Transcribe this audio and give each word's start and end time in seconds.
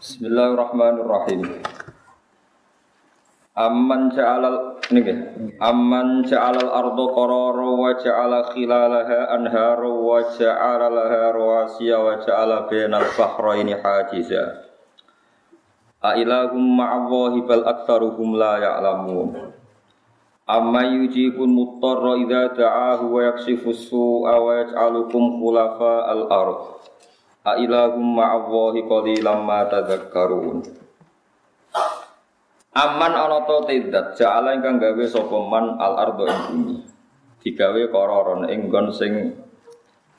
Bismillahirrahmanirrahim. 0.00 1.60
Amman 3.52 4.08
ja'alal 4.16 4.80
niki 4.88 5.12
amman 5.60 6.24
ja'alal 6.24 6.72
ardo 6.72 7.12
qarara 7.12 7.68
wa 7.68 7.92
ja'ala 8.00 8.48
khilalaha 8.48 9.28
anhara 9.36 9.92
wa 9.92 10.24
ja'ala 10.24 10.88
laha 10.88 11.36
rawasiya 11.36 12.00
wa 12.00 12.16
ja'ala 12.16 12.64
bainal 12.72 13.12
bahraini 13.12 13.76
hajiza. 13.76 14.72
A 16.00 16.16
ilahum 16.16 16.80
ma'allahi 16.80 17.44
bal 17.44 17.68
aktsaruhum 17.68 18.40
la 18.40 18.56
ya'lamun. 18.56 19.52
Amma 20.48 20.80
yujibun 20.96 21.52
muttarra 21.52 22.16
idza 22.24 22.56
da'ahu 22.56 23.04
wa 23.04 23.36
yakshifu 23.36 23.68
su'a 23.76 24.32
wa 24.32 24.64
yaj'alukum 24.64 25.44
khulafa 25.44 26.08
al-ardh. 26.08 26.88
Ilahum 27.58 28.14
ma'allahi 28.14 28.86
qalilam 28.86 29.42
ma 29.42 29.66
tadzakkarun. 29.66 30.62
Aman 32.70 33.12
ana 33.18 33.42
ta 33.42 33.56
tidak 33.66 34.14
ja'ala 34.14 34.54
ingkang 34.54 34.78
gawe 34.78 35.04
sapa 35.10 35.38
man 35.42 35.74
al 35.82 35.94
ardo 35.98 36.24
ing 36.30 36.40
bumi. 36.46 36.76
Digawe 37.42 37.82
kororon 37.90 38.46
ing 38.46 38.70
nggon 38.70 38.94
sing 38.94 39.12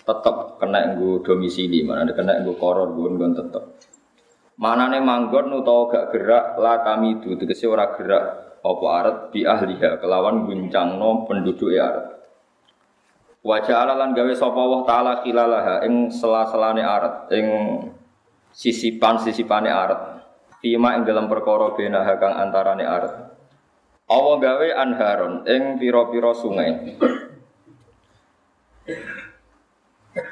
tetep 0.02 0.60
kena 0.60 0.98
nggo 0.98 1.24
domisili, 1.24 1.86
manane 1.88 2.12
kena 2.12 2.44
nggo 2.44 2.60
koror 2.60 2.92
nggon 2.92 3.38
tetep. 3.38 3.64
Manane 4.62 5.02
manggon 5.02 5.58
utawa 5.58 5.90
gak 5.90 6.06
gerak 6.14 6.46
la 6.62 6.86
kami 6.86 7.18
du 7.18 7.34
tegese 7.34 7.66
ora 7.66 7.98
gerak 7.98 8.26
apa 8.62 8.86
aret 9.02 9.18
bi 9.34 9.42
ahliha 9.42 9.98
kelawan 9.98 10.46
guncangno 10.46 11.26
penduduke 11.26 11.82
aret. 11.82 12.21
Wajah 13.42 13.74
Allah 13.74 13.98
lan 13.98 14.14
gawe 14.14 14.34
sapa 14.38 14.54
Allah 14.54 14.82
taala 14.86 15.14
khilalaha 15.26 15.82
ing 15.90 16.14
sela-selane 16.14 16.86
aret, 16.86 17.26
ing 17.34 17.48
sisipan-sisipane 18.54 19.66
aret. 19.66 20.22
Fima 20.62 20.94
ing 20.94 21.10
dalam 21.10 21.26
perkara 21.26 21.74
benaha 21.74 22.22
kang 22.22 22.38
antarane 22.38 22.86
aret. 22.86 23.14
Allah 24.06 24.36
gawe 24.38 24.68
anharon 24.78 25.34
ing 25.50 25.82
pira-pira 25.82 26.38
sungai. 26.38 27.02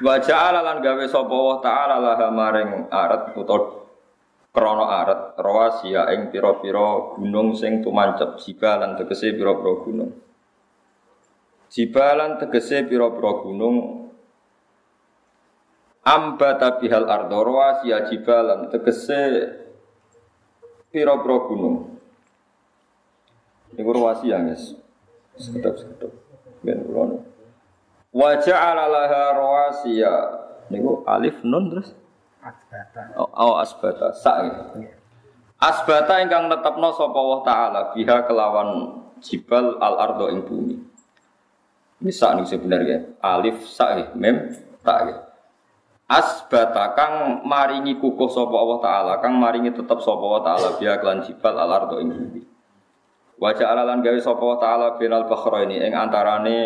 Wajah 0.06 0.38
Allah 0.38 0.62
lan 0.62 0.78
gawe 0.78 1.04
sapa 1.10 1.34
Allah 1.34 1.58
taala 1.66 1.96
laha 1.98 2.28
maring 2.30 2.94
aret 2.94 3.34
utawa 3.34 3.90
krana 4.54 4.86
aret 5.02 5.20
rawasia 5.34 6.14
ing 6.14 6.30
pira-pira 6.30 7.18
gunung 7.18 7.58
sing 7.58 7.82
tumancep 7.82 8.38
jibalan 8.38 8.94
tegese 8.94 9.34
pira-pira 9.34 9.72
gunung. 9.82 10.29
Jibalan 11.70 12.42
tegese 12.42 12.82
pira-pira 12.84 13.32
gunung 13.46 14.10
ambata 16.02 16.82
bihal 16.82 17.06
ardo 17.06 17.38
rawasia 17.46 18.10
jibalan 18.10 18.66
tegese 18.74 19.54
pira-pira 20.90 21.36
gunung. 21.46 21.94
Iku 23.78 23.90
rawasia 23.94 24.42
guys. 24.42 24.74
Sekedap-sekedap. 25.38 26.10
Ben 26.60 26.84
kula 26.84 27.22
Wa 28.10 28.30
ja'ala 28.42 28.90
laha 28.90 29.22
rawasiya. 29.38 30.14
Niku 30.74 31.06
alif 31.06 31.38
nun 31.46 31.70
terus 31.70 31.94
Asbata. 32.40 33.02
Oh, 33.20 33.28
oh 33.28 33.54
asbata, 33.60 34.16
sak 34.16 34.36
ya. 34.48 34.88
Asbata 35.60 36.24
ingkang 36.24 36.48
netepno 36.48 36.88
sapa 36.96 37.18
Allah 37.20 37.40
taala 37.44 37.80
biha 37.92 38.24
kelawan 38.24 38.68
jibal 39.20 39.76
al 39.76 39.94
ardo 40.00 40.32
ing 40.32 40.40
bumi. 40.48 40.76
Ini 42.00 42.12
sak 42.12 42.40
nih 42.40 42.46
sebenarnya. 42.48 42.98
Alif 43.20 43.60
sak 43.68 44.16
mem 44.16 44.56
tak 44.80 44.98
ya. 45.04 45.16
Asbata 46.10 46.90
kang 46.98 47.46
maringi 47.46 47.94
kukuh 48.00 48.26
sapa 48.26 48.50
Allah 48.50 48.78
taala, 48.82 49.12
kang 49.22 49.38
maringi 49.38 49.70
tetep 49.70 50.02
sapa 50.02 50.18
Allah 50.18 50.42
taala 50.42 50.68
biha 50.74 50.98
kelan 50.98 51.22
jibal 51.22 51.54
al 51.54 51.70
ardo 51.70 52.02
ing 52.02 52.10
bumi. 52.10 52.42
Wajah 53.38 53.70
alalan 53.70 54.02
gawe 54.02 54.18
sapa 54.18 54.42
Allah 54.42 54.60
taala 54.60 54.86
binal 54.98 55.24
ini 55.62 55.78
ing 55.78 55.94
antarane 55.94 56.58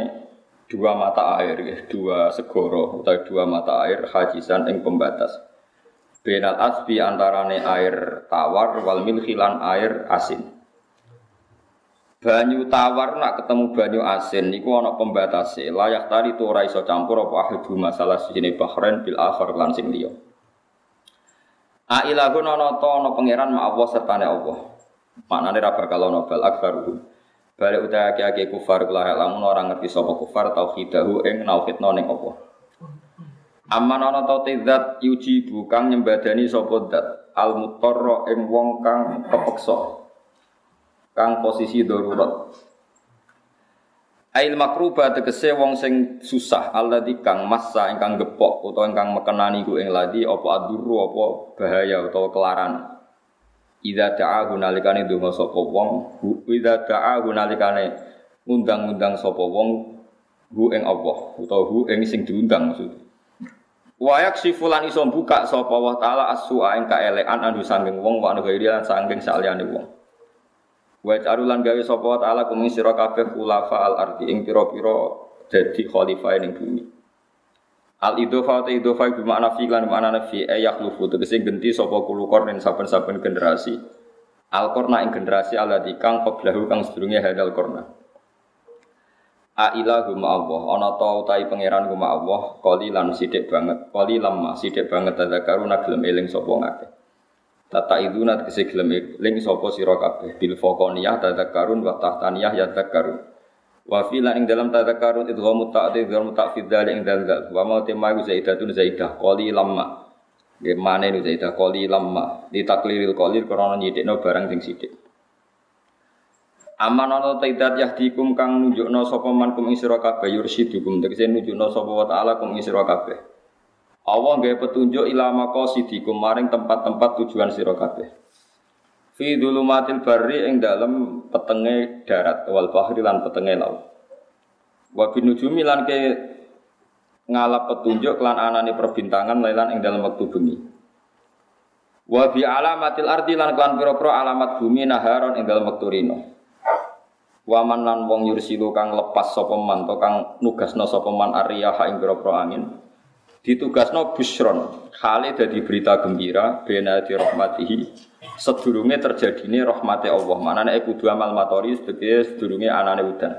dua 0.65 0.97
mata 0.97 1.37
air, 1.37 1.61
ya, 1.61 1.77
dua 1.85 2.33
segoro 2.33 3.05
atau 3.05 3.21
dua 3.29 3.45
mata 3.45 3.85
air 3.85 4.09
hajisan 4.09 4.65
ing 4.73 4.81
pembatas. 4.81 5.37
Benal 6.25 6.57
asbi 6.57 7.05
antarane 7.05 7.61
air 7.61 8.25
tawar 8.33 8.81
wal 8.81 9.05
milhilan 9.05 9.61
air 9.61 10.09
asin. 10.09 10.41
Banyu 12.25 12.73
tawar 12.73 13.21
nak 13.21 13.37
ketemu 13.37 13.77
banyu 13.77 14.01
asin 14.01 14.49
niku 14.49 14.81
ana 14.81 14.97
pembatase. 14.97 15.69
Layak 15.69 16.09
tadi 16.09 16.33
tu 16.41 16.49
ora 16.49 16.65
iso 16.65 16.81
campur 16.81 17.21
apa 17.21 17.37
ahadu 17.37 17.77
masalah 17.77 18.17
sini 18.17 18.57
bahrain 18.57 19.05
bil 19.05 19.21
akhir 19.21 19.53
lan 19.53 19.77
sing 19.77 19.93
liya. 19.93 20.09
A 21.85 22.09
ilahun 22.09 22.49
ana 22.49 22.81
ta 22.81 22.89
ana 22.97 23.13
pangeran 23.13 23.53
ma 23.53 23.69
Allah 23.69 23.87
sertane 23.93 24.25
Allah. 24.25 24.57
Maknane 25.29 25.61
ra 25.61 25.77
bakal 25.77 26.01
ana 26.01 26.25
bal 26.25 26.41
akbaru. 26.49 26.97
Balik 27.61 27.93
utai 27.93 28.17
ake 28.17 28.49
kufar 28.49 28.89
kula 28.89 29.05
lamun 29.21 29.45
orang 29.45 29.77
ngerti 29.77 29.93
sapa 29.93 30.17
kufar 30.17 30.57
tauhidahu 30.57 31.29
ing 31.29 31.45
nauhidno 31.45 31.93
ning 31.93 32.09
apa. 32.09 32.41
Aman 33.69 34.01
ana 34.01 34.25
ta 34.25 34.41
zat 34.49 35.05
yuji 35.05 35.45
kang 35.69 35.93
nyembadani 35.93 36.49
sapa 36.49 36.89
zat 36.89 37.37
al 37.37 37.53
mutarra 37.61 38.33
ing 38.33 38.49
wong 38.49 38.81
kang 38.81 39.29
kepeksa. 39.29 40.04
Kang 41.15 41.39
posisi 41.47 41.87
darurat. 41.87 42.51
Ail 44.35 44.59
makruba 44.59 45.15
tegese 45.15 45.55
wong 45.55 45.79
sing 45.79 46.19
susah 46.19 46.75
alladzi 46.75 47.23
kang 47.23 47.47
massa 47.47 47.87
ingkang 47.95 48.19
gepok 48.19 48.67
utawa 48.67 48.91
ingkang 48.91 49.15
mekenani 49.15 49.63
ku 49.63 49.79
ing 49.79 49.95
ladi 49.95 50.27
apa 50.27 50.47
aduru 50.59 51.07
apa 51.07 51.25
bahaya 51.55 52.03
utawa 52.03 52.35
kelaran. 52.35 52.73
Idza 53.87 54.19
ta'ahu 54.19 54.59
nalikane 54.59 55.07
donga 55.07 55.31
sapa 55.31 55.55
wong, 55.55 56.19
idza 56.51 56.83
ta'ahu 56.83 57.31
nalikane 57.31 57.95
ngundang-undang 58.43 59.15
sapa 59.15 59.39
wong 59.39 60.03
hu 60.51 60.75
ing 60.75 60.83
Allah 60.83 61.39
utawa 61.39 61.71
hu 61.71 61.87
ing 61.87 62.03
sing 62.03 62.27
diundang 62.27 62.75
maksud. 62.75 62.91
Si 64.43 64.51
fulan 64.51 64.83
iso 64.83 65.07
buka 65.15 65.47
sapa 65.47 65.79
wa 65.79 65.95
taala 65.95 66.35
asu 66.35 66.59
ing 66.75 66.91
kaelekan 66.91 67.39
anu 67.39 67.63
sanging 67.63 68.03
wong 68.03 68.19
wa 68.19 68.35
anu 68.35 68.43
lan 68.43 68.83
sanging 68.83 69.23
saliyane 69.23 69.63
wong. 69.63 69.94
Wa 71.05 71.21
carulan 71.21 71.61
gawe 71.61 71.83
sapa 71.85 72.17
taala 72.17 72.49
kumi 72.49 72.73
sira 72.73 72.97
kabeh 72.97 73.37
khulafa 73.37 73.77
al 73.77 73.95
ardi 74.01 74.33
ing 74.33 74.41
pira-pira 74.41 75.21
dadi 75.53 75.85
khalifah 75.85 76.33
ning 76.41 76.57
bumi. 76.57 76.83
Al 78.01 78.17
idhofa 78.17 78.65
ta 78.65 78.73
idhofa 78.73 79.13
bi 79.13 79.21
makna 79.21 79.53
fi 79.53 79.69
lan 79.69 79.85
makna 79.85 80.17
nafi 80.17 80.49
ayak 80.49 80.81
lufu 80.81 81.13
tegese 81.13 81.45
genti 81.45 81.77
sapa 81.77 81.93
kulo 82.09 82.25
kornen 82.33 82.57
saben-saben 82.57 83.21
generasi. 83.21 83.77
Al 84.49 84.73
korna 84.73 85.05
ing 85.05 85.13
generasi 85.13 85.61
alati 85.61 86.01
kang 86.01 86.25
qablahu 86.25 86.73
kang 86.73 86.81
sedurunge 86.89 87.21
hadal 87.21 87.53
korna. 87.53 87.85
A 89.55 89.71
ilahu 89.79 90.19
Allah, 90.19 90.63
ana 90.75 90.89
ta 90.99 91.15
utahi 91.21 91.47
pangeran 91.47 91.87
ku 91.87 91.95
Allah, 92.01 92.59
qalilan 92.59 93.15
sithik 93.15 93.47
banget, 93.47 93.87
qalilan 93.95 94.35
ma 94.35 94.51
sithik 94.59 94.91
banget 94.91 95.15
tadzakaruna 95.15 95.79
gelem 95.87 96.03
eling 96.03 96.27
sapa 96.27 96.51
ngakeh. 96.51 96.91
Tata 97.75 97.99
iduna 97.99 98.39
tegese 98.39 98.71
gelem 98.71 99.19
eling 99.19 99.43
sapa 99.43 99.67
sira 99.75 99.99
kabeh 99.99 100.39
bil 100.39 100.55
faqaniyah 100.55 101.19
tadzakarun 101.19 101.83
wa 101.83 101.99
tahtaniyah 101.99 102.55
ya 102.55 102.71
tadzakarun. 102.71 103.19
Wa 103.91 104.07
fi 104.07 104.23
lan 104.23 104.39
ing 104.39 104.45
dalam 104.47 104.71
tadzakarun 104.71 105.27
idghamu 105.27 105.75
ta'did 105.75 106.07
wa 106.07 106.31
mutafid 106.31 106.71
dzalik 106.71 106.95
ing 106.95 107.03
dalal. 107.03 107.51
Wa 107.51 107.67
ma 107.67 107.83
tema 107.83 108.15
zaidatun 108.23 108.71
zaidah 108.71 109.19
qalilan 109.19 109.69
ma. 109.75 110.07
Nggih 110.63 110.79
mane 110.79 111.11
nu 111.11 111.19
zaidah 111.27 111.51
qalilan 111.59 112.05
ma. 112.15 112.47
Di 112.47 112.63
takliril 112.63 113.11
qalil 113.11 113.43
krana 113.43 113.75
nyithikno 113.75 114.23
barang 114.23 114.55
sing 114.55 114.63
sithik. 114.63 114.95
Aman 116.79 117.11
ana 117.11 117.43
taidat 117.43 117.75
yahdikum 117.75 118.39
kang 118.39 118.63
nunjukno 118.63 119.03
sapa 119.03 119.35
man 119.35 119.59
kum 119.59 119.67
ing 119.67 119.75
sira 119.75 119.99
kabeh 119.99 120.31
yursidukum 120.31 121.03
tegese 121.03 121.27
nunjukno 121.27 121.75
sapa 121.75 121.91
wa 121.91 122.07
taala 122.07 122.39
kum 122.39 122.55
ing 122.55 122.63
sira 122.63 122.87
kabeh. 122.87 123.34
Allah 124.05 124.37
gawe 124.37 124.57
petunjuk 124.61 125.09
ilama 125.09 125.49
qasidikum 125.49 126.21
maring 126.21 126.53
tempat-tempat 126.53 127.11
tujuan 127.25 127.49
sira 127.49 127.73
kabeh. 127.73 128.13
Fi 129.17 129.41
dulumatil 129.41 130.05
barri 130.05 130.45
ing 130.45 130.61
dalem 130.61 131.25
petenge 131.33 132.05
darat 132.05 132.45
wal 132.53 132.69
bahri 132.69 133.01
lan 133.01 133.25
petenge 133.25 133.57
laut. 133.57 133.81
Wa 134.93 135.09
binujumi 135.09 135.65
lan 135.65 135.89
ke 135.89 135.97
ngalap 137.33 137.65
petunjuk 137.73 138.21
lan 138.21 138.37
anane 138.37 138.77
perbintangan 138.77 139.41
lan 139.41 139.73
ing 139.73 139.81
dalam 139.81 140.05
waktu 140.05 140.25
bumi. 140.29 140.55
Wa 142.05 142.29
bi 142.29 142.45
alamatil 142.45 143.09
ardi 143.09 143.33
lan 143.33 143.57
kelan 143.57 143.81
pira-pira 143.81 144.21
alamat 144.21 144.61
bumi 144.61 144.85
naharon 144.85 145.41
ing 145.41 145.49
dalam 145.49 145.65
waktu 145.65 145.87
rino. 145.89 146.19
Waman 147.49 147.81
lan 147.89 148.05
wong 148.05 148.29
yursilu 148.29 148.73
kang 148.77 148.93
lepas 148.93 149.33
sapa 149.33 149.57
man 149.57 149.89
to 149.89 149.97
kang 149.97 150.37
nugasno 150.45 150.85
sapa 150.85 151.09
man 151.09 151.33
ariyah 151.33 151.77
ing 151.89 151.97
pira-pira 151.97 152.45
angin. 152.45 152.85
Ditugasno 153.45 154.17
busron, 154.17 154.89
hale 155.05 155.37
dadi 155.37 155.61
berita 155.61 156.01
gembira 156.01 156.65
bena 156.65 157.05
di 157.05 157.13
rahmatihi. 157.13 157.77
Sedurunge 158.41 158.97
terjadine 158.97 159.61
rahmate 159.69 160.09
Allah. 160.09 160.39
Manane 160.41 160.81
kudu 160.81 161.13
amal 161.13 161.37
matori 161.37 161.77
sedaya 161.77 162.25
sedurunge 162.25 162.73
anane 162.73 163.05
udan. 163.05 163.33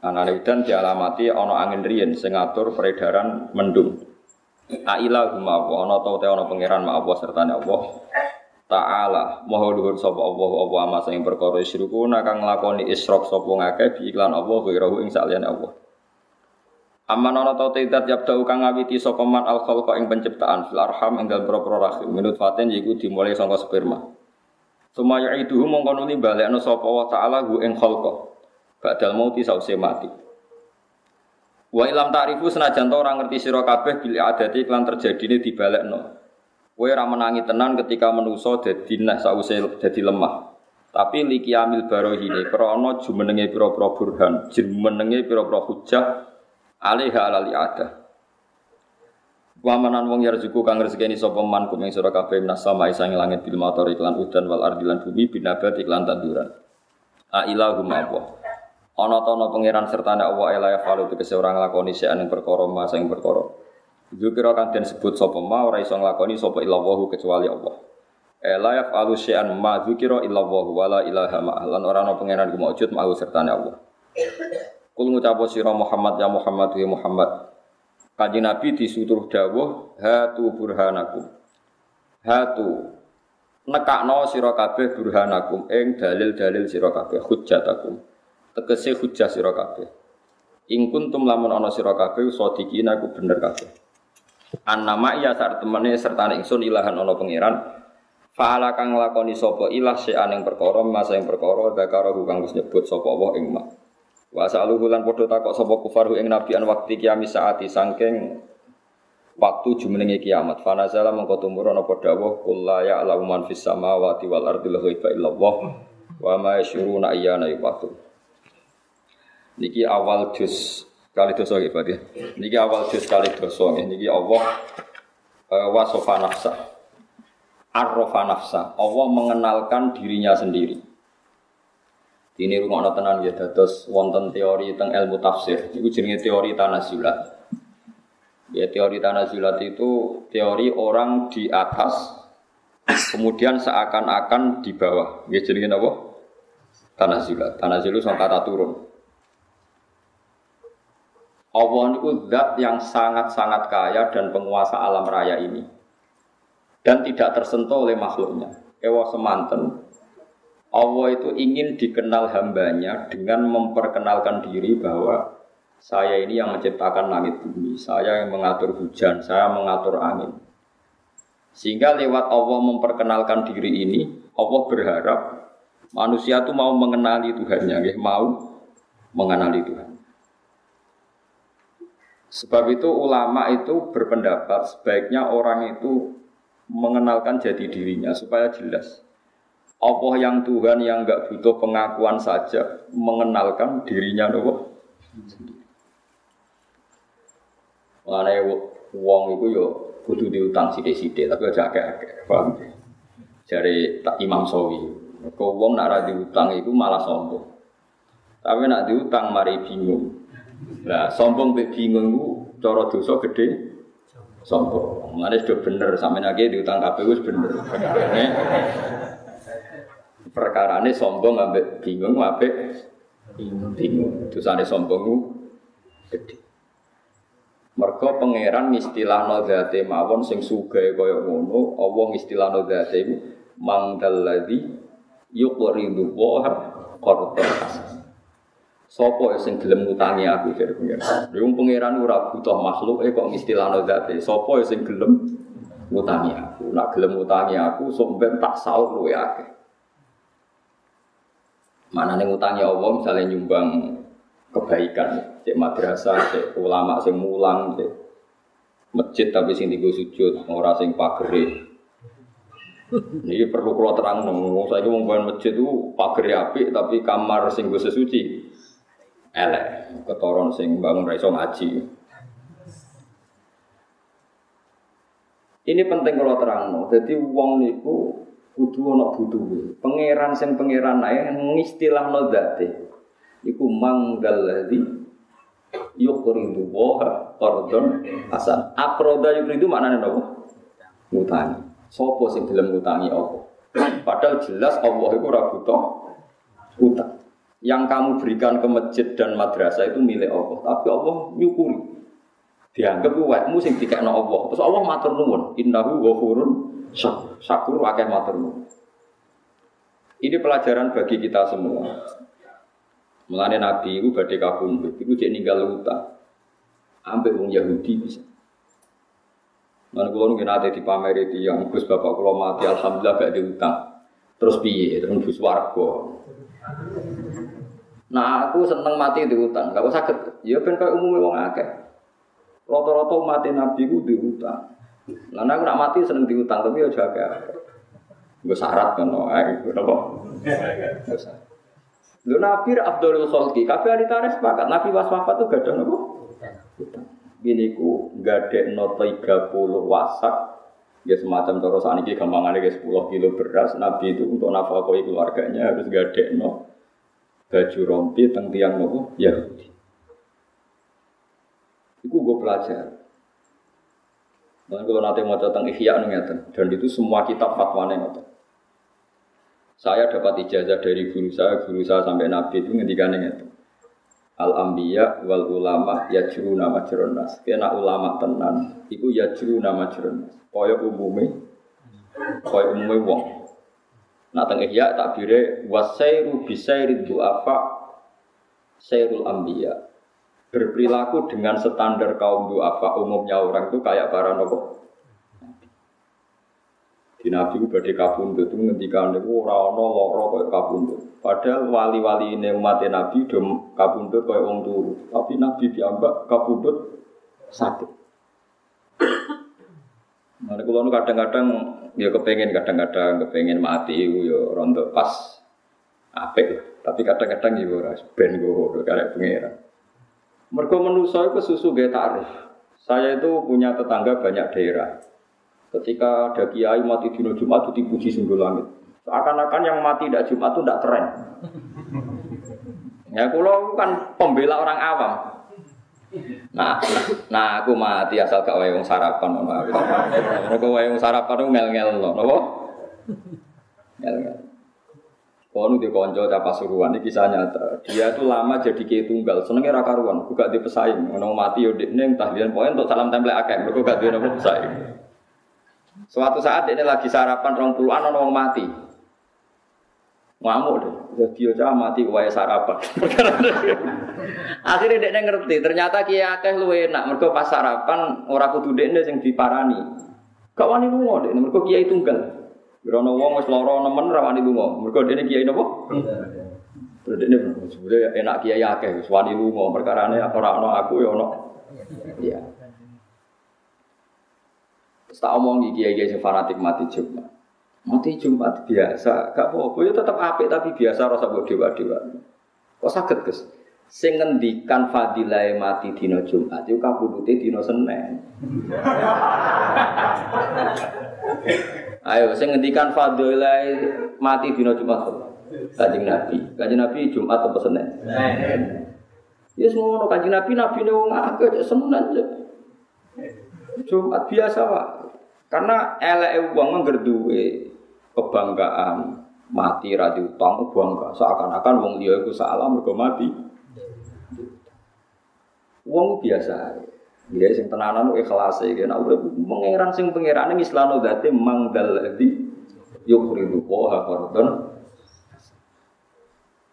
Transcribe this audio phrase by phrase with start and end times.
[0.00, 4.00] Anane udan dialamati ana angin riyen sing peredaran mendung.
[4.88, 7.80] Aila huma Allah ana ta ana pangeran ma Allah serta Allah.
[8.64, 14.00] Ta'ala maha luhur sapa Allah apa ama sing perkara isyriku kang nglakoni isyrok sapa ngakeh
[14.00, 15.76] bi iklan Allah ghirahu ing saliyane Allah.
[17.10, 21.18] Aman ana ta tidak yabda kang ngawiti sapa man al khalqa ing penciptaan fil arham
[21.18, 23.98] ing dalem propro rahim minut faten yiku dimulai saka sperma.
[24.94, 28.30] Sumaya itu mongko nuli balekno sapa wa taala hu ing khalqa.
[28.78, 30.06] Badal mauti sause mati.
[31.74, 35.98] Wa ilam ta'rifu senajan to ora ngerti sira kabeh bil adati lan terjadine dibalekno.
[36.78, 40.46] Kowe ora menangi tenan ketika menusa dadi nah sause dadi lemah.
[40.94, 46.29] Tapi liki amil barohine krana jumenenge pira-pira burhan, jumenenge pira-pira hujah
[46.80, 48.00] alaiha alali ada.
[49.60, 53.44] Wamanan wong yarzuku kang rezekeni sapa man kum ing sira kabeh minas sama isang langit
[53.44, 56.48] bil mator iklan udan wal ardi lan bumi binabat iklan tanduran.
[57.28, 58.40] A ilahum apa?
[58.96, 62.88] Ana ta ana pangeran sertane Allah ela ya falu tegese ora nglakoni sing perkara ma
[62.88, 63.44] sing perkara.
[64.16, 67.76] Zukira kang den sebut sapa ma ora iso nglakoni sapa illallahu kecuali Allah.
[68.40, 72.56] Ela ya falu syai'an ma zukira illallahu wala ilaha ma lan ora ana pangeran ku
[72.56, 73.76] maujud ma sertane Allah.
[75.00, 77.48] Kul ngucapo sira Muhammad ya Muhammad ya Muhammad.
[78.20, 81.24] Kanjeng Nabi disuruh dawuh hatu burhanakum.
[82.20, 83.00] Hatu
[83.64, 87.96] nekakno sira kabeh burhanakum ing dalil-dalil sira kabeh hujjatakum.
[88.52, 89.88] Tegese hujjah sira kabeh.
[90.68, 93.72] Ing kuntum lamun ana sira kabeh sadiqina aku bener kabeh.
[94.68, 97.56] An nama iya saat temene serta ingsun ilahan ono pangeran.
[98.36, 102.84] Fa'ala kang nglakoni sapa ilah sean ing perkara masa ing perkara dakara kang wis nyebut
[102.84, 103.88] sapa Allah ing mak.
[104.30, 108.38] Wa saluhu lan padha takok sapa kufaru ing nabi an waktu kiamat saati sangking
[109.34, 110.62] waktu jumenenge kiamat.
[110.62, 115.10] Fa nazala mengko tumurun apa dawuh qul la ya'lamu man fis samawati wal ardi ghaiba
[115.10, 115.54] illallah
[116.22, 117.90] wa ma yashuruna ayyana yubatu.
[119.58, 121.88] Niki awal juz kali dosa nggih Pak
[122.38, 124.62] Niki awal juz kali dosa nggih niki Allah
[125.50, 126.52] uh, wasofa nafsa.
[127.74, 128.60] Arrofa nafsa.
[128.78, 130.89] Allah mengenalkan dirinya sendiri.
[132.40, 135.68] Ini rumah tenan ya dados wonten teori tentang ilmu tafsir.
[135.76, 137.36] Itu jenenge teori tanazulat.
[138.56, 142.16] Ya teori tanazulat itu teori orang di atas
[143.12, 145.28] kemudian seakan-akan di bawah.
[145.28, 145.90] Ya jenenge apa?
[146.96, 147.60] Tanazulat.
[147.60, 148.88] Tanazulat itu kata turun.
[151.50, 155.66] Allah itu zat yang sangat-sangat kaya dan penguasa alam raya ini.
[156.80, 158.48] Dan tidak tersentuh oleh makhluknya.
[158.80, 159.84] Ewa semanten,
[160.70, 165.34] Allah itu ingin dikenal hambanya dengan memperkenalkan diri bahwa
[165.82, 170.38] saya ini yang menciptakan langit bumi, saya yang mengatur hujan, saya mengatur angin.
[171.50, 174.00] Sehingga lewat Allah memperkenalkan diri ini,
[174.38, 175.20] Allah berharap
[175.90, 178.54] manusia itu mau mengenali Tuhannya, mau
[179.10, 179.90] mengenali Tuhan.
[182.30, 186.14] Sebab itu ulama itu berpendapat sebaiknya orang itu
[186.70, 189.02] mengenalkan jati dirinya supaya jelas.
[189.80, 194.68] Allah yang Tuhan yang nggak butuh pengakuan saja mengenalkan dirinya nopo.
[198.04, 198.44] Mengenai
[198.92, 199.66] wong itu yo
[200.04, 202.60] butuh diutang sidik-sidik tapi aja agak-agak paham
[203.48, 204.78] Jari tak Imam Sawi.
[205.34, 207.44] Kau wong nak diutang itu malah sombong.
[208.44, 210.28] Tapi nak diutang mari bingung.
[210.84, 212.26] Nah, sombong be bingung ku
[212.60, 213.74] cara dosa gede
[214.44, 215.16] sombong.
[215.16, 217.52] Mane sudah bener sampe lagi diutang wis bener.
[220.30, 222.78] Perkarane sombong ambek bingung ambek
[223.74, 224.30] bingung.
[224.30, 225.34] Dosane sombong
[226.10, 226.38] gede.
[227.78, 233.14] Mergo pangeran istilahno zate mawon sing sugih kaya ngono, Allah istilahno zate iku
[233.56, 234.58] mangdal ladzi
[235.32, 238.02] yuqridu wa hasan.
[238.90, 241.30] Sopo sing gelem ngutangi aku dari pengiran.
[241.30, 244.18] Wong pengiran ora butuh makhluk eh kok istilahno zate.
[244.18, 245.30] Sopo sing gelem
[245.94, 246.74] ngutangi aku.
[246.74, 249.59] Nak gelem ngutangi aku sok ben tak saur luwe akeh.
[251.90, 253.66] Mana nih ngutangi Allah misalnya nyumbang
[254.54, 257.90] kebaikan, cek madrasah, cek ulama sing mulang, cek
[258.94, 261.70] masjid tapi sing digo sujud, ora sing pagere.
[263.22, 264.66] Ini perlu kalau terang nunggu.
[264.66, 268.50] Saya mau masjid itu pagere api tapi kamar sing gue sesuci
[269.30, 271.86] elek ketoron sing bangun raiso ngaji
[275.70, 276.90] ini penting kalau terang no.
[276.90, 278.26] jadi uang niku
[278.60, 279.40] kudu ono butuh
[279.80, 282.92] pangeran sing pangeran ae ngistilah no date
[283.40, 284.84] iku manggal ladzi
[285.96, 287.00] yuqridu wa
[287.40, 290.44] qardon hasan akroda yuqridu maknane napa
[291.08, 291.56] ngutangi
[291.88, 293.48] sapa sing gelem ngutangi apa
[294.04, 295.80] padahal jelas Allah iku ora butuh
[296.84, 297.16] utang
[297.64, 300.64] yang kamu berikan ke masjid dan madrasah itu milik Allah.
[300.64, 301.92] Tapi Allah nyukuri.
[302.72, 304.40] Dianggap wetmu sing dikekno Allah.
[304.48, 306.50] Terus Allah matur nuwun, innahu ghafurun
[306.94, 308.66] syakur akeh matur nuwun.
[310.20, 312.04] Ini pelajaran bagi kita semua.
[313.30, 316.18] Mulane Nabi itu badhe kabundut, itu cek ninggal utang.
[317.06, 318.20] Ambek wong Yahudi bisa.
[319.90, 323.76] Mana kalau nunggu nanti di pamer itu yang Gus bapak kalau mati alhamdulillah gak diutang.
[324.38, 325.02] Terus piye?
[325.02, 325.90] Terus bus warga.
[328.10, 330.46] Nah aku seneng mati diutang, gak usah sakit.
[330.46, 331.68] Ya ben kayak umumnya wong akeh.
[332.70, 334.78] Rata-rata mati Nabi ku diutang.
[335.32, 337.56] Lah aku nak mati seneng diutang tapi ya jaga.
[338.40, 339.96] Gue syarat kan, eh, apa?
[342.28, 345.96] Lu Nabi Abdul Khalqi, kabeh ahli tarikh sepakat Nabi was wafat tuh gak ada nopo.
[347.40, 348.12] Gini ku
[348.76, 349.24] no 30
[349.88, 350.36] wasak
[351.08, 355.88] ya semacam terus saniki gampangannya kayak 10 kilo beras Nabi itu untuk nafkahi keluarganya harus
[355.88, 356.68] gak no
[357.48, 359.72] baju rompi teng tiang nopo Yahudi.
[362.04, 362.99] Iku gue pelajar.
[364.70, 368.22] Dan kalau nanti mau tentang ikhya dan itu semua kitab fatwane ngoten.
[369.74, 373.50] Saya dapat ijazah dari guru saya, guru saya sampai Nabi itu ngendikan itu.
[374.38, 377.42] Al ambiya wal ulama yajru nama jeronas.
[377.42, 380.36] Kena ulama tenan, itu yajru nama jeronas.
[380.54, 381.34] Kaya umume,
[382.46, 383.22] kaya umume wong.
[384.30, 387.58] Nah teng ihya tak bire wasairu bisairi du'afa
[388.78, 389.89] sairul ambiya.
[390.50, 394.80] Berperilaku dengan standar kaum du'afa umumnya orang itu kayak para nopo
[397.20, 401.00] di Nabi itu badai kabundut itu ngendikan itu orang ono loro kayak kabundut.
[401.20, 404.92] Padahal wali-wali ini umat Nabi udah kabundut kayak orang turu.
[405.12, 406.76] Tapi Nabi diambak kabundut
[407.52, 407.90] sakit.
[410.40, 411.46] Nah, kalau kadang-kadang
[412.00, 415.12] ya kepengen kadang-kadang kepengen mati itu ya rontok pas
[416.16, 419.54] apik Tapi kadang-kadang ya ora ben gue karek pengiran.
[420.50, 422.26] Mereka menuso itu susu tarif.
[422.82, 424.98] Saya itu punya tetangga banyak daerah.
[425.70, 428.66] Ketika ada kiai mati di Jumat itu dipuji sungguh langit.
[429.06, 431.04] Seakan-akan yang mati tidak Jumat itu tidak keren.
[433.14, 435.12] Ya kalau kan pembela orang awam.
[436.50, 436.82] Nah,
[437.30, 439.70] nah aku mati asal gak wayung sarapan ngono
[440.74, 442.38] wayung sarapan ngel-ngel loh, napa?
[444.02, 444.49] Ngel-ngel.
[445.50, 447.82] Kono di konco capa suruhan ini kisah nyata.
[447.82, 451.10] Dia itu lama jadi kiai tunggal, senengnya raka ruan, buka di pesaing.
[451.10, 454.72] Ngono mati yo dekne tahlilan poin untuk salam tempel akeh, mergo gak duwe napa pesaing.
[456.06, 458.62] Suatu saat ini lagi sarapan rong puluhan orang mati.
[460.38, 462.78] Ngamuk deh, jadi aja mati wae sarapan.
[464.72, 467.10] Akhirnya dia ngerti, ternyata kia akeh lu enak.
[467.10, 469.98] Mereka pas sarapan orang kudu dia yang diparani.
[470.54, 472.39] Gak wani lungo deh, mereka kiai tunggal.
[472.80, 474.80] Gerono wong wis lara nemen ra wani lungo.
[474.80, 475.92] Mereka dia kiai nopo?
[477.04, 477.36] Terus dia
[477.68, 479.68] sebenarnya enak kiai akeh, wis wani lungo.
[479.76, 481.26] Perkara ini ora ono aku ya ono.
[482.24, 482.40] Iya.
[485.12, 487.28] Tak omong kiai kiai fanatik mati Jumat.
[487.84, 489.78] Mati Jumat biasa, gak apa-apa.
[489.84, 491.96] Ya tetap apik tapi biasa rasa buat dewa dewa.
[492.80, 493.44] Kok sakit kes?
[493.92, 498.24] Sing ngendikan fadilah mati dino Jumat itu kabudute dino Senin.
[502.00, 503.76] Ayo, sing ngendikan fadilah
[504.16, 505.12] mati dino Jumat.
[505.76, 507.86] Kanjeng Nabi, kanjeng Nabi Jumat atau Senin?
[509.58, 512.24] Ya semua kanjeng Nabi, Nabi nih wong akeh Senin aja.
[513.84, 514.86] Jumat biasa pak.
[515.50, 517.68] Karena elek uang menggerduwe
[518.14, 523.26] kebanggaan mati radi utang bangga seakan-akan wong dia itu salah mergo mati.
[525.84, 526.86] Wong biasa.
[527.30, 532.26] Dia sing tenanan ikhlas iki nek urip mengeran sing pangerane mislano date mangdal ladzi
[533.06, 534.70] yukhridu wa fardhan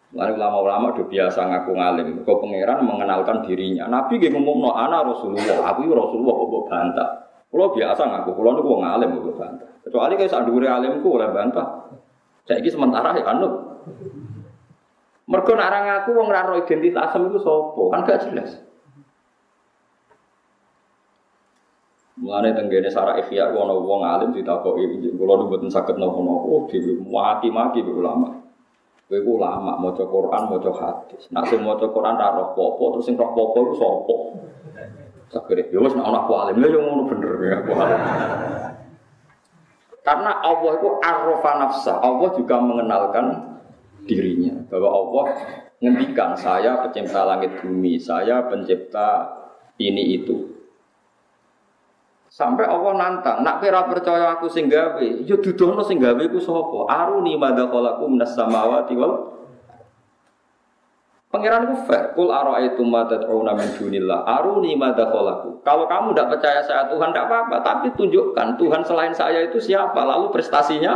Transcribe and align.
Lalu 0.08 0.40
ulama-ulama 0.40 0.96
udah 0.96 1.04
biasa 1.04 1.40
ngaku 1.52 1.70
ngalim. 1.76 2.08
Kau 2.24 2.40
pangeran 2.40 2.80
mengenalkan 2.80 3.44
dirinya. 3.44 3.84
Nabi 3.92 4.16
gak 4.16 4.32
ngomong 4.32 4.64
no 4.64 4.70
ana 4.72 5.04
Rasulullah. 5.04 5.60
Aku 5.68 5.84
Rasulullah 5.84 6.32
kok 6.32 6.64
bantah. 6.64 7.08
Kalau 7.52 7.68
biasa 7.76 8.02
ngaku, 8.08 8.30
kalau 8.32 8.50
niku 8.56 8.68
wong 8.72 8.84
alim 8.88 9.08
kok 9.20 9.36
bantah. 9.36 9.68
Kecuali 9.84 10.16
kayak 10.16 10.32
sak 10.32 10.48
dhuwure 10.48 10.64
alimku 10.64 11.08
oleh 11.12 11.28
bantah. 11.28 11.92
Saiki 12.48 12.72
sementara 12.72 13.12
ya 13.20 13.20
kanut. 13.20 13.52
Mergo 15.28 15.52
ora 15.52 15.76
ngaku 15.76 16.10
ora 16.16 16.56
identitas 16.56 17.12
itu 17.12 17.38
sapa? 17.44 17.82
Kan 17.92 18.00
gak 18.08 18.20
jelas. 18.24 18.50
Mulane 22.18 22.50
tenggene 22.50 22.90
sarah 22.90 23.14
ikhya 23.22 23.54
ana 23.54 23.78
wong 23.78 24.02
alim 24.02 24.34
ditakoki 24.34 25.14
kula 25.14 25.38
nu 25.38 25.46
mboten 25.46 25.70
saged 25.70 25.94
napa-napa 26.02 26.46
oh 26.50 26.66
dhewe 26.66 26.98
maki-maki 27.06 27.86
ulama. 27.86 28.34
Kowe 29.06 29.18
ku 29.22 29.40
ulama 29.40 29.78
maca 29.78 30.02
Quran, 30.02 30.42
maca 30.50 30.70
hadis. 30.74 31.30
Nek 31.30 31.46
sing 31.46 31.62
maca 31.62 31.86
Quran 31.86 32.18
ra 32.18 32.34
roh 32.34 32.52
apa 32.52 32.84
terus 32.92 33.04
sing 33.06 33.14
roh 33.14 33.30
apa 33.30 33.58
iku 33.62 33.74
sapa? 33.78 34.16
Sakire 35.30 35.70
ya 35.70 35.78
wis 35.78 35.94
ana 35.94 36.26
alim 36.26 36.58
lha 36.58 36.68
yo 36.68 36.80
ngono 36.82 37.02
bener 37.06 37.32
ya 37.38 37.56
aku 37.62 37.72
alim. 37.78 38.00
Karena 40.02 40.40
Allah 40.40 40.72
itu 40.80 40.88
arrofa 41.04 41.50
nafsa, 41.60 41.94
Allah 42.00 42.32
juga 42.32 42.56
mengenalkan 42.64 43.26
dirinya 44.08 44.56
bahwa 44.72 44.88
Allah 44.88 45.24
ngendikan 45.84 46.32
saya 46.32 46.80
pencipta 46.80 47.28
langit 47.28 47.60
bumi, 47.60 48.00
saya 48.00 48.48
pencipta 48.48 49.28
ini 49.78 50.18
itu. 50.18 50.57
Sampai 52.38 52.70
Allah 52.70 52.94
nantang, 52.94 53.42
nak 53.42 53.58
kira 53.58 53.82
percaya 53.90 54.38
aku 54.38 54.46
sing 54.46 54.70
gawe, 54.70 55.02
ya 55.02 55.34
dudono 55.42 55.82
sing 55.82 55.98
gawe 55.98 56.22
ku 56.30 56.38
sapa? 56.38 56.86
Aruni 56.86 57.34
madza 57.34 57.66
khalaqu 57.66 58.06
minas 58.06 58.30
samawati 58.38 58.94
wal 58.94 59.34
Pangeran 61.34 61.66
itu 61.66 61.76
fair. 61.84 62.14
Kul 62.14 62.30
itu 62.62 62.82
ma 62.86 63.04
tad'una 63.10 63.52
min 63.58 63.68
dunillah. 63.74 64.22
Aruni 64.22 64.78
ma 64.78 64.94
Kalau 64.94 65.84
kamu 65.90 66.14
tidak 66.14 66.38
percaya 66.38 66.62
saya 66.62 66.86
Tuhan 66.86 67.10
tidak 67.10 67.26
apa-apa, 67.26 67.56
tapi 67.60 67.90
tunjukkan 67.98 68.54
Tuhan 68.54 68.86
selain 68.86 69.12
saya 69.12 69.42
itu 69.42 69.58
siapa, 69.58 69.98
lalu 70.06 70.30
prestasinya 70.30 70.94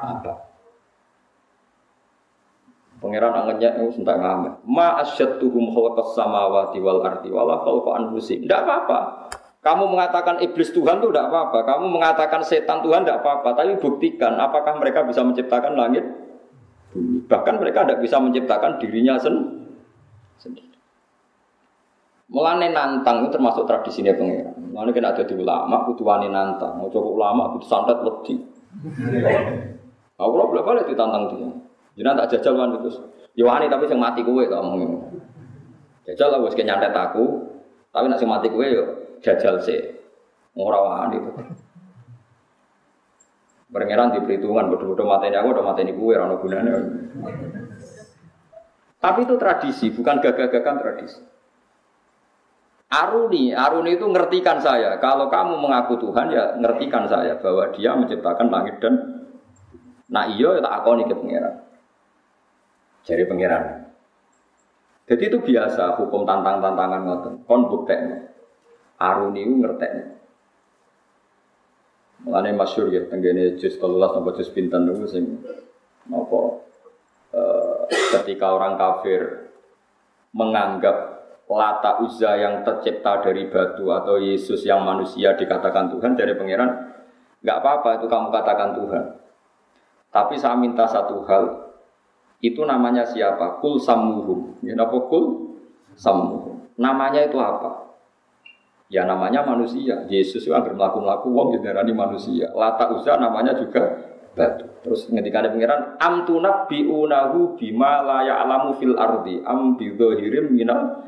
apa. 0.00 0.32
Pangeran 3.02 3.32
angannya 3.34 3.68
itu 3.74 3.98
sentak 3.98 4.22
ngamen. 4.22 4.62
Ma 4.70 5.02
asyadduhum 5.02 5.74
khalaqas 5.74 6.14
samawati 6.14 6.78
wal 6.78 7.02
ardi 7.02 7.28
wala 7.28 7.58
khalqa 7.58 7.90
anfusihim. 8.06 8.46
Tidak 8.46 8.60
apa-apa. 8.64 8.98
Kamu 9.60 9.92
mengatakan 9.92 10.40
iblis 10.40 10.72
Tuhan 10.72 11.04
itu 11.04 11.12
tidak 11.12 11.28
apa-apa. 11.28 11.68
Kamu 11.68 11.92
mengatakan 11.92 12.40
setan 12.40 12.80
Tuhan 12.80 13.04
tidak 13.04 13.20
apa-apa. 13.20 13.60
Tapi 13.60 13.76
buktikan 13.76 14.40
apakah 14.40 14.80
mereka 14.80 15.04
bisa 15.04 15.20
menciptakan 15.20 15.76
langit. 15.76 16.00
Bahkan 17.28 17.54
mereka 17.60 17.84
tidak 17.84 18.00
bisa 18.00 18.16
menciptakan 18.16 18.80
dirinya 18.80 19.20
sen 19.20 19.36
sendiri. 20.40 20.72
Mulane 22.32 22.72
nantang 22.72 23.20
itu 23.26 23.36
termasuk 23.36 23.68
tradisinya 23.68 24.16
pengiran. 24.16 24.56
Mulane 24.72 24.90
kena 24.96 25.12
ada 25.12 25.28
di 25.28 25.34
ulama, 25.36 25.84
butuh 25.84 26.08
wani 26.08 26.32
nantang. 26.32 26.80
Mau 26.80 26.88
coba 26.88 27.08
ulama, 27.12 27.42
butuh 27.52 27.68
santet 27.68 28.00
lebih. 28.00 28.40
Aku 30.16 30.34
lo 30.40 30.48
boleh 30.48 30.64
boleh 30.64 30.82
ditantang 30.88 31.36
dia. 31.36 31.50
Jangan 32.00 32.24
tak 32.24 32.28
jajal 32.32 32.56
kan 32.56 32.80
itu. 32.80 32.90
Ya 33.36 33.44
wani 33.44 33.68
tapi 33.68 33.84
yang 33.92 34.00
mati 34.00 34.24
kue 34.24 34.48
ngomong. 34.48 35.20
Jajal 36.08 36.32
lah, 36.32 36.38
gue 36.40 36.64
nyantet 36.64 36.96
aku. 36.96 37.44
Tapi 37.92 38.08
nak 38.08 38.24
mati 38.24 38.48
kue 38.48 38.66
yo 38.72 39.09
jajal 39.20 39.60
sih. 39.62 39.80
Ora 40.56 40.78
wani 40.82 41.16
itu. 41.20 41.30
Pangeran 43.70 44.10
di 44.10 44.18
perhitungan, 44.26 44.66
bodoh-bodoh 44.66 45.06
mateni 45.06 45.38
aku, 45.38 45.54
udah 45.54 45.62
mateni 45.62 45.94
kue, 45.94 46.18
rano 46.18 46.42
gunanya. 46.42 46.74
Tapi 48.98 49.22
itu 49.22 49.38
tradisi, 49.38 49.94
bukan 49.94 50.18
gagah-gagahan 50.18 50.78
tradisi. 50.82 51.22
Aruni, 52.90 53.54
Aruni 53.54 53.94
itu 53.94 54.02
ngertikan 54.10 54.58
saya. 54.58 54.98
Kalau 54.98 55.30
kamu 55.30 55.62
mengaku 55.62 56.02
Tuhan 56.02 56.34
ya 56.34 56.58
ngertikan 56.58 57.06
saya 57.06 57.38
bahwa 57.38 57.70
Dia 57.70 57.94
menciptakan 57.94 58.50
langit 58.50 58.82
dan 58.82 59.22
nah 60.10 60.26
iya 60.26 60.58
ya 60.58 60.60
tak 60.66 60.74
akoni 60.82 61.06
ke 61.06 61.14
pangeran. 61.14 61.54
Jadi 63.06 63.22
pangeran. 63.30 63.64
Jadi 65.06 65.22
itu 65.22 65.38
biasa 65.38 66.02
hukum 66.02 66.26
tantang-tantangan 66.26 67.00
ngoten. 67.06 67.32
Kon 67.46 67.70
buktekno. 67.70 68.29
Aruni 69.00 69.40
itu 69.48 69.54
ngertekno. 69.64 70.06
Mulane 72.20 72.52
masyhur 72.52 72.92
ya 72.92 73.08
tenggene 73.08 73.56
juz 73.56 73.80
13 73.80 73.96
sampai 74.12 74.36
juz 74.36 74.52
pinten 74.52 74.84
niku 74.84 75.08
sing 75.08 75.40
uh, 76.12 77.80
ketika 77.88 78.52
orang 78.52 78.76
kafir 78.76 79.48
menganggap 80.36 81.16
Lata 81.50 81.98
Uzza 82.04 82.38
yang 82.38 82.62
tercipta 82.62 83.24
dari 83.24 83.50
batu 83.50 83.90
atau 83.90 84.20
Yesus 84.20 84.62
yang 84.62 84.86
manusia 84.86 85.34
dikatakan 85.34 85.90
Tuhan 85.90 86.14
dari 86.14 86.36
pangeran 86.38 86.94
nggak 87.40 87.56
apa-apa 87.58 87.98
itu 87.98 88.06
kamu 88.06 88.28
katakan 88.30 88.70
Tuhan. 88.76 89.04
Tapi 90.12 90.34
saya 90.36 90.54
minta 90.60 90.84
satu 90.84 91.24
hal. 91.24 91.72
Itu 92.44 92.62
namanya 92.68 93.08
siapa? 93.08 93.58
Kul 93.64 93.80
samuhum 93.80 94.60
ya 94.62 94.76
kul 94.86 95.56
samuhum 95.96 96.60
namanya 96.80 97.28
itu 97.28 97.36
apa 97.36 97.89
Ya 98.90 99.06
namanya 99.06 99.46
manusia. 99.46 100.02
Yesus 100.10 100.42
itu 100.42 100.50
agar 100.50 100.74
melaku 100.74 100.98
melaku 100.98 101.26
wong 101.30 101.48
ya 101.54 101.58
darani 101.62 101.94
manusia. 101.94 102.50
Lata 102.50 102.90
usaha 102.90 103.14
namanya 103.14 103.54
juga 103.54 104.02
batu. 104.34 104.66
Terus 104.82 105.06
ketika 105.06 105.46
ada 105.46 105.54
pengiran 105.54 105.94
am 106.02 106.26
tunabbi'unahu 106.26 107.54
bima 107.54 108.02
la 108.02 108.26
ya'lamu 108.26 108.74
fil 108.82 108.98
ardi 108.98 109.46
am 109.46 109.78
bidzahirim 109.78 110.50
minal 110.50 111.06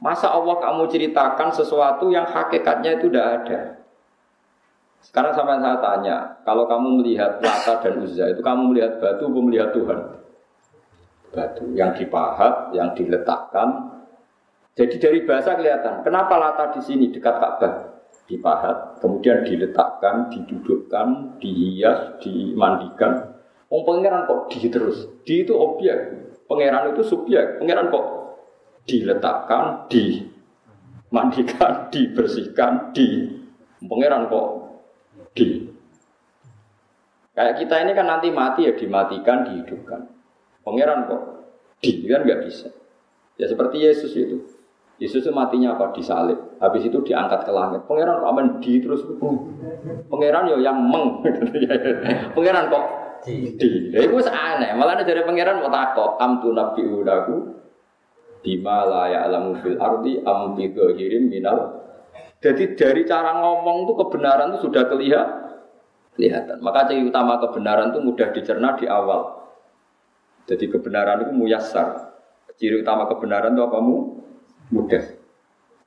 Masa 0.00 0.32
Allah 0.32 0.56
kamu 0.56 0.88
ceritakan 0.88 1.52
sesuatu 1.52 2.08
yang 2.08 2.24
hakikatnya 2.24 2.96
itu 2.96 3.12
tidak 3.12 3.44
ada? 3.44 3.60
Sekarang 5.04 5.36
sampai 5.36 5.60
saya 5.60 5.76
tanya, 5.76 6.16
kalau 6.44 6.64
kamu 6.64 7.04
melihat 7.04 7.36
Lata 7.44 7.84
dan 7.84 8.00
Uzza 8.00 8.24
itu 8.32 8.40
kamu 8.40 8.72
melihat 8.72 8.96
batu 8.96 9.28
atau 9.28 9.40
melihat 9.44 9.76
Tuhan? 9.76 9.98
Batu 11.36 11.64
yang 11.76 11.92
dipahat, 11.92 12.72
yang 12.72 12.96
diletakkan, 12.96 13.99
jadi 14.78 14.96
dari 15.02 15.26
bahasa 15.26 15.58
kelihatan, 15.58 16.06
kenapa 16.06 16.38
latar 16.38 16.70
di 16.70 16.80
sini 16.82 17.10
dekat 17.10 17.42
Ka'bah? 17.42 17.74
Dipahat, 18.30 19.02
kemudian 19.02 19.42
diletakkan, 19.42 20.30
didudukkan, 20.30 21.42
dihias, 21.42 22.22
dimandikan. 22.22 23.34
Oh 23.66 23.82
pangeran 23.82 24.30
kok 24.30 24.46
di 24.54 24.70
terus? 24.70 25.10
Di 25.26 25.42
itu 25.42 25.50
objek, 25.50 25.98
pangeran 26.46 26.94
itu 26.94 27.02
subjek. 27.02 27.58
Pangeran 27.58 27.90
kok 27.90 28.06
diletakkan, 28.86 29.90
dimandikan, 29.90 31.72
dibersihkan, 31.92 32.94
di 32.94 33.26
pangeran 33.82 34.30
kok 34.30 34.46
di. 35.34 35.66
Kayak 37.34 37.54
kita 37.58 37.74
ini 37.82 37.92
kan 37.98 38.06
nanti 38.06 38.30
mati 38.30 38.70
ya 38.70 38.78
dimatikan, 38.78 39.42
dihidupkan. 39.50 40.06
Pangeran 40.62 41.10
kok 41.10 41.22
di 41.82 42.06
kan 42.06 42.22
nggak 42.22 42.46
bisa. 42.46 42.70
Ya 43.34 43.50
seperti 43.50 43.82
Yesus 43.82 44.14
itu. 44.14 44.59
Yesus 45.00 45.24
itu 45.24 45.32
matinya 45.32 45.80
apa? 45.80 45.96
Disalib. 45.96 46.60
Habis 46.60 46.92
itu 46.92 47.00
diangkat 47.00 47.48
ke 47.48 47.52
langit. 47.56 47.88
Pangeran 47.88 48.20
kok 48.20 48.30
aman 48.36 48.46
di 48.60 48.84
terus. 48.84 49.00
Pangeran 50.12 50.44
yo 50.52 50.60
yang 50.60 50.76
meng. 50.76 51.24
pangeran 52.36 52.68
kok 52.68 52.84
di. 53.24 53.56
di. 53.56 53.96
Ya 53.96 54.04
itu 54.04 54.12
aneh. 54.28 54.76
Malah 54.76 55.00
ada 55.00 55.04
dari 55.08 55.24
pangeran 55.24 55.64
mau 55.64 55.72
takok. 55.72 56.20
Am 56.20 56.44
tu 56.44 56.52
nabi 56.52 56.84
udaku. 56.84 57.36
Bima 58.44 58.84
la 58.84 59.08
ya'lamu 59.08 59.56
fil 59.64 59.80
ardi 59.80 60.20
am 60.20 60.52
bi 60.52 60.68
minal. 61.24 61.80
Jadi 62.40 62.76
dari 62.76 63.04
cara 63.08 63.40
ngomong 63.40 63.88
tuh 63.88 63.96
kebenaran 64.04 64.52
itu 64.52 64.68
sudah 64.68 64.84
kelihatan. 64.84 65.64
kelihatan. 66.16 66.60
Maka 66.60 66.92
ciri 66.92 67.08
utama 67.08 67.40
kebenaran 67.40 67.96
itu 67.96 68.04
mudah 68.04 68.28
dicerna 68.36 68.76
di 68.76 68.84
awal. 68.84 69.48
Jadi 70.44 70.68
kebenaran 70.68 71.24
itu 71.24 71.32
muyasar. 71.32 72.16
Ciri 72.60 72.84
utama 72.84 73.08
kebenaran 73.08 73.56
itu 73.56 73.64
apa 73.64 73.80
mu? 73.80 74.20
Mudah. 74.72 75.04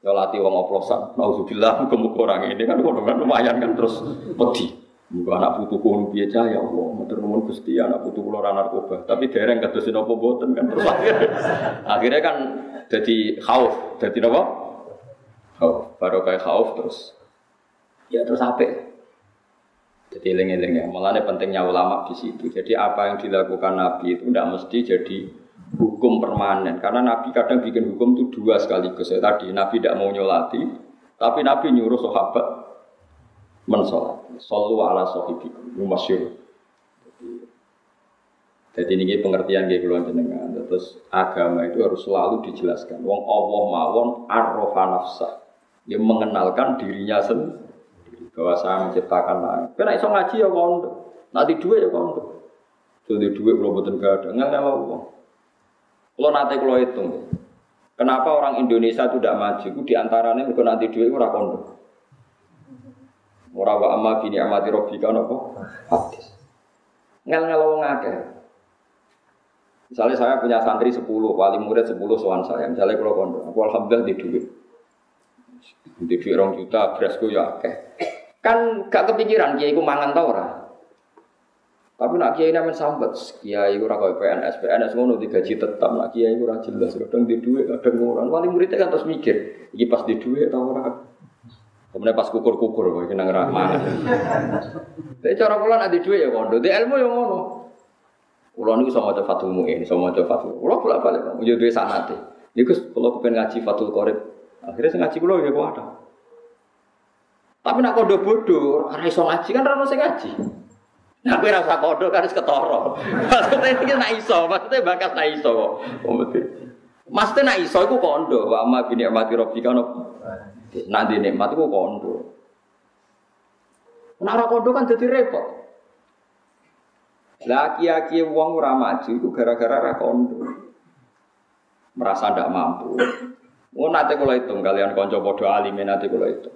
nyolati 0.00 0.40
wong 0.40 0.54
oplosan. 0.64 1.12
Nauzubillah 1.20 1.92
muga 1.92 2.24
orang 2.24 2.56
ini 2.56 2.64
kan 2.64 2.80
lumayan 2.80 3.60
kan 3.60 3.76
terus 3.76 4.00
wedi. 4.40 4.85
Muga 5.06 5.38
anak 5.38 5.52
putu 5.62 5.78
kulo 5.78 6.10
piye 6.10 6.26
ya 6.26 6.42
Allah, 6.42 6.86
matur 6.98 7.22
nuwun 7.22 7.46
Gusti 7.46 7.78
anak 7.78 8.02
putu 8.02 8.26
kulo 8.26 8.42
narkoba. 8.42 9.06
Tapi 9.06 9.30
dereng 9.30 9.62
kados 9.62 9.86
napa 9.94 10.12
boten 10.18 10.50
kan 10.50 10.66
terus 10.66 10.82
akhirnya, 11.86 12.18
kan 12.18 12.36
jadi 12.90 13.38
khauf, 13.38 14.02
jadi 14.02 14.18
napa? 14.26 14.42
Khauf, 15.62 15.94
baru 16.02 16.26
kayak 16.26 16.42
khauf 16.42 16.74
terus. 16.74 17.14
Ya 18.10 18.26
terus 18.26 18.42
apik. 18.42 18.98
Jadi 20.10 20.26
eling-eling 20.34 20.82
ya, 20.82 20.84
malah 20.90 21.14
pentingnya 21.22 21.62
ulama 21.62 22.10
di 22.10 22.14
situ. 22.18 22.50
Jadi 22.50 22.74
apa 22.74 23.10
yang 23.10 23.16
dilakukan 23.22 23.78
Nabi 23.78 24.18
itu 24.18 24.26
tidak 24.26 24.46
mesti 24.58 24.78
jadi 24.82 25.18
hukum 25.78 26.18
permanen. 26.18 26.82
Karena 26.82 27.02
Nabi 27.02 27.30
kadang 27.30 27.62
bikin 27.62 27.94
hukum 27.94 28.18
itu 28.18 28.42
dua 28.42 28.58
sekaligus. 28.58 29.10
Ya, 29.10 29.22
tadi 29.22 29.54
Nabi 29.54 29.78
tidak 29.78 29.98
mau 29.98 30.10
nyolati, 30.10 30.62
tapi 31.14 31.46
Nabi 31.46 31.74
nyuruh 31.74 32.00
sahabat 32.00 32.46
mensolat. 33.66 34.22
Sallu 34.40 34.80
ala 34.82 35.04
sahibikum. 35.10 35.76
Masyur. 35.86 36.34
Jadi 38.76 38.92
ini 38.92 39.18
pengertian 39.24 39.68
kayak 39.68 39.82
keluar 39.84 40.04
jenengan. 40.04 40.52
Terus 40.66 41.00
agama 41.08 41.64
itu 41.64 41.80
harus 41.80 42.04
selalu 42.04 42.44
dijelaskan. 42.50 43.00
Wong 43.00 43.22
Allah 43.24 43.62
mawon 43.72 44.08
arrofa 44.28 44.82
nafsah. 44.84 45.32
Yang 45.86 46.02
mengenalkan 46.02 46.82
dirinya 46.82 47.22
sendiri 47.22 47.66
bahwa 48.36 48.54
saya 48.60 48.76
menciptakan 48.84 49.36
langit. 49.40 49.68
Kena 49.80 49.96
iso 49.96 50.12
ngaji 50.12 50.34
ya 50.44 50.48
kondo, 50.52 51.14
nanti 51.32 51.56
dua 51.56 51.80
ya 51.80 51.88
kondo. 51.88 52.44
Jadi 53.08 53.32
dua 53.32 53.54
kalau 53.56 53.72
betul 53.80 53.96
gak 54.02 54.12
ada, 54.20 54.28
nggak 54.34 54.50
ada 54.50 54.60
uang. 54.76 55.04
Kalau 56.18 56.30
nanti 56.34 56.54
kalau 56.58 56.76
hitung, 56.76 57.08
kenapa 57.94 58.28
orang 58.28 58.60
Indonesia 58.60 59.06
tidak 59.08 59.34
maju? 59.38 59.66
Itu 59.70 59.80
di 59.86 59.94
antaranya 59.94 60.42
kalau 60.52 60.66
nanti 60.68 60.90
dua 60.92 61.04
itu 61.06 61.16
kondo. 61.16 61.75
Orang 63.56 63.80
wa 63.80 63.88
amma 63.96 64.12
bini 64.20 64.36
amati 64.36 64.68
robbika 64.68 65.08
nopo 65.08 65.56
hadis. 65.88 66.28
Ngel 67.24 67.48
ngel 67.48 67.62
wong 67.64 67.82
akeh. 67.82 68.16
Misalnya 69.86 70.16
saya 70.18 70.42
punya 70.42 70.58
santri 70.60 70.90
10, 70.90 71.06
wali 71.08 71.58
murid 71.62 71.86
10 71.86 71.96
soal 72.18 72.42
saya. 72.42 72.66
Misalnya 72.66 72.98
kalau 72.98 73.14
kondo, 73.14 73.38
aku 73.46 73.58
alhamdulillah 73.70 74.06
di 74.06 74.14
duit. 74.18 74.44
Di 76.02 76.14
duit 76.18 76.34
rong 76.34 76.58
juta, 76.58 76.98
berasku 76.98 77.30
ya 77.30 77.56
akeh. 77.56 77.96
Kan 78.42 78.90
gak 78.90 79.14
kepikiran 79.14 79.54
kiai 79.56 79.72
ku 79.72 79.82
mangan 79.86 80.10
tau 80.10 80.34
ora. 80.34 80.46
Tapi 81.96 82.14
nak 82.20 82.36
kiai 82.36 82.52
namen 82.52 82.76
sambat, 82.76 83.16
kiai 83.40 83.80
ora 83.80 83.96
kaya 83.96 84.20
PNS, 84.20 84.60
PNS 84.60 84.92
ngono 84.92 85.16
digaji 85.16 85.56
tetap, 85.56 85.90
nak 85.96 86.12
kiai 86.12 86.36
ora 86.36 86.60
jelas, 86.60 86.92
kadang 86.92 87.24
di 87.24 87.40
duit, 87.40 87.64
kadang 87.64 87.94
ngono. 87.96 88.28
Wali 88.28 88.52
muridnya 88.52 88.76
kan 88.76 88.92
terus 88.92 89.08
mikir, 89.08 89.70
iki 89.72 89.88
pas 89.88 90.04
di 90.04 90.20
duit 90.20 90.52
tau 90.52 90.76
ora. 90.76 90.92
Kemudian 91.94 92.12
pas 92.12 92.28
kukur-kukur, 92.28 93.08
kena 93.08 93.24
ngerak 93.24 93.48
mangan. 93.48 93.80
Tapi 95.22 95.32
cara 95.32 95.54
kula 95.56 95.80
nak 95.80 95.90
di 95.94 96.04
duit 96.04 96.24
ya 96.24 96.28
kondo, 96.28 96.60
di 96.60 96.68
ilmu 96.68 96.94
ya 97.00 97.08
ngono. 97.08 97.38
Kula 98.52 98.76
niku 98.76 98.92
sama 98.92 99.12
maca 99.12 99.24
Fathul 99.24 99.52
Muin, 99.52 99.80
sama 99.84 100.12
maca 100.12 100.20
Fathul. 100.28 100.60
Kula 100.60 100.76
bolak-balik, 100.76 101.40
yo 101.40 101.56
duwe 101.56 101.72
sanate. 101.72 102.16
Niku 102.52 102.76
kula 102.92 103.16
kepen 103.16 103.32
ngaji 103.36 103.58
Fathul 103.64 103.92
Qorib. 103.92 104.18
Akhirnya 104.60 104.92
sing 104.92 105.00
ngaji 105.00 105.16
kula 105.20 105.34
ya 105.40 105.50
kok 105.52 105.66
ada. 105.72 105.84
Tapi 107.64 107.78
nak 107.82 107.94
kodo 107.98 108.16
bodoh, 108.22 108.92
karena 108.92 109.06
iso 109.08 109.22
ngaji 109.24 109.50
kan 109.50 109.64
rano 109.64 109.84
sing 109.88 109.98
ngaji. 109.98 110.30
Nah, 111.26 111.42
kowe 111.42 111.50
rasa 111.50 111.74
kodo 111.82 112.06
kan 112.14 112.22
ketoro. 112.28 112.94
Maksudnya 113.02 113.72
ini 113.72 113.92
nak 113.98 114.12
iso, 114.14 114.46
maksudnya 114.46 114.86
bakat 114.86 115.16
nak 115.18 115.26
iso 115.32 115.50
kok. 115.50 115.72
Maksudnya 117.10 117.42
nak 117.42 117.58
iso 117.64 117.78
itu 117.82 117.96
kondo, 117.98 118.46
wa 118.46 118.62
amma 118.62 118.86
bini 118.86 119.02
amati 119.02 119.34
robbi 119.34 119.58
kan 119.64 119.80
nanti 120.84 121.16
nikmat 121.16 121.56
itu 121.56 121.64
kondo. 121.64 122.14
Nak 124.20 124.48
kondo 124.48 124.70
kan 124.76 124.84
jadi 124.84 125.06
repot. 125.08 125.46
Laki-laki 127.46 128.24
wong 128.24 128.56
ora 128.56 128.72
maju 128.76 129.10
itu 129.12 129.28
gara-gara 129.32 129.80
ra 129.80 129.92
kondo. 129.96 130.44
Merasa 131.96 132.36
ndak 132.36 132.52
mampu. 132.52 132.96
Oh 133.76 133.92
nanti 133.92 134.16
kalau 134.16 134.32
hitung 134.32 134.64
kalian 134.64 134.96
konco 134.96 135.20
bodoh 135.20 135.52
alimin 135.52 135.88
nanti 135.88 136.08
kalau 136.08 136.28
itu 136.28 136.48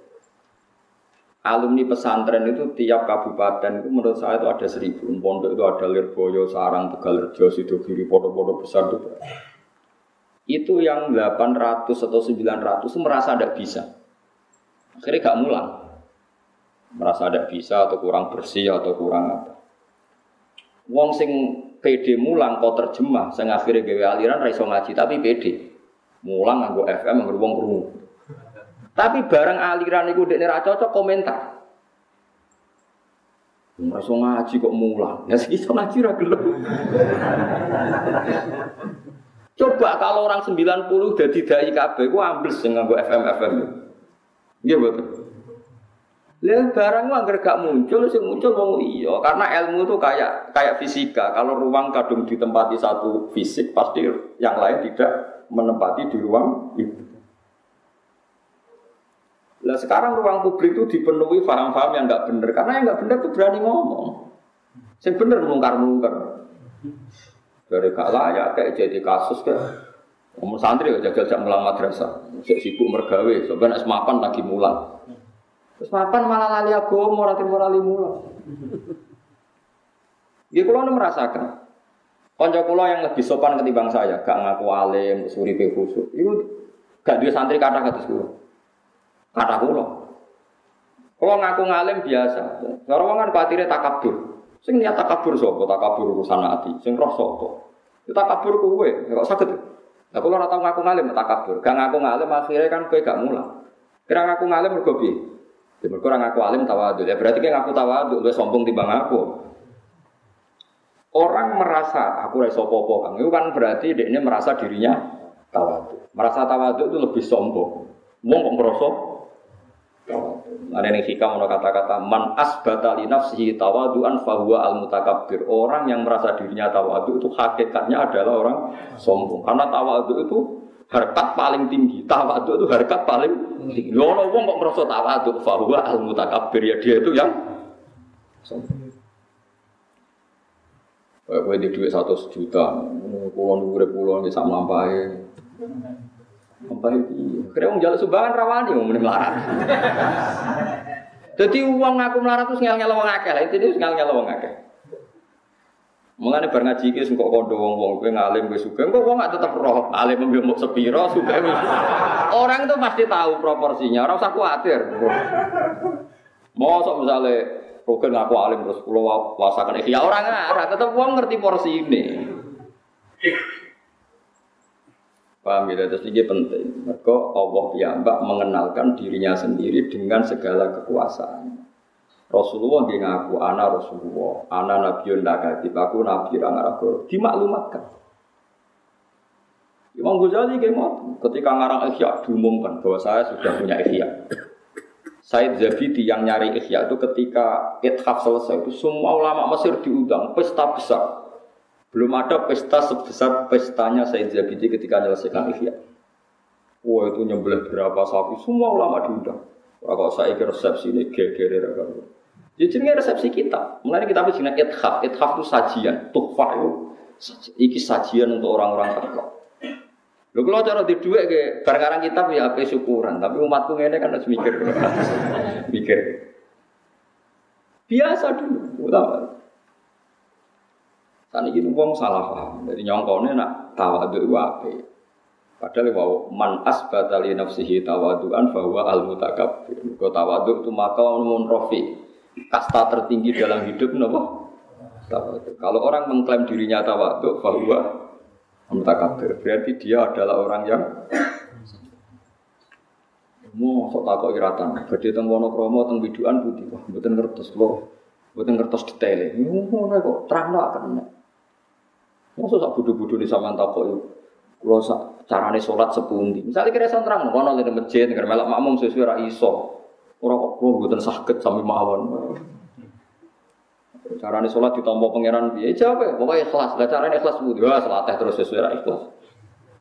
alumni 1.41 1.85
pesantren 1.89 2.45
itu 2.49 2.73
tiap 2.77 3.09
kabupaten 3.09 3.81
itu 3.81 3.89
menurut 3.89 4.17
saya 4.17 4.37
itu 4.37 4.47
ada 4.49 4.67
seribu 4.69 5.09
pondok 5.21 5.57
itu 5.57 5.63
ada 5.65 5.85
Lirboyo, 5.89 6.45
Sarang, 6.45 6.93
Tegal 6.93 7.29
Rejo, 7.29 7.49
Sidogiri, 7.49 8.05
pondok-pondok 8.05 8.57
besar 8.65 8.89
itu 8.93 9.09
itu 10.49 10.73
yang 10.81 11.13
800 11.13 11.93
atau 11.93 12.21
900 12.21 12.89
itu 12.89 12.97
merasa 13.01 13.37
tidak 13.37 13.53
bisa 13.57 14.00
akhirnya 14.97 15.23
gak 15.23 15.39
mulang 15.39 15.67
merasa 16.91 17.31
tidak 17.31 17.47
bisa 17.47 17.87
atau 17.87 17.97
kurang 18.03 18.27
bersih 18.33 18.67
atau 18.67 18.91
kurang 18.95 19.23
apa 19.31 19.53
wong 20.91 21.15
sing 21.15 21.29
PD 21.79 22.19
mulang 22.19 22.59
kau 22.59 22.75
terjemah 22.75 23.31
saya 23.31 23.55
akhirnya 23.55 23.87
gawe 23.87 24.19
aliran 24.19 24.43
raiso 24.43 24.67
ngaji 24.67 24.91
tapi 24.91 25.23
PD 25.23 25.71
mulang 26.27 26.61
nganggo 26.61 26.83
FM 26.85 27.15
nganggo 27.23 27.39
wong 27.39 27.53
krungu 27.57 28.01
tapi 28.91 29.23
barang 29.23 29.55
aliran 29.55 30.11
itu 30.11 30.27
dekne 30.27 30.45
ra 30.51 30.59
cocok 30.59 30.91
komentar. 30.91 31.63
Masuk 33.81 34.19
ngaji 34.19 34.61
kok 34.61 34.75
mulang. 34.75 35.25
Ya 35.31 35.39
segitu 35.39 35.71
ngaji 35.71 35.97
ra. 36.03 36.11
Coba 39.55 39.89
kalau 39.97 40.27
orang 40.27 40.43
90 40.43 41.17
jadi 41.17 41.39
dai 41.45 41.69
kabeh 41.71 42.05
ku 42.11 42.19
ambles 42.19 42.59
sing 42.59 42.75
nganggo 42.75 42.99
FM 42.99 43.21
FM. 43.25 43.53
Iya 44.61 44.77
betul. 44.77 45.31
Lah 46.41 46.73
barang 46.73 47.05
anggar 47.13 47.37
gak 47.37 47.61
muncul 47.61 48.09
sing 48.09 48.25
muncul 48.25 48.57
wong 48.57 48.81
iya 48.81 49.13
karena 49.21 49.45
ilmu 49.61 49.85
itu 49.85 49.95
kayak 50.01 50.49
kayak 50.57 50.81
fisika. 50.81 51.37
Kalau 51.37 51.53
ruang 51.53 51.93
kadung 51.93 52.25
ditempati 52.25 52.81
satu 52.81 53.29
fisik 53.29 53.77
pasti 53.77 54.09
yang 54.41 54.57
lain 54.57 54.81
tidak 54.81 55.45
menempati 55.53 56.09
di 56.09 56.17
ruang 56.17 56.73
itu. 56.81 56.97
Lah 59.61 59.77
sekarang 59.77 60.17
ruang 60.17 60.41
publik 60.41 60.73
itu 60.73 60.89
dipenuhi 60.89 61.45
paham-paham 61.45 61.93
yang 61.93 62.05
nggak 62.09 62.25
benar 62.25 62.49
karena 62.57 62.71
yang 62.81 62.83
nggak 62.89 62.99
benar 63.05 63.15
itu 63.21 63.29
berani 63.29 63.59
ngomong. 63.61 64.05
Yang 65.05 65.15
benar 65.21 65.39
mungkar-mungkar. 65.45 66.13
Dari 67.71 67.89
gak 67.95 68.11
layak 68.11 68.47
kayak 68.57 68.73
jadi 68.75 68.99
kasus 68.99 69.45
kayak 69.45 69.90
Ngomong 70.39 70.59
santri 70.61 70.95
ya 70.95 70.99
jaga-jaga 71.11 71.43
mulang 71.43 71.67
madrasah. 71.67 72.23
Sibuk 72.45 72.87
mergawe, 72.87 73.35
sebenarnya 73.43 73.83
semapan 73.83 74.23
lagi 74.23 74.39
mulang. 74.39 75.01
Terus 75.81 75.91
mapan 75.91 76.29
malah 76.29 76.61
lali 76.61 76.71
agama, 76.71 77.25
ora 77.25 77.33
timur 77.33 77.57
lali 77.57 77.81
mula. 77.81 78.21
Nggih 80.53 80.63
kula 80.69 80.93
merasakan. 80.93 81.57
Kanca 82.37 82.61
kula 82.65 82.83
yang 82.89 83.01
lebih 83.05 83.21
sopan 83.21 83.57
ketimbang 83.57 83.89
saya, 83.89 84.21
gak 84.25 84.33
ngaku 84.33 84.65
alim, 84.69 85.17
suripe 85.29 85.73
khusuk. 85.77 86.09
Iku 86.13 86.31
gak 87.05 87.21
duwe 87.21 87.29
santri 87.29 87.57
kata 87.57 87.81
kados 87.81 88.05
kula. 88.05 88.25
Kata 89.33 89.55
kula. 89.61 89.85
Kula 91.21 91.35
ngaku 91.37 91.61
ngalim 91.65 91.97
biasa. 92.01 92.43
Cara 92.85 93.01
wong 93.01 93.17
kan 93.17 93.29
batire 93.29 93.65
takabur. 93.69 94.41
Sing 94.61 94.77
niat 94.77 94.93
takabur 94.93 95.33
sapa? 95.33 95.65
Takabur 95.65 96.17
urusan 96.17 96.41
ati. 96.45 96.71
Sing 96.81 96.93
roh 96.93 97.13
sapa? 97.13 97.47
Ya 98.05 98.13
takabur 98.17 98.57
kowe, 98.57 98.89
kok 98.89 99.27
saged. 99.29 99.49
Lah 100.11 100.19
kula 100.19 100.43
ora 100.43 100.47
tau 100.51 100.59
ngaku 100.59 100.81
ngalim 100.83 101.05
takabur. 101.15 101.55
Gak 101.63 101.75
ngaku 101.75 101.97
ngalim 102.03 102.29
akhirnya 102.29 102.67
kan 102.67 102.81
kowe 102.91 102.99
gak 102.99 103.17
mulang. 103.23 103.49
Kira 104.03 104.27
ngaku 104.27 104.43
ngalim 104.51 104.71
mergo 104.75 104.93
piye? 104.99 105.15
Ya 105.81 105.89
orang 105.89 106.21
ngaku 106.29 106.39
alim 106.45 106.61
tawadul. 106.69 107.09
Ya 107.09 107.17
berarti 107.17 107.41
kan 107.41 107.51
ngaku 107.57 107.71
tawadul, 107.73 108.17
lebih 108.21 108.35
sombong 108.37 108.61
timbang 108.67 108.91
aku. 108.91 109.19
Orang 111.11 111.59
merasa 111.59 112.23
aku 112.23 112.39
raiso 112.39 112.63
popo 112.71 113.03
kang, 113.03 113.19
itu 113.19 113.27
kan 113.27 113.51
berarti 113.51 113.91
dia 113.91 114.07
ini 114.07 114.21
merasa 114.23 114.55
dirinya 114.55 114.95
tawadul. 115.51 116.07
Merasa 116.15 116.47
tawadul 116.47 116.87
itu 116.87 116.97
lebih 117.01 117.23
sombong. 117.25 117.71
Mau 118.21 118.37
kok 118.45 118.53
merasa 118.53 118.87
Ada 120.71 120.87
yang 120.87 121.03
hikam 121.03 121.35
mau 121.35 121.51
kata-kata 121.51 121.99
man 121.99 122.31
asbata 122.39 122.95
li 122.95 123.03
nafsihi 123.03 123.59
tawaduan 123.59 124.23
fahuwa 124.23 124.63
al 124.63 124.73
mutakabbir. 124.79 125.43
Orang 125.47 125.91
yang 125.91 126.07
merasa 126.07 126.39
dirinya 126.39 126.71
tawadu 126.71 127.19
itu 127.19 127.27
hakikatnya 127.35 128.07
adalah 128.07 128.33
orang 128.39 128.57
sombong. 128.95 129.43
Karena 129.43 129.67
tawadu 129.67 130.13
itu 130.23 130.37
harkat 130.91 131.27
paling 131.35 131.67
tinggi. 131.71 132.03
Tawaduk 132.07 132.55
itu 132.55 132.67
harkat 132.71 133.01
paling 133.03 133.31
tinggi. 133.59 133.91
Ono 133.95 134.31
wong 134.31 134.43
kok 134.47 134.59
merasa 134.59 134.83
tawaduk 134.87 135.35
bahwa 135.43 135.77
al 135.83 135.99
mutakabbir 136.03 136.61
ya 136.63 136.75
dia 136.79 136.95
itu 136.99 137.11
yang 137.15 137.31
Kayak 141.31 141.47
gue 141.47 141.55
di 141.63 141.69
duit 141.71 141.87
satu 141.87 142.11
juta, 142.27 142.83
puluhan 143.31 143.63
dua 143.63 143.87
puluhan 143.87 144.27
bisa 144.27 144.43
melampai. 144.43 145.23
Melampai 146.61 146.93
itu, 146.93 147.49
kira 147.57 147.65
orang 147.73 147.81
jalan 147.81 147.97
sumbangan 147.97 148.37
rawani 148.37 148.69
mau 148.77 148.85
menelar. 148.85 149.33
Jadi 151.41 151.57
uang 151.65 151.95
aku 151.97 152.17
melarat 152.21 152.45
terus 152.53 152.61
ngel 152.61 152.77
ngel 152.77 152.93
wong 152.93 153.09
akeh 153.09 153.31
lah, 153.33 153.41
itu 153.49 153.55
ngel 153.81 153.93
ngel 153.97 154.11
wong 154.13 154.27
akeh. 154.29 154.53
Mengenai 156.21 156.53
bar 156.53 156.61
ngaji 156.61 156.93
iki 156.93 157.17
kok 157.17 157.29
kondo 157.33 157.57
wong-wong 157.57 157.97
kowe 157.97 158.09
ngalim 158.13 158.45
kowe 158.45 158.59
sugih. 158.61 158.93
Kok 158.93 159.01
wong 159.01 159.17
gak 159.25 159.33
tetep 159.41 159.57
roh 159.57 159.89
alim 159.89 160.21
mbok 160.21 160.61
sepiro 160.61 161.09
sugih. 161.17 161.41
Orang 162.29 162.69
itu 162.69 162.75
pasti 162.77 163.03
tahu 163.09 163.41
proporsinya, 163.41 164.05
ora 164.05 164.21
usah 164.21 164.29
kuatir. 164.29 164.81
Mosok 166.53 167.01
misale 167.01 167.35
Rogen 167.81 168.13
ngaku 168.13 168.35
alim 168.37 168.59
terus 168.61 168.79
pulau 168.85 169.33
wasakan 169.41 169.81
ya 169.89 170.05
orang 170.05 170.23
ngarah, 170.23 170.65
tetep 170.69 170.93
wong 170.93 171.17
ngerti 171.17 171.35
porsi 171.41 171.81
ini. 171.81 172.01
Paham 175.41 175.73
ya, 175.73 175.89
terus 175.89 176.05
ini 176.05 176.21
penting. 176.21 176.85
Maka 176.85 177.15
Allah 177.33 177.63
piyambak 177.73 178.17
mengenalkan 178.21 178.93
dirinya 178.93 179.33
sendiri 179.33 179.89
dengan 179.89 180.21
segala 180.21 180.69
kekuasaan. 180.69 181.65
Rasulullah 182.31 182.87
nggih 182.87 182.99
ngaku 183.03 183.33
ana 183.43 183.65
Rasulullah, 183.75 184.47
ana 184.47 184.75
nabiyun 184.79 185.19
lakatib, 185.25 185.75
aku 185.75 185.99
nabi 186.05 186.39
ra 186.39 186.47
ngarang 186.47 187.03
dimaklumatkan. 187.11 187.83
Imam 189.99 190.15
Ghazali 190.23 190.55
nggih 190.55 190.71
ketika 191.19 191.51
ngarang 191.51 191.91
Ihya 191.91 192.23
diumumkan 192.23 192.79
bahwa 192.79 192.95
saya 192.95 193.27
sudah 193.27 193.59
punya 193.59 193.75
Ihya. 193.83 194.07
Said 195.19 195.59
Zabidi 195.59 196.07
yang 196.07 196.23
nyari 196.23 196.55
Ihya 196.55 196.87
itu 196.87 196.95
ketika 196.97 197.77
ithaf 197.83 198.23
selesai 198.23 198.63
itu 198.63 198.71
semua 198.71 199.19
ulama 199.19 199.51
Mesir 199.51 199.75
diundang 199.83 200.31
pesta 200.31 200.71
besar. 200.71 201.20
Belum 201.91 202.11
ada 202.15 202.47
pesta 202.47 202.79
sebesar 202.87 203.51
pestanya 203.51 204.07
Said 204.07 204.31
Zabidi 204.31 204.71
ketika 204.71 205.03
menyelesaikan 205.03 205.51
Ihya. 205.51 205.75
Wah 206.81 207.11
itu 207.11 207.21
nyembelih 207.27 207.67
berapa 207.67 208.01
sapi, 208.07 208.41
semua 208.41 208.73
ulama 208.73 209.05
diundang. 209.05 209.43
Kalau 209.81 210.09
saya 210.13 210.33
kira 210.39 210.55
resepsi 210.55 210.89
ini 210.89 211.11
gegere 211.11 211.61
Ya 212.59 212.65
jenenge 212.69 213.01
resepsi 213.01 213.33
kita. 213.33 213.81
Mulai 213.81 214.05
kita 214.05 214.21
harus 214.23 214.37
jenenge 214.37 214.61
ithaf. 214.61 215.01
Ithaf 215.01 215.37
itu 215.37 215.45
sajian, 215.45 216.13
tuhfah 216.13 216.49
itu. 216.57 216.69
Iki 217.57 217.79
sajian 217.81 218.29
untuk 218.33 218.55
orang-orang 218.57 218.97
takwa. 218.97 219.25
Lho 220.31 220.41
kalau 220.47 220.63
cara 220.63 220.81
di 220.87 220.95
dua 220.95 221.27
ke 221.27 221.59
barang 221.67 222.07
kitab 222.07 222.31
ya 222.31 222.55
apa 222.55 222.63
syukuran, 222.63 223.19
tapi 223.19 223.35
umatku 223.43 223.75
ini 223.75 223.99
kan 223.99 224.15
harus 224.15 224.25
mikir. 224.31 224.63
mikir. 225.75 225.99
Biasa 227.91 228.39
dulu, 228.39 228.87
utama. 228.87 229.30
Saat 231.31 231.47
ini 231.47 231.71
wong 231.71 231.95
salah 231.95 232.27
paham. 232.27 232.67
Jadi 232.67 232.83
nyongkone 232.83 233.31
nak 233.31 233.71
tawadu 233.79 234.19
apa? 234.35 234.67
Padahal 235.63 235.95
wow 235.95 236.11
man 236.27 236.65
asbata 236.67 237.23
li 237.23 237.31
nafsihi 237.31 237.87
tawaduan 237.87 238.51
bahwa 238.51 238.83
al 238.83 239.07
mutakabbir. 239.07 239.79
Kau 239.95 240.11
tawadu 240.11 240.59
itu 240.59 240.69
maka 240.75 240.99
mun 240.99 241.47
rofi 241.47 241.95
kasta 242.51 242.91
tertinggi 242.91 243.31
dalam 243.35 243.63
hidup 243.67 243.95
nopo 243.95 244.51
Kalau 245.59 245.79
orang 245.83 246.07
mengklaim 246.07 246.47
dirinya 246.47 246.79
tawaduk 246.87 247.43
bahwa 247.43 248.07
mutakabir, 248.71 249.43
berarti 249.43 249.75
dia 249.75 250.07
adalah 250.07 250.39
orang 250.39 250.63
yang 250.63 250.81
mau 253.59 253.91
sok 253.91 254.07
takok 254.07 254.31
iratan. 254.39 254.87
Badhe 254.87 255.11
teng 255.11 255.27
Wonokromo 255.27 255.83
teng 255.91 255.99
biduan 255.99 256.39
putih, 256.47 256.63
wah 256.71 256.79
mboten 256.87 257.19
ngertos 257.19 257.51
kula. 257.51 257.83
Mboten 258.31 258.55
ngertos 258.55 258.87
detaile. 258.87 259.35
Ngono 259.35 259.99
kok 259.99 260.17
terangno 260.31 260.59
akan 260.63 260.83
nek. 260.95 261.07
Mosok 262.41 262.57
sak 262.57 262.71
bodho-bodho 262.73 263.21
ni 263.21 263.29
sampean 263.29 263.53
takok. 263.53 264.01
Kula 264.57 264.81
sak 264.81 265.29
carane 265.29 265.61
salat 265.61 265.93
sepundi. 265.93 266.41
Misalnya 266.41 266.73
kira 266.73 266.89
terang 266.89 267.29
kono 267.29 267.53
ning 267.53 267.69
masjid, 267.69 268.09
nek 268.09 268.25
melok 268.25 268.49
makmum 268.49 268.81
sesuai 268.81 269.05
ra 269.05 269.15
iso. 269.21 269.77
Orang 270.21 270.37
kok 270.37 270.53
kulo 270.61 270.85
buatan 270.85 271.01
sakit 271.01 271.37
sampai 271.41 271.65
mawon. 271.65 272.01
Carane 274.21 274.45
sholat 274.45 274.77
ditompo 274.77 275.09
pangeran 275.09 275.55
piye? 275.55 275.73
Jawab 275.73 276.03
ya, 276.03 276.13
pokoknya 276.13 276.45
ikhlas. 276.45 276.71
Lah 276.77 276.87
carane 276.89 277.15
ikhlas 277.17 277.41
bu, 277.41 277.57
wah 277.63 277.81
selatih 277.81 278.15
terus 278.21 278.35
sesuai 278.37 278.83
ikhlas. 278.83 279.01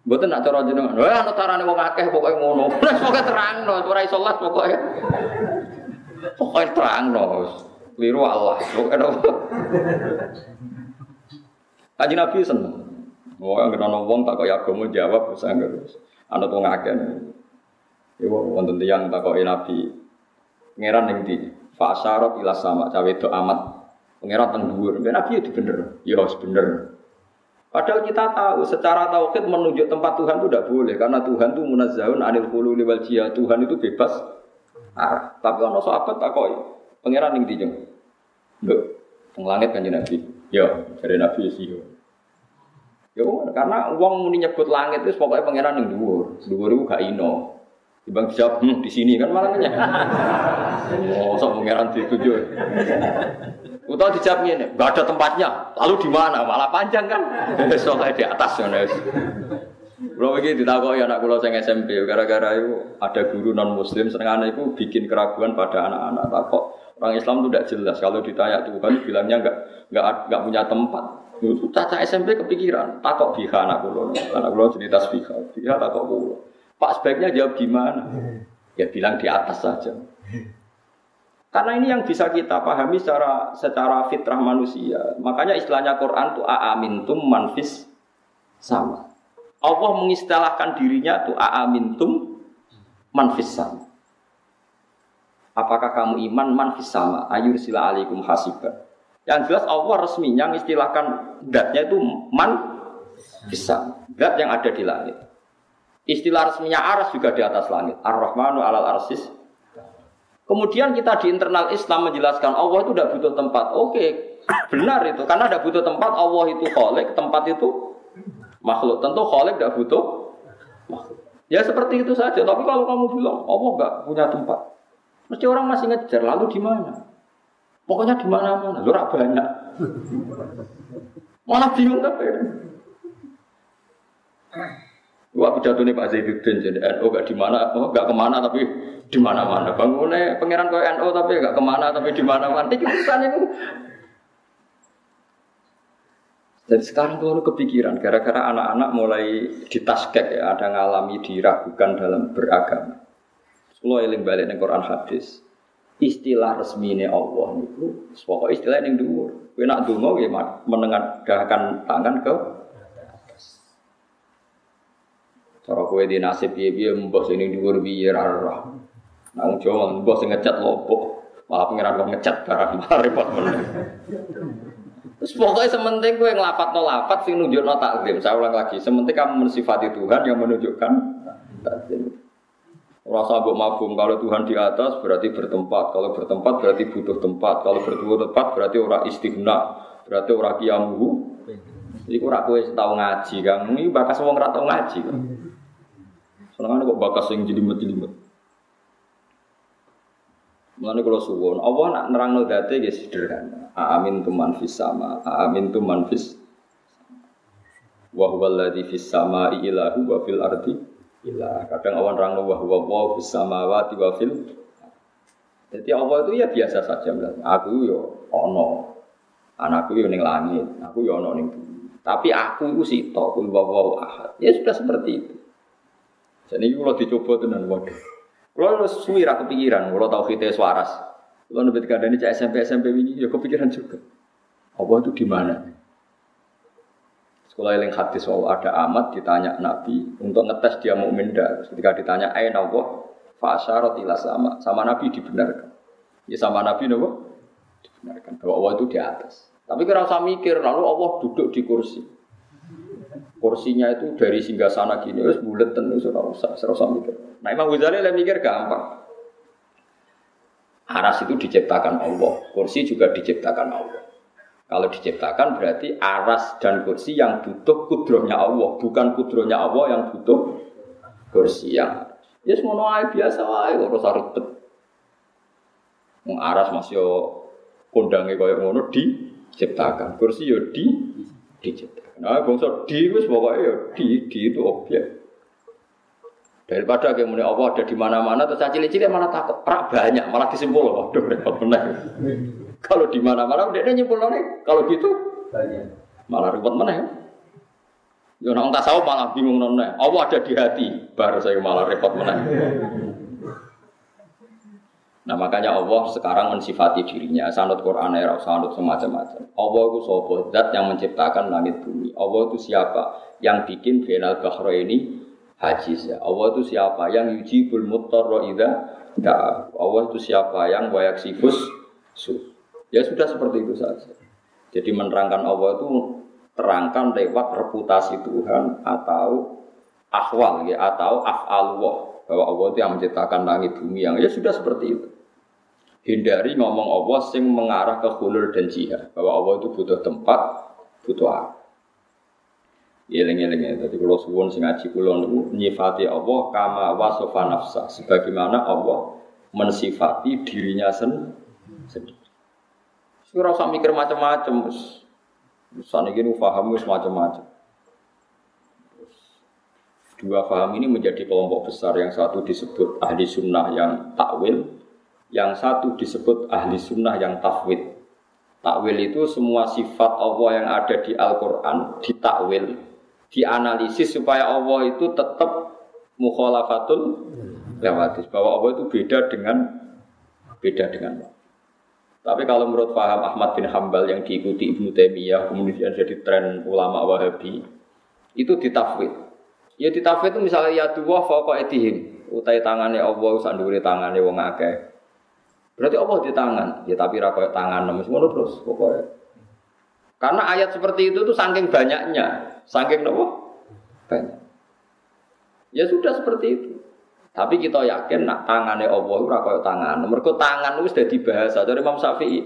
Buatan 0.00 0.32
nak 0.32 0.40
cara 0.40 0.64
jenengan. 0.64 0.96
Wah, 0.96 1.20
ana 1.20 1.32
carane 1.36 1.64
wong 1.66 1.76
akeh 1.76 2.08
pokoknya 2.08 2.40
ngono. 2.40 2.64
Wis 2.80 2.96
pokoke 3.04 3.20
terangno, 3.20 3.74
ora 3.84 4.00
iso 4.00 4.16
sholat 4.16 4.36
pokoknya. 4.40 4.78
Pokoknya 6.40 6.68
terangno. 6.72 7.24
Liru 8.00 8.20
Allah. 8.24 8.56
Pokoknya 8.64 9.08
Kaji 12.00 12.16
Nabi 12.16 12.40
seneng. 12.40 12.80
Wah, 13.36 13.68
nggak 13.68 13.76
ana 13.76 14.00
wong 14.08 14.24
tak 14.24 14.40
kaya 14.40 14.64
agama 14.64 14.88
jawab 14.88 15.36
wis 15.36 15.44
angger. 15.44 15.84
Ana 16.32 16.48
wong 16.48 16.64
akeh. 16.64 16.96
Ibu 18.24 18.56
wonten 18.56 18.80
tiyang 18.80 19.12
takoki 19.12 19.44
Nabi, 19.44 19.88
Pangeran 20.76 21.12
yang 21.12 21.20
di 21.28 21.36
Fasarot 21.76 22.36
ila 22.40 22.52
sama 22.52 22.92
cawe 22.92 23.08
itu 23.08 23.28
amat 23.28 23.58
Pangeran 24.20 24.48
teng 24.52 24.64
dhuwur. 24.72 25.00
Nabi 25.00 25.40
itu 25.40 25.52
ya 25.52 25.56
bener. 25.56 25.76
Ya 26.04 26.24
bener. 26.24 26.66
Padahal 27.70 28.00
kita 28.02 28.32
tahu 28.32 28.60
secara 28.66 29.12
tauhid 29.12 29.46
menunjuk 29.46 29.86
tempat 29.86 30.18
Tuhan 30.18 30.42
itu 30.42 30.46
tidak 30.50 30.66
boleh 30.66 30.94
karena 30.98 31.22
Tuhan 31.22 31.54
itu 31.54 31.62
munazzahun 31.62 32.20
anil 32.20 32.48
khululi 32.48 32.82
wal 32.84 33.00
jihad. 33.04 33.36
Tuhan 33.36 33.64
itu 33.64 33.76
bebas 33.76 34.12
arah. 34.96 35.36
Tapi 35.40 35.60
ono 35.64 35.80
sahabat 35.84 36.16
takoi 36.16 36.52
pangeran 37.04 37.36
ning 37.36 37.44
dijeng. 37.44 37.72
Lho, 38.64 38.76
teng 39.32 39.44
langit 39.44 39.72
kan 39.72 39.84
Nabi. 39.84 40.16
Ya, 40.50 40.66
dari 40.98 41.16
Nabi 41.16 41.46
sih. 41.54 41.89
Ya, 43.18 43.26
karena 43.50 43.90
uang 43.98 44.22
muni 44.22 44.38
nyebut 44.38 44.70
langit 44.70 45.02
itu 45.02 45.18
pokoknya 45.18 45.42
pangeran 45.42 45.74
ning 45.82 45.86
dhuwur. 45.90 46.38
Dhuwur 46.46 46.70
itu 46.70 46.82
gak 46.86 47.02
ino. 47.02 47.58
Ibang 48.06 48.30
dijawab, 48.30 48.62
hmm, 48.62 48.76
di 48.86 48.90
sini 48.90 49.18
kan 49.18 49.34
malah 49.34 49.50
nanya. 49.54 49.70
Oh, 50.90 51.38
sok 51.38 51.62
pangeran 51.62 51.94
dituju. 51.94 52.30
Utau 53.86 54.10
dijawab 54.14 54.46
ini, 54.46 54.66
gak 54.78 54.94
ada 54.94 55.02
tempatnya. 55.06 55.48
Lalu 55.74 55.94
di 56.06 56.08
mana? 56.10 56.46
Malah 56.46 56.70
panjang 56.70 57.10
kan? 57.10 57.22
Soalnya 57.82 58.14
di 58.14 58.22
atas 58.26 58.62
ya, 58.62 58.66
Kalau 60.00 60.36
begitu 60.36 60.64
ya 60.64 61.04
anak 61.04 61.20
kulo 61.20 61.40
sing 61.40 61.52
SMP 61.56 61.96
gara-gara 62.08 62.56
itu 62.56 62.96
ada 63.00 63.20
guru 63.32 63.56
non 63.56 63.76
muslim 63.76 64.08
senengane 64.08 64.52
itu 64.52 64.72
bikin 64.76 65.08
keraguan 65.08 65.52
pada 65.56 65.88
anak-anak 65.88 66.24
takok 66.28 66.64
orang 67.00 67.16
Islam 67.16 67.34
itu 67.40 67.48
tidak 67.48 67.64
jelas 67.72 67.96
kalau 68.00 68.20
ditanya 68.20 68.64
Tuhan 68.68 69.00
bilangnya 69.00 69.36
enggak 69.40 69.56
enggak 69.88 70.04
enggak 70.28 70.40
punya 70.44 70.62
tempat. 70.68 71.04
Itu 71.40 71.72
caca 71.72 71.96
SMP 72.04 72.36
kepikiran 72.36 73.00
takok 73.00 73.40
biha 73.40 73.64
anak 73.64 73.80
kulo 73.80 74.12
anak 74.12 74.50
kulo 74.52 74.64
cerita 74.76 75.00
biha 75.08 75.36
biha 75.56 75.74
takok 75.80 76.04
kulo. 76.04 76.34
Pak 76.76 77.00
sebaiknya 77.00 77.32
jawab 77.32 77.56
gimana? 77.56 78.02
Ya 78.76 78.88
bilang 78.88 79.16
di 79.16 79.28
atas 79.28 79.64
saja. 79.64 79.92
Karena 81.50 81.72
ini 81.80 81.90
yang 81.90 82.06
bisa 82.06 82.30
kita 82.30 82.62
pahami 82.62 83.00
secara 83.00 83.56
secara 83.58 84.06
fitrah 84.06 84.38
manusia. 84.38 85.18
Makanya 85.18 85.58
istilahnya 85.58 85.98
Quran 85.98 86.36
itu 86.36 86.42
aamintum 86.46 87.18
manfis 87.26 87.90
sama. 88.62 89.10
Allah 89.60 89.90
mengistilahkan 89.98 90.78
dirinya 90.78 91.26
tuh 91.26 91.34
aamintum 91.34 92.38
manfis 93.10 93.50
sama. 93.50 93.88
Apakah 95.56 95.90
kamu 95.92 96.22
iman 96.30 96.48
manfis 96.54 96.88
sama? 96.88 97.26
Ayur 97.28 97.58
sila 97.58 97.92
alaikum 97.92 98.22
hasiban. 98.22 98.89
Yang 99.30 99.40
jelas 99.46 99.64
Allah 99.70 99.96
resminya 100.02 100.50
mengistilahkan 100.50 101.04
datnya 101.46 101.86
itu 101.86 101.96
man 102.34 102.82
bisa. 103.46 104.02
Dat 104.10 104.34
yang 104.42 104.50
ada 104.50 104.74
di 104.74 104.82
langit. 104.82 105.14
Istilah 106.02 106.50
resminya 106.50 106.82
aras 106.82 107.14
juga 107.14 107.30
di 107.30 107.38
atas 107.38 107.70
langit. 107.70 107.94
Ar-Rahmanu 108.02 108.58
alal 108.58 108.98
arsis. 108.98 109.22
Kemudian 110.50 110.98
kita 110.98 111.22
di 111.22 111.30
internal 111.30 111.70
Islam 111.70 112.10
menjelaskan 112.10 112.58
Allah 112.58 112.82
itu 112.82 112.90
tidak 112.90 113.14
butuh 113.14 113.32
tempat. 113.38 113.70
Oke, 113.78 114.04
benar 114.66 115.06
itu. 115.06 115.22
Karena 115.22 115.46
tidak 115.46 115.62
butuh 115.62 115.82
tempat, 115.86 116.10
Allah 116.10 116.44
itu 116.50 116.66
kholek, 116.74 117.14
tempat 117.14 117.46
itu 117.54 117.94
makhluk. 118.58 118.98
Tentu 118.98 119.22
Khalik 119.30 119.62
tidak 119.62 119.78
butuh. 119.78 120.04
Ya 121.46 121.62
seperti 121.62 122.02
itu 122.02 122.18
saja. 122.18 122.42
Tapi 122.42 122.62
kalau 122.66 122.82
kamu 122.82 123.04
bilang 123.14 123.46
Allah 123.46 123.70
nggak 123.78 123.92
punya 124.10 124.24
tempat, 124.26 124.58
mesti 125.30 125.44
orang 125.46 125.70
masih 125.70 125.86
ngejar. 125.90 126.22
Lalu 126.22 126.44
di 126.50 126.58
mana? 126.58 127.09
Pokoknya 127.90 128.14
di 128.22 128.26
mana-mana. 128.30 128.86
Lu 128.86 128.94
banyak. 128.94 129.48
Malah 131.42 131.70
bingung 131.74 131.98
tapi. 131.98 132.22
Wah 135.30 135.50
pidato 135.58 135.82
ini 135.82 135.94
Pak 135.94 136.10
Zaiduddin 136.10 136.62
jadi 136.62 136.78
NU 136.98 137.06
gak 137.10 137.26
di 137.26 137.34
mana, 137.38 137.70
oh 137.74 137.90
gak 137.94 138.06
ke 138.06 138.14
mana 138.14 138.38
tapi 138.42 138.62
di 139.10 139.18
mana-mana. 139.18 139.74
Bangunnya 139.74 140.38
pangeran 140.38 140.70
kau 140.70 140.82
NU 140.82 141.06
tapi 141.10 141.32
gak 141.38 141.54
ke 141.54 141.62
mana 141.62 141.90
tapi 141.90 142.14
di 142.14 142.22
mana-mana. 142.22 142.66
Ini 142.70 143.26
itu 143.26 143.42
jadi 146.70 146.86
sekarang 146.86 147.18
tuh 147.18 147.42
kepikiran, 147.42 147.98
gara-gara 147.98 148.46
anak-anak 148.54 148.90
mulai 148.94 149.26
ditaskek 149.66 150.38
ya, 150.38 150.54
ada 150.54 150.70
ngalami 150.70 151.18
diragukan 151.18 151.98
dalam 151.98 152.30
beragama. 152.30 153.02
Kalau 153.82 153.98
eling 153.98 154.22
balik 154.22 154.46
nih 154.46 154.54
Quran 154.54 154.86
hadis, 154.86 155.42
istilah 156.00 156.58
resmi 156.58 156.96
ini 156.96 157.06
Allah 157.06 157.60
itu, 157.60 158.10
pokok 158.24 158.50
istilah 158.50 158.80
yang 158.80 158.96
dulu. 158.96 159.52
Kue 159.54 159.68
nak 159.68 159.84
dungo 159.84 160.16
ya 160.16 160.32
menengadahkan 160.64 161.84
tangan 161.84 162.14
ke. 162.24 162.34
Cara 165.68 165.82
kue 165.86 166.08
di 166.08 166.16
nasib 166.16 166.56
biye 166.56 166.72
biye 166.72 166.90
mbah 166.96 167.22
sini 167.28 167.52
dhuwur 167.52 167.84
biye 167.84 168.10
rara. 168.10 168.64
Nang 169.36 169.60
Jawa 169.60 170.00
mbah 170.00 170.18
ngecat 170.24 170.56
lopo, 170.58 171.22
malah 171.46 171.68
pengiran 171.68 172.00
kok 172.00 172.08
ngecat 172.16 172.36
barang 172.48 172.70
repot 173.04 173.26
bener. 173.36 173.56
Terus 175.20 175.36
pokoknya 175.36 175.68
sementing 175.68 176.16
gue 176.16 176.32
ngelapat 176.32 176.72
no 176.72 176.80
lapat 176.88 177.28
sing 177.28 177.36
nunjuk 177.36 177.60
no 177.60 177.76
taklim. 177.76 178.16
Saya 178.24 178.40
ulang 178.40 178.56
lagi, 178.56 178.80
sementing 178.80 179.12
kamu 179.12 179.44
mensifati 179.44 179.92
Tuhan 179.92 180.24
yang 180.24 180.40
menunjukkan. 180.40 180.92
Rasa 183.10 183.42
buk 183.42 183.58
mafhum 183.58 183.98
kalau 183.98 184.22
Tuhan 184.22 184.46
di 184.46 184.54
atas 184.54 185.02
berarti 185.02 185.34
bertempat, 185.34 185.90
kalau 185.90 186.14
bertempat 186.14 186.62
berarti 186.62 186.86
butuh 186.94 187.18
tempat, 187.18 187.66
kalau 187.66 187.82
butuh 187.82 188.30
tempat 188.30 188.46
berarti 188.54 188.78
orang 188.78 189.02
istighna, 189.10 189.58
berarti 190.06 190.30
orang 190.30 190.54
kiamu. 190.62 191.08
Jadi 192.06 192.16
kurang 192.22 192.46
gue 192.46 192.70
tahu 192.70 192.92
ngaji, 192.94 193.36
kang 193.42 193.60
ini 193.74 193.90
bakas 193.90 194.22
wong 194.22 194.38
ora 194.38 194.54
tau 194.54 194.62
ngaji. 194.62 195.02
Senengane 196.54 196.86
kok 196.86 197.00
bakas 197.02 197.26
yang 197.34 197.42
jelimet-jelimet. 197.50 198.12
Mulane 200.78 201.00
kalau 201.02 201.20
suwon, 201.20 201.58
Allah 201.58 201.86
nak 201.92 202.04
nerangno 202.14 202.46
date 202.46 202.78
nggih 202.78 202.94
sederhana. 202.94 203.74
Amin 203.74 204.22
tu 204.22 204.30
man 204.30 204.54
fis 204.54 204.70
sama, 204.70 205.18
amin 205.26 205.74
tu 205.74 205.82
man 205.82 206.06
fis 206.06 206.38
wa 208.10 208.26
huwa 208.26 208.50
alladzi 208.50 208.86
fis 208.90 209.06
samai 209.06 209.62
ilahu 209.62 210.02
wa 210.06 210.18
fil 210.26 210.42
ardi 210.42 210.74
ilah. 211.26 211.68
Kadang 211.68 212.00
awan 212.00 212.16
nerangno 212.16 212.44
wa 212.48 212.56
huwa 212.60 212.78
wa 212.84 213.14
fis 213.16 213.28
samawati 213.32 213.94
wa 213.96 214.10
fil 214.16 214.32
jadi 215.70 215.90
Allah 215.94 216.26
itu 216.26 216.32
ya 216.34 216.50
biasa 216.50 216.82
saja 216.82 217.14
bilang, 217.14 217.38
aku 217.46 217.86
yo 217.86 218.26
ono, 218.34 218.90
anakku 219.54 219.94
yo 219.94 220.10
ning 220.10 220.18
langit, 220.18 220.66
aku 220.82 221.06
yo 221.06 221.22
ono 221.22 221.30
ning 221.38 221.46
bumi. 221.46 221.94
Tapi 222.02 222.34
aku 222.34 222.74
itu 222.74 222.82
sito, 222.82 223.30
kul 223.30 223.54
wa 223.54 223.62
ahad. 224.02 224.34
Ya 224.42 224.50
sudah 224.50 224.74
seperti 224.74 225.10
itu. 225.22 225.34
Jadi 226.50 226.74
kalau 226.74 226.98
dicoba 226.98 227.32
tenan 227.38 227.70
waduh. 227.70 228.00
Kalau 228.50 228.82
suwi 228.90 229.22
ra 229.22 229.38
kepikiran, 229.38 229.94
kalau 229.94 230.10
tahu 230.10 230.34
kita 230.34 230.50
suaras. 230.50 230.90
Kalau 231.46 231.62
nabi 231.62 231.78
tiga 231.86 232.02
ini 232.02 232.18
SMP 232.18 232.66
SMP 232.66 232.90
ini, 232.90 233.14
ya 233.14 233.30
kepikiran 233.30 233.70
juga. 233.70 234.02
Allah 234.74 234.96
itu 235.06 235.10
di 235.22 235.26
mana? 235.26 235.54
Sekolah 237.50 237.82
yang 237.82 237.90
hadis 237.90 238.30
bahwa 238.30 238.46
ada 238.54 238.70
amat 238.86 239.10
ditanya 239.10 239.58
Nabi 239.58 240.06
untuk 240.22 240.46
ngetes 240.46 240.78
dia 240.86 240.94
mau 240.94 241.10
dah. 241.10 241.66
Ketika 241.66 241.90
ditanya 241.98 242.30
ayat 242.30 242.54
Allah, 242.54 243.10
fasyarot 243.42 243.98
ila 243.98 244.14
sama, 244.14 244.62
sama 244.62 244.86
Nabi 244.86 245.10
dibenarkan. 245.10 245.66
Ya 246.30 246.38
sama 246.38 246.62
Nabi 246.62 246.86
nopo 246.86 247.26
dibenarkan 247.82 248.38
bahwa 248.38 248.54
Allah 248.54 248.72
itu 248.78 248.84
di 248.86 248.98
atas. 249.02 249.50
Tapi 249.66 249.82
kira 249.82 250.06
usah 250.06 250.22
mikir, 250.22 250.62
lalu 250.62 250.82
Allah 250.82 251.10
duduk 251.26 251.50
di 251.50 251.66
kursi. 251.66 252.02
Kursinya 253.40 253.88
itu 253.98 254.14
dari 254.14 254.38
singgah 254.44 254.70
sana 254.70 255.00
gini, 255.00 255.24
wes 255.24 255.40
bulat 255.40 255.72
terus 255.72 256.06
ora 256.06 256.30
usah, 256.30 256.54
ora 256.54 256.72
usah 256.76 256.88
mikir. 256.92 257.14
Nah 257.40 257.50
Imam 257.50 257.72
Ghazali 257.72 257.98
lah 257.98 258.12
mikir 258.12 258.38
gampang. 258.38 259.00
Aras 260.90 261.22
itu 261.22 261.38
diciptakan 261.38 262.02
Allah, 262.02 262.32
kursi 262.52 262.82
juga 262.82 263.10
diciptakan 263.14 263.68
Allah. 263.70 264.09
Kalau 264.70 264.86
diciptakan 264.86 265.58
berarti 265.58 265.98
aras 265.98 266.54
dan 266.62 266.86
kursi 266.86 267.18
yang 267.18 267.42
butuh 267.42 267.90
kudrohnya 267.90 268.38
Allah, 268.38 268.78
bukan 268.78 269.18
kudrohnya 269.18 269.58
Allah 269.58 269.84
yang 269.90 270.02
butuh 270.14 270.62
kursi 271.34 271.74
yang 271.74 272.06
Ya 272.40 272.56
semono 272.56 272.88
ae 272.88 273.04
biasa 273.12 273.44
wae 273.44 273.76
ora 273.76 273.96
usah 274.00 274.16
ribet. 274.16 274.46
Wong 276.24 276.40
aras 276.40 276.72
masih 276.72 276.96
yo 276.96 277.06
kondange 277.92 278.40
koyo 278.40 278.56
ngono 278.56 278.88
diciptakan. 278.88 280.16
Kursi 280.16 280.48
yo 280.48 280.72
di 280.72 280.88
diciptakan. 281.60 282.24
Nah, 282.24 282.40
bangsa 282.44 282.88
di 282.88 283.12
wis 283.12 283.28
pokoknya 283.28 283.60
ya 283.60 283.74
di 283.92 284.06
di 284.32 284.38
itu 284.48 284.60
objek. 284.64 285.20
Daripada 286.64 287.12
kayak 287.12 287.26
mulai 287.26 287.42
Allah 287.42 287.74
ada 287.74 287.82
di 287.82 287.96
mana-mana, 287.98 288.46
terus 288.46 288.62
cilik-cilik 288.62 289.10
malah 289.10 289.26
takut, 289.26 289.58
rak 289.66 289.90
banyak, 289.90 290.22
malah 290.30 290.46
disimpul, 290.54 290.86
waduh 290.86 291.26
repot 291.26 291.58
benar. 291.58 291.82
Kalau 292.80 293.06
di 293.12 293.20
mana-mana 293.20 293.68
udah 293.68 293.92
nyimpul 293.92 294.18
nih, 294.18 294.64
kalau 294.64 294.88
gitu 294.88 295.08
malah 296.30 296.50
repot 296.54 296.74
mana 296.74 296.92
ya. 296.92 297.04
Ya 298.40 298.56
orang 298.56 298.72
tasawuf 298.72 299.04
malah 299.04 299.36
bingung 299.36 299.60
nona. 299.60 300.00
Allah 300.00 300.24
ada 300.24 300.40
di 300.40 300.56
hati, 300.56 301.12
baru 301.12 301.44
saya 301.44 301.60
malah 301.60 301.84
repot 301.84 302.16
mana. 302.16 302.40
Nah 305.28 305.36
makanya 305.36 305.76
Allah 305.76 306.08
sekarang 306.08 306.56
mensifati 306.56 307.04
dirinya. 307.04 307.52
Sanut 307.52 307.84
Quran 307.84 308.16
ya, 308.16 308.40
sanut 308.40 308.72
semacam-macam. 308.72 309.44
Allah 309.44 309.82
itu 309.92 309.98
sopo 310.08 310.48
zat 310.48 310.72
yang 310.72 310.88
menciptakan 310.88 311.52
langit 311.52 311.84
bumi. 311.84 312.16
Allah 312.16 312.48
itu 312.48 312.58
siapa 312.72 313.36
yang 313.44 313.68
bikin 313.68 314.08
final 314.08 314.40
bahro 314.40 314.72
ini 314.72 315.20
hajiz 315.60 316.08
ya. 316.08 316.16
Allah 316.24 316.56
itu 316.56 316.72
siapa 316.72 317.12
yang 317.12 317.36
yujibul 317.36 317.84
muttarra 317.84 318.48
idza. 318.48 318.70
Allah 319.76 320.00
itu 320.08 320.18
siapa 320.18 320.66
yang 320.72 320.88
wayak 320.88 321.20
sifus 321.20 321.60
su. 322.16 322.49
Ya 322.90 323.06
sudah 323.06 323.26
seperti 323.30 323.62
itu 323.62 323.74
saja. 323.78 324.10
Jadi 324.70 324.90
menerangkan 324.94 325.42
Allah 325.46 325.78
itu 325.78 325.88
terangkan 326.58 327.14
lewat 327.14 327.46
reputasi 327.54 328.22
Tuhan 328.26 328.82
atau 328.82 329.62
akhwal 330.10 330.66
ya 330.66 330.76
atau 330.94 331.22
af'alullah 331.22 331.96
bahwa 332.26 332.44
Allah 332.46 332.66
itu 332.74 332.78
yang 332.82 332.92
menciptakan 332.98 333.42
langit 333.46 333.78
bumi 333.78 334.06
yang 334.06 334.14
ya 334.18 334.30
sudah 334.30 334.50
seperti 334.54 334.86
itu. 334.94 335.06
Hindari 336.00 336.56
ngomong 336.58 336.86
Allah 336.86 337.18
sing 337.30 337.44
mengarah 337.46 338.02
ke 338.02 338.08
hulul 338.18 338.50
dan 338.50 338.66
jihad 338.70 339.12
bahwa 339.14 339.30
Allah 339.36 339.52
itu 339.62 339.68
butuh 339.74 340.00
tempat, 340.00 340.40
butuh 341.06 341.28
apa. 341.28 341.60
Eling-eling 343.10 343.60
ya. 343.66 343.74
Jadi 343.86 343.98
kalau 343.98 344.18
suwon 344.22 344.54
sing 344.54 344.62
ngaji 344.62 344.86
kula 344.94 345.26
nyifati 345.50 346.06
Allah 346.06 346.40
kama 346.54 346.94
wasofa 346.94 347.42
nafsa 347.50 347.82
sebagaimana 347.90 348.62
Allah 348.62 349.18
mensifati 349.50 350.46
dirinya 350.46 350.94
sendiri. 350.94 352.19
Ora 353.30 353.54
usah 353.54 353.70
mikir 353.70 353.94
macam-macam 353.94 354.66
wis. 354.66 355.06
Saniki 355.86 356.26
nu 356.26 356.34
paham 356.34 356.74
wis 356.74 356.82
macam-macam. 356.82 357.46
Dua 360.20 360.44
faham 360.44 360.76
ini 360.76 360.84
menjadi 360.84 361.24
kelompok 361.24 361.72
besar. 361.72 361.96
Yang 361.96 362.20
satu 362.20 362.44
disebut 362.44 363.00
ahli 363.00 363.24
sunnah 363.24 363.72
yang 363.72 364.12
takwil, 364.18 364.68
yang 365.32 365.56
satu 365.56 365.96
disebut 365.96 366.52
ahli 366.52 366.76
sunnah 366.76 367.16
yang 367.16 367.40
tafwid. 367.40 367.96
Takwil 368.60 369.00
itu 369.00 369.24
semua 369.24 369.64
sifat 369.64 370.12
Allah 370.20 370.50
yang 370.60 370.68
ada 370.68 370.94
di 371.00 371.16
Al-Quran 371.16 372.04
ditakwil, 372.04 372.76
dianalisis 373.32 374.12
supaya 374.12 374.44
Allah 374.44 374.92
itu 374.92 375.08
tetap 375.16 375.72
mukhalafatul 376.20 377.32
lewatis. 377.80 378.28
Bahwa 378.28 378.60
Allah 378.60 378.76
itu 378.76 378.84
beda 378.92 379.32
dengan 379.32 379.56
beda 380.60 380.84
dengan 380.92 381.24
Allah. 381.24 381.39
Tapi 382.20 382.44
kalau 382.44 382.68
menurut 382.68 382.92
paham 382.92 383.24
Ahmad 383.24 383.56
bin 383.56 383.64
Hambal 383.64 384.04
yang 384.04 384.20
diikuti 384.20 384.76
Ibnu 384.76 384.92
Taimiyah 384.92 385.48
kemudian 385.48 385.96
jadi 385.96 386.20
tren 386.20 386.68
ulama 386.68 387.00
Wahabi 387.08 387.64
itu 388.36 388.52
ditafwid. 388.60 389.08
Ya 389.80 389.88
ditafwid 389.88 390.36
itu 390.36 390.40
misalnya 390.44 390.72
ya 390.76 390.86
dua 390.92 391.24
fauqa 391.24 391.56
etihim, 391.64 392.28
utai 392.28 392.60
tangannya 392.60 393.00
Allah 393.00 393.32
sanduri 393.40 393.80
tangannya 393.80 394.20
wong 394.20 394.36
akeh. 394.36 394.92
Berarti 395.80 395.96
Allah 395.96 396.18
di 396.20 396.30
tangan, 396.36 396.68
ya 396.84 396.92
tapi 396.92 397.16
ra 397.16 397.32
koyo 397.32 397.56
tangan 397.56 397.88
nemes 397.88 398.04
ngono 398.04 398.28
terus 398.28 398.60
pokoknya. 398.68 399.16
Karena 400.20 400.44
ayat 400.52 400.76
seperti 400.76 401.08
itu 401.08 401.24
tuh 401.24 401.32
saking 401.32 401.72
banyaknya, 401.72 402.60
saking 402.68 403.00
nopo? 403.00 403.56
Banyak. 404.12 404.36
Ya 405.72 405.88
sudah 405.88 406.20
seperti 406.20 406.46
itu. 406.52 406.70
Tapi 407.40 407.56
kita 407.56 407.80
yakin 407.88 408.28
nak 408.28 408.44
tangannya 408.44 408.84
Allah 408.84 409.16
ora 409.16 409.40
kaya 409.40 409.64
tangan. 409.64 410.04
Mergo 410.04 410.36
tangan 410.36 410.76
itu 410.84 410.92
sudah 410.92 411.06
dibahas 411.08 411.56
dari 411.56 411.80
Imam 411.80 411.96
Syafi'i. 411.96 412.40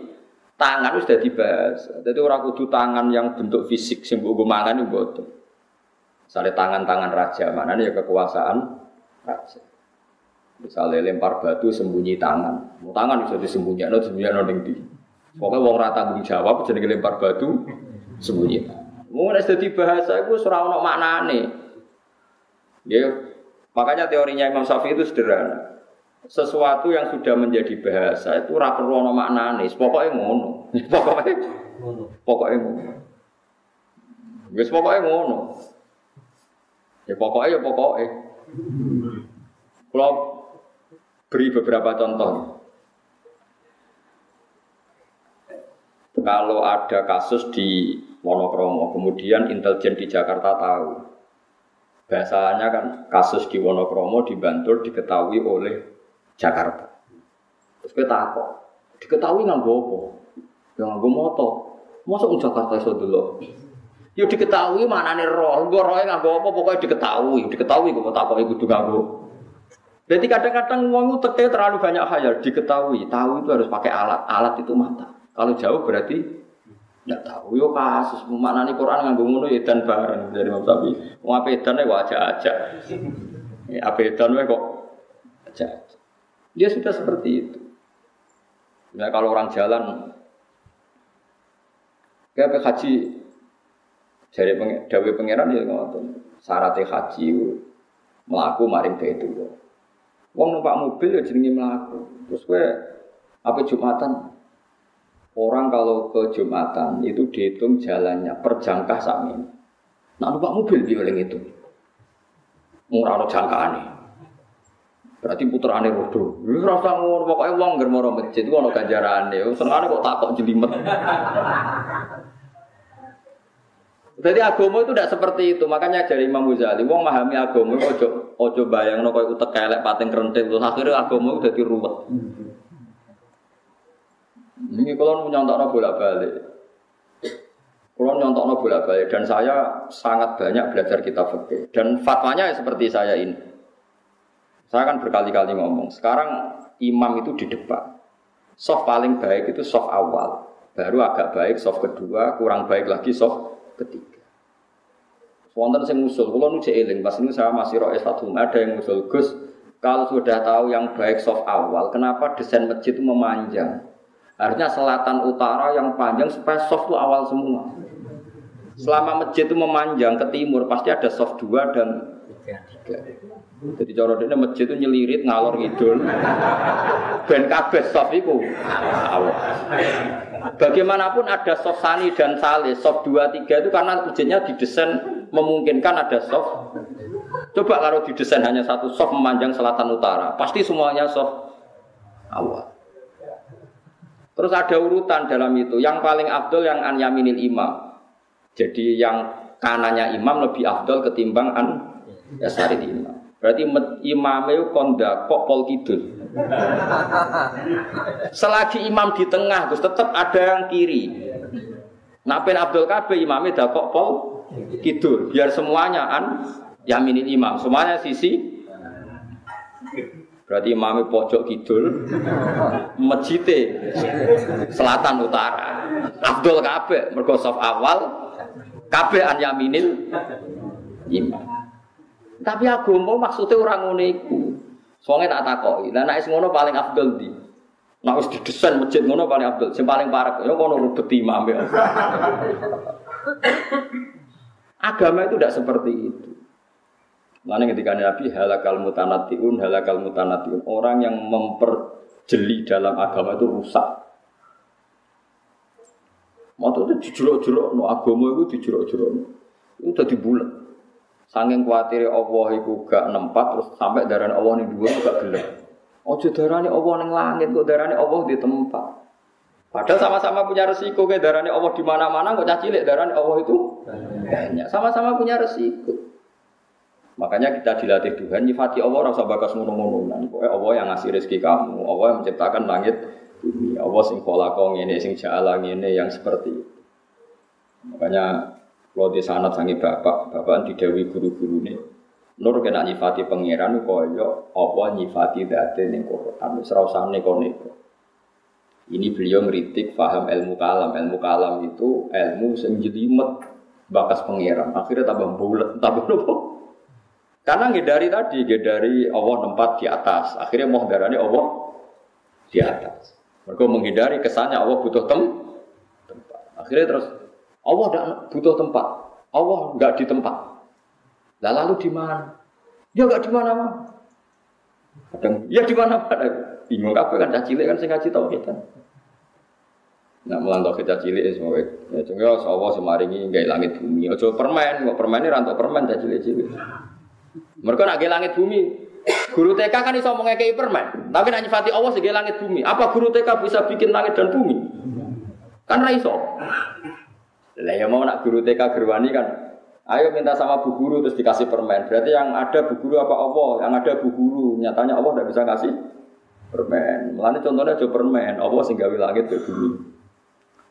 Tangan 0.55 0.95
itu 0.95 1.03
sudah 1.03 1.19
dibahas. 1.19 1.79
Jadi 2.07 2.19
orang 2.23 2.41
kudu 2.47 2.71
tangan 2.71 3.11
yang 3.11 3.35
bentuk 3.35 3.67
fisik 3.67 4.07
sing 4.07 4.23
mbok 4.23 4.47
mangan 4.47 4.79
itu 4.79 4.87
boten. 4.87 5.27
Misalnya 6.31 6.55
tangan-tangan 6.55 7.11
raja, 7.11 7.51
mana 7.51 7.75
ya 7.75 7.91
kekuasaan 7.91 8.57
raja. 9.27 9.61
Misalnya 10.63 11.03
lempar 11.03 11.43
batu 11.43 11.75
sembunyi 11.75 12.15
tangan, 12.15 12.79
tangan 12.95 13.27
bisa 13.27 13.37
disembunyikan, 13.43 13.91
no 13.91 13.99
disembunyikan 13.99 14.35
no 14.39 14.47
di. 14.63 14.75
Pokoknya 15.35 15.67
wong 15.67 15.77
rata 15.83 15.95
tanggung 16.07 16.23
jawab, 16.23 16.63
jadi 16.63 16.87
lempar 16.87 17.19
batu 17.19 17.67
sembunyi. 18.23 18.71
Mau 19.11 19.35
nek 19.35 19.43
dadi 19.43 19.67
bahasa 19.75 20.23
iku 20.23 20.39
ora 20.39 20.59
ono 20.71 20.79
maknane. 20.79 21.41
Ya, 22.87 23.34
Makanya 23.75 24.07
teorinya 24.07 24.47
Imam 24.47 24.63
Syafi'i 24.63 24.95
itu 24.95 25.03
sederhana. 25.03 25.83
Sesuatu 26.25 26.89
yang 26.89 27.13
sudah 27.13 27.37
menjadi 27.37 27.77
bahasa 27.85 28.41
itu 28.41 28.57
ora 28.57 28.73
perlu 28.73 29.03
ana 29.03 29.13
maknane, 29.13 29.69
pokoknya 29.77 30.17
ngono. 30.17 30.73
Pokoknya 30.95 31.33
ngono. 31.83 32.05
Pokoknya 32.25 32.57
ngono. 32.65 32.93
Wis 34.55 34.71
pokoknya 34.71 35.01
ngono. 35.05 35.39
Ya 37.05 37.15
pokoknya 37.19 37.53
ya 37.53 37.59
pokoknya. 37.61 38.09
Kalau 39.93 40.13
beri 41.29 41.47
beberapa 41.51 41.91
contoh. 41.99 42.33
Kalau 46.15 46.65
ada 46.65 47.05
kasus 47.05 47.53
di 47.53 48.01
Wonokromo, 48.25 48.97
kemudian 48.97 49.53
intelijen 49.53 49.99
di 49.99 50.09
Jakarta 50.09 50.57
tahu, 50.57 51.14
Bahasanya 52.05 52.67
kan 52.69 52.85
kasus 53.09 53.49
di 53.49 53.57
Wonokromo 53.57 54.29
di 54.29 54.37
Bantul 54.37 54.85
diketahui 54.85 55.41
oleh 55.41 55.75
Jakarta. 56.37 56.85
Terus 57.81 57.93
kita 57.97 58.17
apa? 58.33 58.45
Diketahui 59.01 59.49
nggak 59.49 59.65
apa? 59.65 59.99
Ya 60.77 60.85
nggak 60.85 61.09
moto. 61.09 61.49
Masuk 62.05 62.37
Jakarta 62.37 62.77
itu 62.77 62.93
dulu. 62.93 63.41
Ya 64.15 64.29
diketahui 64.29 64.85
mana 64.87 65.17
nih 65.19 65.27
roh, 65.27 65.67
gue 65.73 65.81
roh 65.81 65.97
nggak 65.97 66.23
apa, 66.23 66.49
pokoknya 66.53 66.79
diketahui, 66.85 67.51
diketahui 67.51 67.91
gue 67.91 68.13
tak 68.13 68.31
apa 68.31 68.39
ikut 68.45 68.59
juga 68.61 68.85
gue. 68.87 69.03
Jadi 70.05 70.29
kadang-kadang 70.29 70.93
uang 70.93 71.17
itu 71.17 71.29
terlalu 71.49 71.81
banyak 71.81 72.05
hal 72.05 72.37
diketahui, 72.45 73.09
tahu 73.09 73.33
itu 73.41 73.49
harus 73.49 73.69
pakai 73.73 73.89
alat, 73.89 74.29
alat 74.29 74.61
itu 74.61 74.77
mata. 74.77 75.09
Kalau 75.33 75.57
jauh 75.57 75.81
berarti 75.83 76.44
tidak 77.05 77.21
tahu 77.29 77.61
yo 77.61 77.69
kasus 77.77 78.25
mana 78.33 78.65
nih 78.65 78.81
Quran 78.81 79.05
nganggo 79.05 79.25
ngono 79.29 79.47
ya 79.53 79.61
bareng 79.61 80.33
dari 80.33 80.49
Imam 80.49 80.65
Syafi'i. 80.65 81.21
Wong 81.21 81.35
ape 81.37 81.61
edan 81.61 81.77
wae 81.85 82.01
aja 82.01 82.17
aja. 82.33 82.53
Ya 83.69 83.81
ape 83.85 84.09
edan 84.09 84.33
kok 84.49 84.63
aja. 85.53 85.85
Dia 86.57 86.69
sudah 86.73 86.97
seperti 86.97 87.31
itu. 87.45 87.61
Nah 88.97 89.13
kalau 89.13 89.37
orang 89.37 89.53
jalan 89.53 90.17
kayak 92.33 92.65
haji 92.65 93.21
dari 94.33 94.53
peng, 94.57 94.89
pangeran 94.89 95.53
ya 95.53 95.63
ngoten. 95.69 96.25
Syaratnya 96.41 96.89
haji 96.89 97.25
melaku 98.25 98.65
maring 98.65 98.97
itu. 98.97 99.53
Wong 100.33 100.49
numpak 100.57 100.81
mobil 100.81 101.21
ya 101.21 101.23
jenenge 101.23 101.53
melaku. 101.53 102.09
Terus 102.33 102.43
gue 102.49 102.65
apa 103.45 103.61
Jumatan 103.69 104.34
Orang 105.35 105.67
kalau 105.67 106.15
ke 106.15 106.31
Jumatan 106.31 107.03
itu 107.03 107.27
dihitung 107.27 107.83
jalannya 107.83 108.39
per 108.39 108.63
jangkah 108.63 109.03
sami. 109.03 109.35
Nah, 110.23 110.31
numpak 110.31 110.55
mobil 110.55 110.87
di 110.87 110.95
oleh 110.95 111.27
itu. 111.27 111.39
Murah 112.95 113.19
lo 113.19 113.27
jangkaan 113.27 113.95
Berarti 115.19 115.49
putrane 115.49 115.89
rodo. 115.89 116.39
Wis 116.45 116.61
rasa 116.61 117.01
ngono 117.01 117.25
pokoke 117.25 117.57
wong 117.57 117.81
ngger 117.81 117.89
maro 117.89 118.13
masjid 118.13 118.45
ono 118.45 118.69
ganjarane. 118.69 119.41
Senengane 119.57 119.89
kok 119.89 120.05
takok 120.05 120.37
jelimet. 120.37 120.69
Jadi 124.25 124.39
agama 124.39 124.85
itu 124.85 124.93
tidak 124.93 125.11
seperti 125.11 125.59
itu. 125.59 125.65
Makanya 125.65 126.07
dari 126.07 126.29
Imam 126.29 126.47
Ghazali, 126.53 126.87
wong 126.87 127.03
memahami 127.03 127.35
agama 127.41 127.75
ojo 127.81 128.37
ojo 128.37 128.63
bayang 128.69 129.01
no 129.01 129.11
kau 129.11 129.27
utek 129.27 129.51
kelek 129.51 129.83
pating 129.83 130.13
kerentil 130.13 130.45
terus 130.55 130.63
akhirnya 130.63 131.03
agama 131.09 131.41
udah 131.41 131.51
ruwet. 131.57 131.95
Ini 134.75 134.99
kalau 134.99 135.31
nyontok 135.31 135.71
bolak 135.71 135.95
balik. 136.03 136.35
Kalau 137.95 138.13
nyontok 138.19 138.59
bolak 138.59 138.83
balik 138.91 139.07
dan 139.07 139.23
saya 139.23 139.87
sangat 139.87 140.35
banyak 140.35 140.75
belajar 140.75 140.99
kitab 140.99 141.31
fikih 141.31 141.71
dan 141.71 142.03
fatwanya 142.03 142.51
seperti 142.51 142.91
saya 142.91 143.15
ini. 143.15 143.39
Saya 144.67 144.91
kan 144.91 144.99
berkali-kali 144.99 145.55
ngomong. 145.55 145.95
Sekarang 145.95 146.59
imam 146.83 147.23
itu 147.23 147.39
di 147.39 147.47
depan. 147.47 147.95
Soft 148.59 148.83
paling 148.83 149.23
baik 149.23 149.55
itu 149.55 149.63
soft 149.63 149.95
awal. 149.95 150.51
Baru 150.75 150.99
agak 151.07 151.31
baik 151.31 151.63
soft 151.63 151.79
kedua, 151.79 152.35
kurang 152.35 152.67
baik 152.67 152.91
lagi 152.91 153.15
soft 153.15 153.55
ketiga. 153.79 154.19
Wonten 155.55 155.87
sing 155.87 156.03
ngusul, 156.03 156.35
kalau 156.35 156.51
nu 156.51 156.59
eling, 156.59 156.99
pas 156.99 157.15
ini 157.23 157.31
saya 157.31 157.55
masih 157.55 157.79
roh 157.79 157.95
S1 157.95 158.27
ada 158.35 158.59
yang 158.59 158.75
ngusul 158.75 159.07
Gus, 159.07 159.39
kalau 159.79 160.11
sudah 160.11 160.43
tahu 160.43 160.75
yang 160.75 160.99
baik 160.99 161.23
soft 161.23 161.47
awal, 161.47 161.95
kenapa 161.95 162.35
desain 162.35 162.67
masjid 162.67 162.91
itu 162.91 162.99
memanjang? 162.99 163.94
Harusnya 164.35 164.67
selatan 164.67 165.31
utara 165.31 165.79
yang 165.79 165.95
panjang 165.95 166.27
supaya 166.27 166.59
soft 166.67 166.91
itu 166.91 166.95
awal 166.99 167.23
semua. 167.31 167.71
Selama 168.75 169.23
masjid 169.23 169.47
itu 169.47 169.55
memanjang 169.55 170.19
ke 170.19 170.27
timur 170.35 170.67
pasti 170.67 170.91
ada 170.91 171.07
soft 171.07 171.39
dua 171.39 171.71
dan 171.71 172.19
tiga. 172.43 172.99
Jadi 173.65 173.93
cara 173.95 174.19
ini 174.19 174.35
masjid 174.35 174.67
itu 174.67 174.75
nyelirit 174.75 175.23
ngalor 175.23 175.55
ngidul. 175.55 176.03
Ben 177.31 177.47
kabeh 177.47 177.83
soft 177.95 178.11
itu. 178.11 178.43
Bagaimanapun 180.59 181.31
ada 181.31 181.55
soft 181.63 181.79
sani 181.79 182.11
dan 182.19 182.35
sale, 182.43 182.75
soft 182.75 183.07
dua 183.07 183.31
tiga 183.31 183.63
itu 183.63 183.71
karena 183.71 184.03
masjidnya 184.03 184.43
didesain 184.43 184.99
memungkinkan 185.31 185.95
ada 185.95 186.19
soft. 186.27 186.75
Coba 187.55 187.79
kalau 187.79 188.03
didesain 188.03 188.43
hanya 188.43 188.67
satu 188.67 188.91
soft 188.91 189.15
memanjang 189.15 189.55
selatan 189.55 189.95
utara, 189.95 190.35
pasti 190.35 190.67
semuanya 190.67 191.07
soft 191.07 191.55
awal. 192.35 192.74
Terus 194.35 194.51
ada 194.51 194.77
urutan 194.83 195.31
dalam 195.31 195.55
itu. 195.55 195.79
Yang 195.79 196.03
paling 196.03 196.27
afdol 196.27 196.67
yang 196.67 196.83
an 196.83 196.99
yaminil 196.99 197.39
imam. 197.39 197.95
Jadi 198.55 198.99
yang 198.99 199.31
kanannya 199.63 200.19
imam 200.19 200.51
lebih 200.51 200.67
afdol 200.67 201.07
ketimbang 201.07 201.55
an 201.55 201.67
yasari 202.43 202.83
imam. 202.83 203.15
Berarti 203.39 203.63
imam 204.09 204.43
itu 204.51 204.65
konda 204.73 205.29
kok 205.31 205.43
pol 205.47 205.69
kidul. 205.69 206.01
Selagi 208.41 208.89
imam 208.89 209.15
di 209.15 209.29
tengah, 209.29 209.71
terus 209.71 209.85
tetap 209.85 210.11
ada 210.17 210.41
yang 210.41 210.63
kiri. 210.73 211.13
Nah, 212.25 212.41
pen 212.41 212.57
Abdul 212.57 212.89
Kabeh 212.89 213.21
imamnya 213.21 213.53
dah 213.53 213.69
kok 213.69 213.93
pol 213.93 214.11
kidul. 214.81 215.29
Biar 215.29 215.53
semuanya 215.53 216.09
an 216.09 216.25
yaminil 216.89 217.29
imam. 217.29 217.61
Semuanya 217.61 218.01
sisi 218.01 218.65
Berarti 220.45 220.77
imami 220.77 221.09
pojok 221.09 221.49
kidul, 221.49 222.05
masjid 223.01 223.41
selatan 224.69 225.25
utara. 225.25 225.89
Abdul 226.21 226.61
Kabe, 226.61 227.17
mergo 227.17 227.41
awal, 227.41 227.99
Kabe 228.93 229.25
an 229.25 229.41
yaminil 229.41 230.13
imam. 231.09 231.45
Tapi 232.45 232.65
agama 232.69 233.17
maksudnya 233.17 233.57
orang 233.57 233.81
ngono 233.89 234.05
iku. 234.05 234.41
Soalnya 235.01 235.41
tak 235.41 235.45
takoki. 235.49 235.89
Lah 235.97 236.05
nek 236.05 236.29
ngono 236.29 236.53
paling 236.53 236.77
abdul 236.77 237.17
di. 237.17 237.29
Nek 238.05 238.17
wis 238.21 238.29
didesain 238.29 238.77
masjid 238.77 239.01
ngono 239.01 239.25
paling 239.25 239.49
abdul. 239.49 239.73
Sing 239.73 239.89
paling 239.89 240.13
parek 240.13 240.45
ya 240.45 240.53
ngono 240.53 240.77
rubet 240.77 241.09
imam. 241.09 241.49
Agama 244.85 245.25
itu 245.25 245.41
tidak 245.41 245.57
seperti 245.57 245.93
itu. 246.13 246.34
Lalu 247.45 247.77
ketika 247.77 247.93
Nabi 247.93 248.33
halakal 248.33 248.81
mutanatiun, 248.81 249.61
halakal 249.61 250.01
mutanatiun. 250.01 250.65
Orang 250.65 251.05
yang 251.05 251.29
memperjeli 251.29 252.65
dalam 252.65 252.97
agama 252.97 253.37
itu 253.37 253.45
rusak. 253.45 253.89
Mata 256.57 256.81
itu 256.89 256.95
dijuruk-juruk, 257.11 257.77
no 257.77 257.85
agama 257.91 258.33
itu 258.33 258.57
dijuruk-juruk. 258.57 259.11
Itu 259.83 259.93
udah 259.93 260.07
dibulat. 260.09 260.49
Sangking 261.29 261.67
khawatir 261.67 262.09
Allah 262.09 262.47
itu 262.57 262.87
gak 262.89 263.11
nempat, 263.11 263.47
terus 263.57 263.69
sampai 263.77 264.07
darah 264.07 264.33
Allah 264.33 264.63
ini 264.63 264.71
dua 264.71 264.89
gak 265.03 265.17
gelap. 265.25 265.47
Ojo 266.05 266.29
darahnya 266.31 266.71
Allah 266.71 266.95
yang 267.01 267.13
langit, 267.13 267.49
kok 267.53 267.67
darahnya 267.67 267.97
Allah 267.97 268.21
di 268.29 268.37
tempat. 268.37 268.89
Padahal 269.75 269.99
sama-sama 269.99 270.47
punya 270.47 270.65
resiko, 270.71 271.05
kayak 271.11 271.21
darahnya 271.27 271.51
Allah 271.51 271.75
di 271.75 271.83
mana-mana, 271.83 272.39
kok 272.39 272.47
cacilik 272.47 272.87
darahnya 272.87 273.19
Allah 273.19 273.37
itu 273.43 273.57
banyak. 274.31 274.67
Sama-sama 274.71 275.19
punya 275.19 275.37
resiko. 275.43 276.14
Makanya 277.15 277.55
kita 277.63 277.79
dilatih 277.79 278.19
Tuhan, 278.19 278.43
nyifati 278.43 278.83
Allah 278.83 279.15
rasa 279.15 279.23
bakas 279.23 279.55
ngono-ngono. 279.55 280.11
Pokoknya 280.29 280.51
Allah 280.51 280.73
yang 280.75 280.87
ngasih 280.91 281.15
rezeki 281.15 281.39
kamu, 281.39 281.87
Allah 281.87 282.07
yang 282.11 282.19
menciptakan 282.27 282.63
langit 282.67 282.97
bumi, 283.39 283.79
Allah 283.79 284.03
sing 284.03 284.19
kholaqo 284.27 284.75
ini, 284.75 284.99
sing 284.99 285.15
ja'ala 285.15 285.63
ini 285.63 285.95
yang 285.95 286.11
seperti. 286.11 286.51
Makanya 287.87 288.57
kalau 288.91 289.15
di 289.15 289.23
sana 289.23 289.55
sangi 289.55 289.79
bapak, 289.79 290.35
bapak 290.35 290.67
didawi 290.67 291.07
guru-guru 291.07 291.63
ini, 291.63 291.75
Nur 292.35 292.59
kena 292.67 292.83
nyifati 292.83 293.31
pangeran 293.31 293.87
koyo 293.87 294.51
apa 294.51 294.99
nyifati 294.99 295.47
date 295.47 295.87
ning 295.87 296.03
Quran 296.03 296.59
wis 296.59 296.75
ora 296.75 296.83
usah. 296.83 297.07
Ini 298.85 299.07
beliau 299.17 299.47
ngeritik 299.47 299.95
faham 299.95 300.27
ilmu 300.27 300.59
kalam. 300.59 300.93
Ilmu 300.99 301.17
kalam 301.23 301.63
itu 301.63 302.11
ilmu 302.11 302.59
sing 302.59 302.83
jelimet 302.83 303.39
bakas 303.87 304.27
pangeran. 304.27 304.75
Akhirnya 304.75 305.07
tambah 305.07 305.39
bulat, 305.39 305.79
tambah 305.79 306.11
nopo? 306.11 306.35
Karena 307.45 307.69
ngedari 307.69 308.09
tadi, 308.09 308.41
ngedari 308.41 309.13
Allah 309.13 309.37
tempat 309.45 309.71
di 309.77 309.85
atas. 309.85 310.27
Akhirnya 310.41 310.65
mau 310.65 310.89
darani 310.89 311.21
Allah 311.21 311.45
di 312.49 312.59
atas. 312.65 313.13
Mereka 313.45 313.65
menghindari 313.69 314.17
kesannya 314.25 314.57
Allah 314.57 314.81
butuh 314.81 315.05
tem 315.05 315.45
tempat. 316.09 316.41
Akhirnya 316.57 316.85
terus 316.89 317.07
Allah 317.61 317.87
tidak 317.93 318.05
butuh 318.33 318.55
tempat. 318.57 318.87
Allah 319.37 319.59
nggak 319.77 319.93
di 320.01 320.05
tempat. 320.09 320.37
Lah 321.45 321.53
lalu 321.53 321.75
di 321.85 321.91
mana? 321.93 322.33
Ya 322.97 323.05
nggak 323.05 323.29
di 323.29 323.31
mana-mana. 323.31 323.93
Kadang 325.13 325.45
ya 325.53 325.69
di 325.69 325.75
mana-mana. 325.77 326.65
Bingung 326.65 326.97
apa 326.97 327.13
kan 327.21 327.45
cilik 327.45 327.69
kan 327.69 327.77
sing 327.77 327.93
ngaji 327.93 328.09
tau 328.09 328.33
kita. 328.33 328.57
Nah, 330.25 330.41
melantau 330.41 330.73
kita 330.73 330.97
cilik 331.05 331.37
semua. 331.37 331.61
Ya, 331.93 332.01
cuma 332.09 332.41
Allah 332.41 332.71
semaringi 332.73 333.29
nggak 333.29 333.45
langit 333.45 333.77
bumi. 333.77 334.09
Ojo 334.09 334.33
permen, 334.33 334.89
kok 334.89 334.97
permen 334.97 335.21
ini 335.21 335.29
rantok 335.29 335.61
permen 335.61 335.85
cah 335.85 336.01
cilik-cilik. 336.01 336.49
Mereka 337.63 337.83
nak 337.83 337.99
langit 337.99 338.33
bumi. 338.39 338.61
Guru 339.37 339.53
TK 339.53 339.75
kan 339.75 339.93
bisa 339.93 340.17
mengekei 340.17 340.57
permen, 340.57 341.13
tapi 341.13 341.29
nak 341.29 341.45
nyifati 341.45 341.69
Allah 341.69 341.93
sebagai 341.93 342.17
langit 342.17 342.41
bumi. 342.41 342.65
Apa 342.65 342.89
guru 342.89 343.13
TK 343.13 343.29
bisa 343.45 343.69
bikin 343.69 343.93
langit 343.93 344.17
dan 344.17 344.33
bumi? 344.33 344.57
Kan 345.69 345.85
raiso. 345.85 346.15
Lah 347.61 347.75
ya 347.77 347.85
mau 347.85 348.01
nak 348.01 348.25
guru 348.25 348.41
TK 348.41 348.61
gerwani 348.73 349.13
kan. 349.13 349.27
Ayo 349.85 350.09
minta 350.17 350.33
sama 350.33 350.65
bu 350.65 350.81
guru 350.81 351.05
terus 351.05 351.13
dikasih 351.21 351.53
permen. 351.53 351.85
Berarti 351.85 352.17
yang 352.17 352.33
ada 352.33 352.65
bu 352.65 352.81
guru 352.81 352.97
apa 352.97 353.13
Allah? 353.13 353.51
Yang 353.69 353.73
ada 353.85 353.93
bu 354.01 354.09
guru. 354.17 354.47
Nyatanya 354.65 354.97
Allah 354.97 355.11
tidak 355.13 355.27
bisa 355.29 355.43
kasih 355.45 355.73
permen. 356.49 356.99
Melani 357.21 357.39
contohnya 357.45 357.77
aja 357.77 357.87
permen. 357.93 358.35
Allah 358.41 358.63
sing 358.65 358.81
gawe 358.81 358.97
langit 358.97 359.29
ke 359.29 359.37
bumi. 359.45 359.69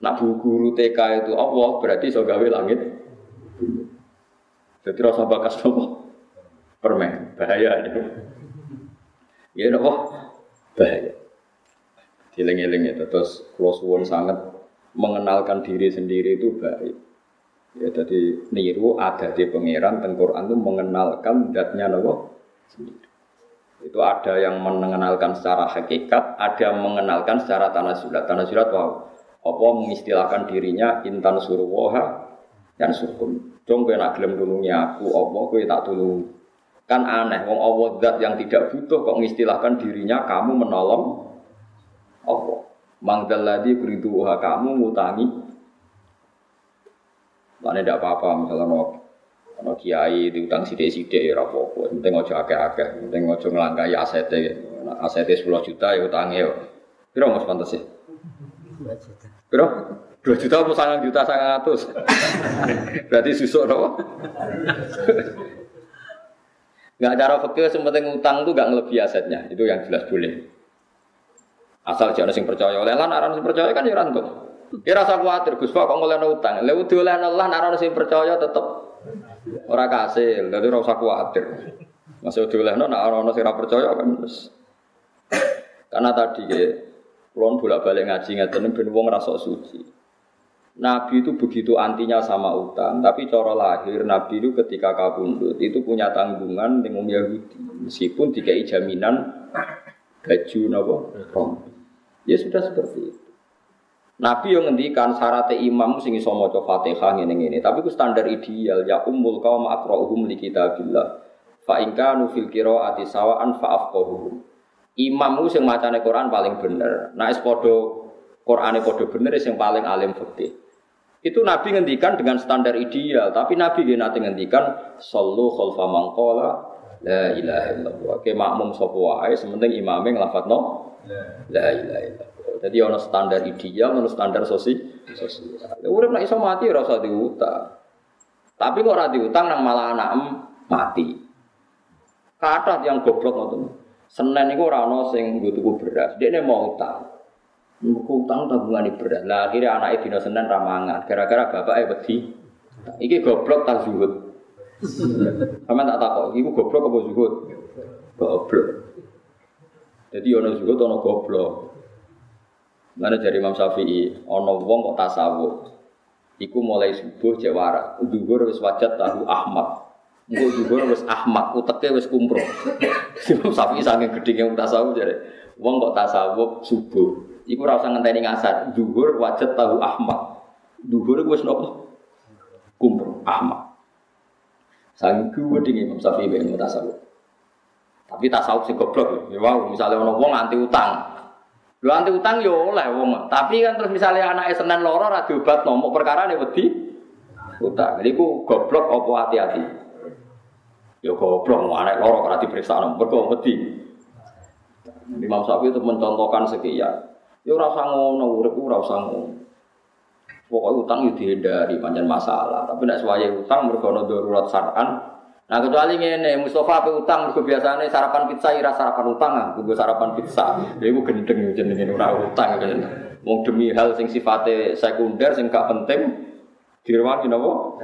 Nak 0.02 0.14
bu 0.18 0.42
guru 0.42 0.74
TK 0.74 0.98
itu 1.22 1.32
Allah 1.38 1.70
berarti 1.78 2.10
so 2.10 2.26
gawe 2.26 2.48
langit. 2.50 2.82
Jadi 4.82 5.00
rasa 5.06 5.30
bakas 5.30 5.62
Allah 5.62 6.02
permen. 6.84 7.34
Bahaya. 7.40 7.88
Itu 7.88 8.00
ya 9.56 9.72
nopo 9.72 10.12
bahaya. 10.76 11.16
Diling-iling 12.36 12.92
itu 12.92 13.08
terus 13.08 13.48
close 13.56 13.80
one 13.80 14.04
sangat 14.04 14.36
mengenalkan 14.94 15.64
diri 15.64 15.88
sendiri 15.88 16.36
itu 16.36 16.60
baik. 16.60 16.96
Ya 17.80 17.90
jadi 17.90 18.44
niru 18.54 19.02
ada 19.02 19.34
di 19.34 19.50
pangeran 19.50 20.04
tengkorak 20.04 20.46
itu 20.46 20.56
mengenalkan 20.60 21.56
datnya 21.56 21.90
nopo 21.90 22.36
itu 23.84 24.00
ada 24.00 24.40
yang 24.40 24.64
mengenalkan 24.64 25.36
secara 25.36 25.68
hakikat 25.68 26.40
ada 26.40 26.72
yang 26.72 26.80
mengenalkan 26.80 27.36
secara 27.44 27.68
tanah 27.76 27.98
surat 28.00 28.24
tanah 28.24 28.48
surat 28.48 28.72
wow 28.72 29.12
apa 29.44 29.66
mengistilahkan 29.76 30.48
dirinya 30.48 31.04
intan 31.04 31.36
surwoha 31.36 32.32
dan 32.80 32.96
surkum. 32.96 33.60
Jom 33.68 33.84
kowe 33.88 33.96
nak 33.96 34.16
gelem 34.16 34.40
tulungi 34.40 34.72
aku, 34.72 35.08
apa 35.12 35.40
kowe 35.52 35.62
tak 35.68 35.82
tulung 35.88 36.32
Kan 36.84 37.08
aneh, 37.08 37.48
wong 37.48 37.60
Allah 37.64 37.88
zat 38.04 38.16
yang 38.20 38.36
tidak 38.36 38.76
butuh 38.76 39.08
kok 39.08 39.16
mengistilahkan 39.16 39.80
dirinya 39.80 40.28
kamu 40.28 40.52
menolong 40.68 41.32
Allah. 42.28 42.60
Mangdaladi 43.04 43.76
beriduha 43.76 44.40
kamu 44.40 44.80
ngutangi. 44.80 45.26
Mana 47.64 47.80
tidak 47.80 48.04
apa-apa 48.04 48.44
misalnya 48.44 48.68
mau 48.68 49.00
mau 49.64 49.80
kiai 49.80 50.28
diutang 50.28 50.68
sidik-sidik 50.68 51.24
ya 51.24 51.40
apa-apa. 51.40 51.88
Penting 51.96 52.14
ojo 52.20 52.34
akeh-akeh, 52.36 53.08
penting 53.08 53.32
ojo 53.32 53.48
ngelangkai 53.48 53.96
asetnya. 53.96 54.60
Asetnya 55.00 55.40
10 55.40 55.68
juta 55.68 55.88
ya 55.96 56.04
utangnya. 56.04 56.52
Kira 57.16 57.32
mas 57.32 57.48
pantas 57.48 57.72
sih? 57.72 57.80
2 57.80 58.92
juta. 59.00 59.28
Kira? 59.48 59.68
2 60.20 60.36
juta 60.40 60.56
apa 60.60 60.72
sangat 60.76 61.00
juta 61.04 61.20
sangat 61.24 61.48
ratus? 61.60 61.82
Berarti 63.12 63.32
susuk 63.36 63.68
apa? 63.72 63.88
Nggak 67.04 67.20
cara 67.20 67.36
fakir 67.44 67.68
sementing 67.68 68.16
utang 68.16 68.48
tuh 68.48 68.56
nggak 68.56 68.68
ngelebihi 68.72 69.04
asetnya. 69.04 69.44
Itu 69.52 69.68
yang 69.68 69.84
jelas 69.84 70.08
boleh. 70.08 70.40
Asal 71.84 72.16
jangan 72.16 72.32
sing 72.32 72.48
percaya 72.48 72.80
oleh 72.80 72.96
lah, 72.96 73.12
naran 73.12 73.36
sing 73.36 73.44
percaya 73.44 73.76
kan 73.76 73.84
ya 73.84 73.92
rantuk. 73.92 74.24
Kira 74.88 75.04
rasa 75.04 75.20
khawatir, 75.20 75.60
Gus 75.60 75.76
Pak 75.76 75.84
kok 75.84 76.00
ngoleh 76.00 76.16
utang. 76.32 76.64
Lewu 76.64 76.88
dioleh 76.88 77.20
Allah, 77.20 77.46
naran 77.52 77.76
sing 77.76 77.92
percaya 77.92 78.40
tetep 78.40 78.64
orang 79.68 79.92
kasil. 79.92 80.48
Jadi 80.48 80.68
rasa 80.72 80.96
khawatir. 80.96 81.46
Masih 82.24 82.48
dioleh 82.48 82.80
no, 82.80 82.88
naran 82.88 83.28
sing 83.36 83.44
percaya 83.44 83.92
kan 84.00 84.08
terus. 84.16 84.48
Karena 85.92 86.16
tadi 86.16 86.48
ya, 86.48 86.72
kulon 87.36 87.60
bolak 87.60 87.84
balik 87.84 88.08
ngaji 88.08 88.32
ngeten 88.40 88.72
ben 88.72 88.88
wong 88.96 89.12
rasa 89.12 89.36
suci. 89.36 89.84
Nabi 90.74 91.22
itu 91.22 91.38
begitu 91.38 91.78
antinya 91.78 92.18
sama 92.18 92.50
utang, 92.50 92.98
tapi 93.06 93.30
cara 93.30 93.54
lahir 93.54 94.02
Nabi 94.02 94.42
itu 94.42 94.58
ketika 94.58 94.98
kabundut 94.98 95.62
itu 95.62 95.86
punya 95.86 96.10
tanggungan 96.10 96.82
dengan 96.82 97.06
Yahudi, 97.06 97.86
meskipun 97.86 98.34
dikai 98.34 98.66
jaminan 98.66 99.22
baju 100.26 100.62
rom. 101.30 101.52
Ya 102.26 102.42
sudah 102.42 102.66
seperti 102.66 103.00
itu. 103.14 103.22
Nabi 104.18 104.58
yang 104.58 104.66
ngendikan 104.66 105.14
syarat 105.14 105.54
imam 105.54 106.02
sing 106.02 106.18
iso 106.18 106.34
maca 106.34 106.66
Fatihah 106.66 107.22
ngene 107.22 107.38
ngene, 107.38 107.58
tapi 107.62 107.86
itu 107.86 107.94
standar 107.94 108.26
ideal 108.26 108.82
ya 108.86 109.06
ummul 109.06 109.46
kaum 109.46 109.70
aqra'uhum 109.70 110.26
li 110.26 110.42
kitabillah. 110.42 111.22
Fa 111.70 111.86
in 111.86 111.94
kanu 111.94 112.34
fil 112.34 112.50
qiraati 112.50 113.06
sawaan 113.06 113.62
fa 113.62 113.78
afqahuhum. 113.78 114.42
Imam 114.98 115.38
sing 115.50 115.66
macane 115.66 116.02
Quran 116.02 116.34
paling 116.34 116.58
bener. 116.58 117.14
Nah 117.14 117.30
es 117.30 117.38
padha 117.42 118.03
Qurane 118.44 118.84
padha 118.84 119.08
bener 119.08 119.40
sing 119.40 119.56
paling 119.56 119.88
alim 119.88 120.12
fikih. 120.12 120.52
Itu 121.24 121.40
Nabi 121.40 121.72
ngendikan 121.72 122.20
dengan 122.20 122.36
standar 122.36 122.76
ideal, 122.76 123.32
tapi 123.32 123.56
Nabi 123.56 123.88
dia 123.88 123.96
nanti 123.96 124.20
ngendikan 124.20 125.00
sallu 125.00 125.56
khalfa 125.56 125.86
mangkola 125.88 126.50
la 127.08 127.32
ilaha 127.32 127.68
illallah. 127.80 128.16
Ke 128.20 128.36
makmum 128.36 128.76
sapa 128.76 128.92
wae 128.92 129.32
sementing 129.40 129.72
imame 129.80 130.20
nglafadzno 130.20 130.60
la 131.48 131.68
ilaha 131.72 132.02
illallah. 132.04 132.60
Jadi 132.60 132.78
ono 132.84 133.00
standar 133.00 133.40
ideal, 133.48 133.96
ono 133.96 134.12
standar 134.12 134.44
sosi 134.44 134.76
sosial. 135.16 135.80
Ya 135.80 135.88
urip 135.88 136.12
nek 136.12 136.28
iso 136.28 136.36
mati 136.36 136.68
ora 136.68 136.84
usah 136.84 137.00
diutang. 137.00 137.72
Tapi 138.60 138.84
kok 138.84 138.92
ora 138.92 139.08
diutang 139.08 139.48
nang 139.48 139.64
malah 139.64 139.96
anak 139.96 140.10
mati. 140.68 141.08
Kata 142.36 142.84
yang 142.84 143.00
goblok 143.04 143.32
ngoten. 143.32 143.62
Senin 144.12 144.52
iku 144.52 144.68
ora 144.68 144.84
ono 144.84 145.08
sing 145.16 145.40
nggo 145.40 145.56
tuku 145.56 145.72
beras. 145.80 146.20
Dekne 146.20 146.44
mau 146.44 146.76
utang. 146.76 147.13
Muku 147.84 148.24
utang 148.24 148.48
tabungan 148.48 148.96
berat. 148.96 149.28
Lah 149.28 149.52
akhirnya 149.52 149.76
anaknya 149.76 150.08
dino 150.08 150.20
Senin 150.24 150.48
ramangan. 150.48 151.04
Gara-gara 151.04 151.52
bapaknya 151.52 151.92
wedi. 151.92 152.32
Iki 153.04 153.20
goblok 153.20 153.68
tak 153.68 153.84
zuhud. 153.84 154.32
Sama 155.68 155.84
tak 155.84 156.00
takut. 156.00 156.32
Iku 156.32 156.50
goblok 156.56 156.88
apa 156.88 157.00
zuhud? 157.12 157.34
Goblok. 158.16 158.68
Jadi 160.16 160.30
ono 160.32 160.50
zuhud 160.56 160.80
ono 160.80 160.96
goblok. 161.04 161.52
Mana 162.94 163.18
dari 163.18 163.42
Imam 163.42 163.58
Syafi'i, 163.58 164.22
ono 164.30 164.62
wong 164.62 164.80
kok 164.94 164.98
tasawuf. 165.02 165.54
Iku 166.38 166.62
mulai 166.62 166.94
subuh 166.94 167.36
cek 167.36 167.52
waras. 167.52 168.00
Duhur 168.06 168.46
wis 168.46 168.62
wajat 168.62 168.96
tahu 168.96 169.26
Ahmad. 169.26 169.92
Engko 170.30 170.62
duhur 170.62 170.88
wis 170.88 171.02
Ahmad, 171.10 171.58
uteke 171.58 171.90
wis 171.92 172.06
kumpro. 172.06 172.40
Imam 173.34 173.52
Syafi'i 173.52 173.82
saking 173.82 174.14
gedhe 174.14 174.46
tasawuf 174.56 174.96
jare. 174.96 175.20
Wong 175.58 175.82
kok 175.84 175.96
tasawuf 175.98 176.64
subuh. 176.64 177.33
Iku 177.44 177.62
rasa 177.68 177.92
ngenteni 177.92 178.24
ngasar. 178.24 178.72
Duhur 178.72 179.20
wajat 179.20 179.56
tahu 179.60 179.84
Ahmad. 179.84 180.40
Duhur 180.84 181.24
gue 181.24 181.36
wis 181.36 181.44
nopo? 181.44 181.92
Kumpul 182.80 183.24
Ahmad. 183.28 183.74
Sang 184.94 185.34
gede 185.34 185.72
Imam 185.74 185.98
Syafi'i 185.98 186.30
ben 186.30 186.54
tasawuf. 186.54 186.96
Tapi 188.08 188.30
tasawuf 188.30 188.70
sih 188.70 188.78
goblok. 188.78 189.34
Ya 189.34 189.42
wow, 189.42 189.68
misalnya 189.68 190.00
ono 190.00 190.16
wong 190.22 190.32
anti 190.32 190.54
utang. 190.54 191.02
Lu 191.82 191.90
anti 191.90 192.14
utang 192.14 192.40
yo 192.46 192.72
oleh 192.72 192.86
wong. 192.94 193.28
Tapi 193.28 193.66
kan 193.66 193.76
terus 193.76 193.92
misalnya 193.92 194.32
anak 194.32 194.54
Senin 194.54 194.86
loro 194.86 195.10
ra 195.10 195.26
diobat 195.26 195.66
nomor 195.66 195.90
perkara 195.90 196.30
ne 196.30 196.38
wedi 196.38 196.70
utang. 197.60 198.00
Jadi 198.00 198.10
ku 198.14 198.46
goblok 198.46 198.86
apa 198.88 199.12
hati-hati. 199.26 199.64
Yo 201.02 201.18
goblok 201.18 201.68
mau 201.68 201.82
anak 201.82 202.00
loro 202.00 202.30
ora 202.30 202.38
diperiksa 202.38 202.78
nomor 202.78 203.02
mergo 203.02 203.34
wedi. 203.34 203.82
Imam 205.20 205.42
Syafi'i 205.44 205.74
itu 205.74 205.82
mencontohkan 205.82 206.48
sekian. 206.48 207.13
Yo 207.44 207.60
ora 207.60 207.76
usah 207.76 207.86
ngono, 207.92 208.26
urip 208.40 208.56
ora 208.56 208.80
usah 208.80 208.98
ngono. 209.04 209.44
Pokoknya 210.48 210.80
utang 210.86 211.00
itu 211.10 211.16
dihindari, 211.18 211.76
panjang 211.82 212.06
masalah. 212.06 212.64
Tapi 212.70 212.86
tidak 212.86 213.02
sesuai 213.02 213.28
utang, 213.42 213.60
mereka 213.68 213.90
darurat 214.06 214.46
saran. 214.48 214.90
Nah 215.44 215.60
kecuali 215.60 216.00
ini 216.00 216.40
Mustafa 216.40 216.86
apa 216.86 216.90
utang, 216.94 217.28
mereka 217.28 217.42
biasanya 217.44 217.90
sarapan 217.92 218.32
pizza, 218.32 218.50
ira 218.56 218.72
sarapan 218.72 219.06
utang 219.12 219.32
ah, 219.34 219.48
gue 219.58 219.76
sarapan 219.76 220.10
pizza. 220.16 220.56
Ya 220.80 220.88
gue 220.88 221.04
gendeng 221.04 221.52
jenengin 221.58 221.92
ora 221.98 222.16
utang 222.16 222.62
kan. 222.62 222.80
Mau 223.26 223.44
demi 223.44 223.74
hal 223.76 223.98
sing 223.98 224.08
sifatnya 224.08 224.78
sekunder, 224.78 225.34
sing 225.36 225.52
gak 225.52 225.68
penting, 225.68 226.32
direwangi 226.86 227.28
nopo. 227.28 227.80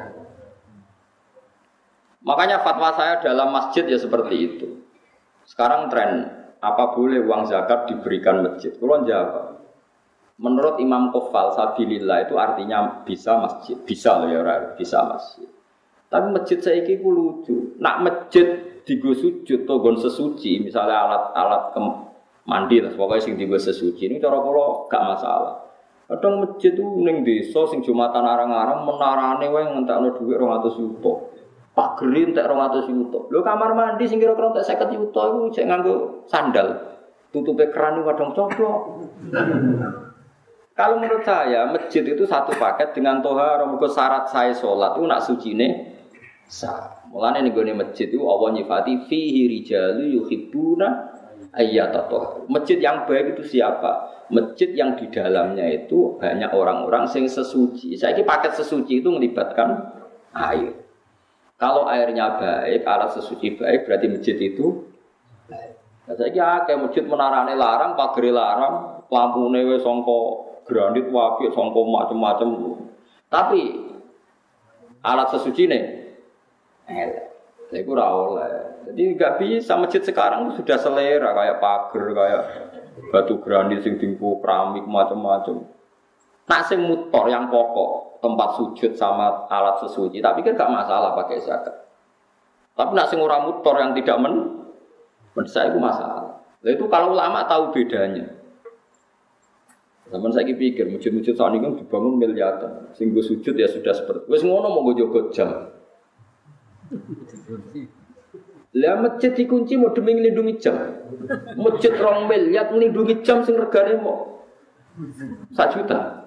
Makanya 2.22 2.62
fatwa 2.62 2.91
saya 2.95 3.24
dalam 3.24 3.49
masjid 3.49 3.88
ya 3.88 3.97
seperti 3.97 4.36
itu. 4.36 4.68
Sekarang 5.47 5.89
tren 5.89 6.38
apa 6.60 6.84
boleh 6.95 7.24
uang 7.24 7.47
zakat 7.47 7.88
diberikan 7.88 8.43
masjid? 8.43 8.76
Kalau 8.76 9.03
jawab, 9.07 9.60
Menurut 10.39 10.80
Imam 10.80 11.12
Kofal, 11.12 11.51
Sabilillah 11.51 12.24
itu 12.24 12.39
artinya 12.39 13.03
bisa 13.03 13.36
masjid, 13.36 13.76
bisa 13.84 14.24
loh 14.24 14.32
ya 14.32 14.72
bisa 14.80 15.03
masjid. 15.03 15.43
Tapi 16.07 16.32
masjid 16.32 16.64
saya 16.64 16.80
ini 16.80 17.03
lucu. 17.03 17.76
Nak 17.76 17.95
masjid 18.07 18.47
digo 18.88 19.12
sujud 19.12 19.68
atau 19.68 19.84
gon 19.84 19.99
sesuci, 19.99 20.64
misalnya 20.64 20.95
alat-alat 20.95 21.76
mandi 22.47 22.80
lah, 22.80 22.95
pokoknya 22.95 23.22
sing 23.22 23.36
digo 23.36 23.60
sesuci 23.60 24.07
ini 24.07 24.18
cara 24.24 24.39
kalau 24.39 24.88
gak 24.88 25.03
masalah. 25.03 25.60
Kadang 26.07 26.41
masjid 26.41 26.74
itu 26.74 26.82
neng 26.82 27.22
desa 27.22 27.70
sing 27.70 27.84
jumatan 27.84 28.24
arang-arang 28.24 28.88
menarane 28.88 29.45
wae 29.51 29.62
ngentekno 29.62 30.18
dhuwit 30.18 30.39
200 30.39 30.80
juta. 30.80 31.14
Pak 31.80 32.03
Gerin 32.03 32.36
tak 32.36 32.51
200 32.51 32.91
juta. 32.91 33.19
Lho 33.32 33.39
kamar 33.39 33.71
mandi 33.71 34.03
sing 34.03 34.19
kira-kira 34.19 34.51
entek 34.51 34.67
50 34.67 34.99
juta 34.99 35.21
iku 35.32 35.39
cek 35.47 35.65
nganggo 35.71 35.95
sandal. 36.27 36.67
Tutupe 37.32 37.71
keran 37.71 38.03
kadang 38.03 38.36
coplok. 38.36 39.07
Kalau 40.75 40.99
menurut 40.99 41.23
saya 41.23 41.71
masjid 41.71 42.03
itu 42.03 42.27
satu 42.27 42.51
paket 42.59 42.91
dengan 42.91 43.23
toha 43.23 43.63
romuko 43.63 43.88
syarat 43.88 44.27
saya 44.27 44.51
sholat 44.51 44.99
itu 44.99 45.07
nak 45.07 45.23
suci 45.23 45.55
nih 45.55 45.71
sah. 46.51 47.07
Mulanya 47.15 47.47
nih 47.47 47.51
gue 47.55 47.71
masjid 47.71 48.11
itu 48.11 48.27
Allah 48.27 48.59
nyifati 48.59 49.07
fihi 49.07 49.47
rijalu 49.47 50.19
yuhibbuna 50.19 51.15
toh. 52.11 52.43
Masjid 52.51 52.75
yang 52.75 53.07
baik 53.07 53.39
itu 53.39 53.55
siapa? 53.55 54.19
Masjid 54.36 54.75
yang 54.75 54.99
di 54.99 55.07
dalamnya 55.07 55.63
itu 55.63 56.19
banyak 56.19 56.51
orang-orang 56.51 57.07
sing 57.07 57.23
sesuci. 57.23 57.95
Saya 57.95 58.19
ini 58.19 58.27
paket 58.27 58.59
sesuci 58.59 58.99
itu 58.99 59.07
melibatkan 59.07 59.95
air. 60.36 60.88
Kalau 61.60 61.91
airnya 61.91 62.39
baik, 62.39 62.88
alat 62.88 63.20
sesuci 63.20 63.60
baik, 63.60 63.84
berarti 63.84 64.07
masjid 64.07 64.38
itu 64.39 64.88
baik. 65.51 65.76
Nah, 66.07 66.16
saya 66.16 66.32
kira 66.32 66.64
kayak 66.64 66.88
masjid 66.88 67.03
menarane 67.03 67.53
larang, 67.60 67.99
pagari 67.99 68.32
larang, 68.32 69.03
lampu 69.12 69.43
newe 69.51 69.76
songko 69.84 70.47
granit 70.64 71.12
wapi 71.12 71.51
songko 71.51 71.84
macam-macam. 71.84 72.49
Tapi 73.28 73.62
alat 75.03 75.28
sesuci 75.36 75.68
nih, 75.68 75.84
saya 77.68 77.80
itu 77.84 77.91
oleh. 77.91 78.51
Jadi 78.89 79.01
nggak 79.20 79.43
bisa 79.43 79.76
masjid 79.76 80.01
sekarang 80.01 80.49
sudah 80.55 80.80
selera 80.80 81.36
kayak 81.36 81.60
pagar, 81.60 82.03
kayak 82.16 82.41
batu 83.12 83.36
granit 83.43 83.84
sing 83.84 83.99
keramik 83.99 84.88
macam-macam. 84.88 85.68
Nak 86.50 86.66
sing 86.66 86.82
motor 86.82 87.30
yang 87.30 87.45
pokok 87.54 88.20
tempat 88.26 88.58
sujud 88.58 88.91
sama 88.97 89.45
alat 89.54 89.86
sesuci, 89.86 90.18
tapi 90.18 90.41
kan 90.41 90.58
gak 90.58 90.74
masalah 90.74 91.14
pakai 91.14 91.38
zakat. 91.45 91.72
Tapi 92.74 92.91
nak 92.97 93.08
sing 93.08 93.22
ora 93.22 93.38
motor 93.38 93.78
yang 93.78 93.93
tidak 93.93 94.18
men, 94.18 94.66
men 95.38 95.45
saya 95.45 95.70
itu 95.70 95.78
masalah. 95.78 96.41
Nah, 96.60 96.72
itu 96.74 96.89
kalau 96.89 97.14
ulama 97.14 97.45
tahu 97.45 97.72
bedanya. 97.72 98.28
Zaman 100.10 100.34
saya 100.34 100.50
pikir 100.50 100.89
masjid-masjid 100.89 101.38
saat 101.38 101.54
ini 101.54 101.62
kan 101.62 101.78
dibangun 101.78 102.18
miliaran, 102.18 102.89
sehingga 102.97 103.22
sujud 103.22 103.54
ya 103.54 103.70
sudah 103.70 103.93
seperti. 103.93 104.26
Wes 104.26 104.41
ngono 104.41 104.74
mau 104.74 104.82
gue 104.89 105.06
jogot 105.06 105.30
jam. 105.30 105.70
Lah 108.74 108.95
masjid 109.06 109.38
dikunci 109.38 109.78
mau 109.78 109.93
demi 109.93 110.18
melindungi 110.18 110.58
jam. 110.58 110.82
Masjid 111.62 111.93
rong 111.93 112.26
miliar 112.26 112.74
melindungi 112.74 113.22
jam 113.22 113.45
sing 113.45 113.54
regane 113.54 114.02
mau 114.02 114.41
satu 115.54 115.86
juta. 115.86 116.18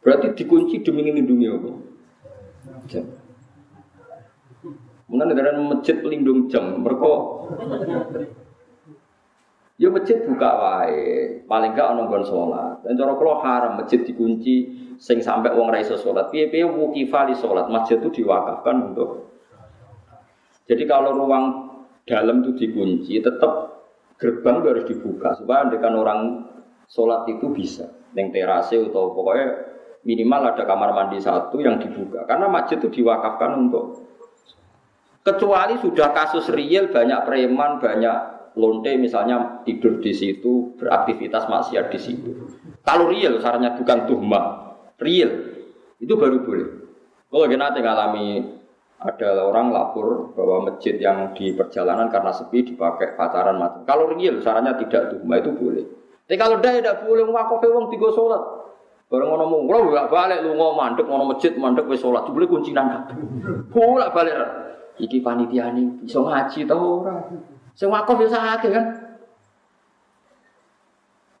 Berarti 0.00 0.32
dikunci 0.32 0.80
demi 0.80 1.04
melindungi 1.04 1.46
apa? 1.48 1.70
Jam. 2.88 3.04
Mungkin 5.10 5.26
negara 5.26 5.58
masjid 5.58 5.98
pelindung 5.98 6.46
jam, 6.46 6.80
mereka 6.80 7.10
Ya 9.80 9.88
masjid 9.88 10.20
buka 10.28 10.50
wae, 10.60 11.40
paling 11.48 11.72
gak 11.72 11.96
ono 11.96 12.04
nggon 12.04 12.20
salat. 12.20 12.84
Dan 12.84 13.00
cara 13.00 13.16
kula 13.16 13.40
haram 13.40 13.72
masjid 13.80 14.04
dikunci 14.04 14.76
sing 15.00 15.24
sampai 15.24 15.56
wong 15.56 15.72
ra 15.72 15.80
iso 15.80 15.96
salat. 15.96 16.28
Piye-piye 16.28 16.68
wukifa 16.68 17.32
salat, 17.32 17.72
masjid 17.72 17.96
itu 17.96 18.20
diwakafkan 18.20 18.92
untuk 18.92 19.32
Jadi 20.68 20.84
kalau 20.86 21.16
ruang 21.16 21.44
dalam 22.04 22.44
itu 22.44 22.54
dikunci, 22.54 23.18
tetap 23.24 23.82
gerbang 24.20 24.60
itu 24.60 24.68
harus 24.68 24.84
dibuka 24.86 25.34
supaya 25.34 25.66
andekan 25.66 25.96
orang 25.96 26.20
sholat 26.86 27.24
itu 27.26 27.48
bisa. 27.50 27.88
Neng 28.12 28.30
terase 28.30 28.76
atau 28.76 29.16
pokoknya 29.16 29.48
minimal 30.04 30.56
ada 30.56 30.64
kamar 30.64 30.90
mandi 30.96 31.20
satu 31.20 31.60
yang 31.60 31.76
dibuka. 31.76 32.24
Karena 32.24 32.48
masjid 32.48 32.80
itu 32.80 33.02
diwakafkan 33.02 33.68
untuk 33.68 34.08
kecuali 35.20 35.76
sudah 35.80 36.10
kasus 36.16 36.48
real 36.48 36.88
banyak 36.88 37.20
preman, 37.28 37.76
banyak 37.78 38.16
lonte 38.56 38.92
misalnya 38.96 39.62
tidur 39.62 40.00
di 40.00 40.10
situ, 40.10 40.74
beraktivitas 40.80 41.46
maksiat 41.46 41.86
di 41.92 42.00
situ. 42.00 42.30
Kalau 42.80 43.12
real, 43.12 43.38
sarannya 43.38 43.76
bukan 43.76 43.98
tuhma, 44.08 44.40
real, 44.98 45.30
itu 46.00 46.14
baru 46.16 46.42
boleh. 46.42 46.68
Kalau 47.30 47.46
kita 47.46 47.60
nanti 47.60 47.78
ngalami 47.84 48.26
ada 49.00 49.48
orang 49.48 49.72
lapor 49.72 50.36
bahwa 50.36 50.72
masjid 50.72 50.98
yang 51.00 51.32
di 51.32 51.56
perjalanan 51.56 52.12
karena 52.12 52.36
sepi 52.36 52.74
dipakai 52.74 53.16
pacaran 53.16 53.56
macam. 53.56 53.86
Kalau 53.86 54.10
real, 54.12 54.40
sarannya 54.44 54.76
tidak 54.80 55.14
tuhma 55.14 55.38
itu 55.38 55.52
boleh. 55.54 55.84
Tapi 56.26 56.36
kalau 56.38 56.62
dah 56.62 56.72
tidak 56.74 57.06
boleh 57.06 57.26
ngakofe 57.26 57.66
wong 57.70 57.86
tiga 57.90 58.08
sholat. 58.12 58.59
Bareng 59.10 59.26
ngono 59.26 59.44
mung, 59.50 59.62
lo 59.66 59.90
gak 59.90 60.06
balik 60.06 60.46
lu 60.46 60.54
ngomong 60.54 60.78
mandek 60.78 61.02
ngono 61.10 61.34
masjid 61.34 61.50
mandek 61.58 61.82
wis 61.90 61.98
sholat, 61.98 62.30
boleh 62.30 62.46
kunci 62.46 62.70
nang 62.70 63.10
Bolak 63.74 64.14
balik. 64.14 64.38
Iki 65.02 65.18
panitia 65.18 65.74
nih, 65.74 66.06
iso 66.06 66.22
ngaji 66.22 66.62
tau 66.62 67.02
ora? 67.02 67.18
Sing 67.74 67.90
wakaf 67.90 68.22
ya 68.22 68.54
akeh 68.54 68.70
kan. 68.70 68.86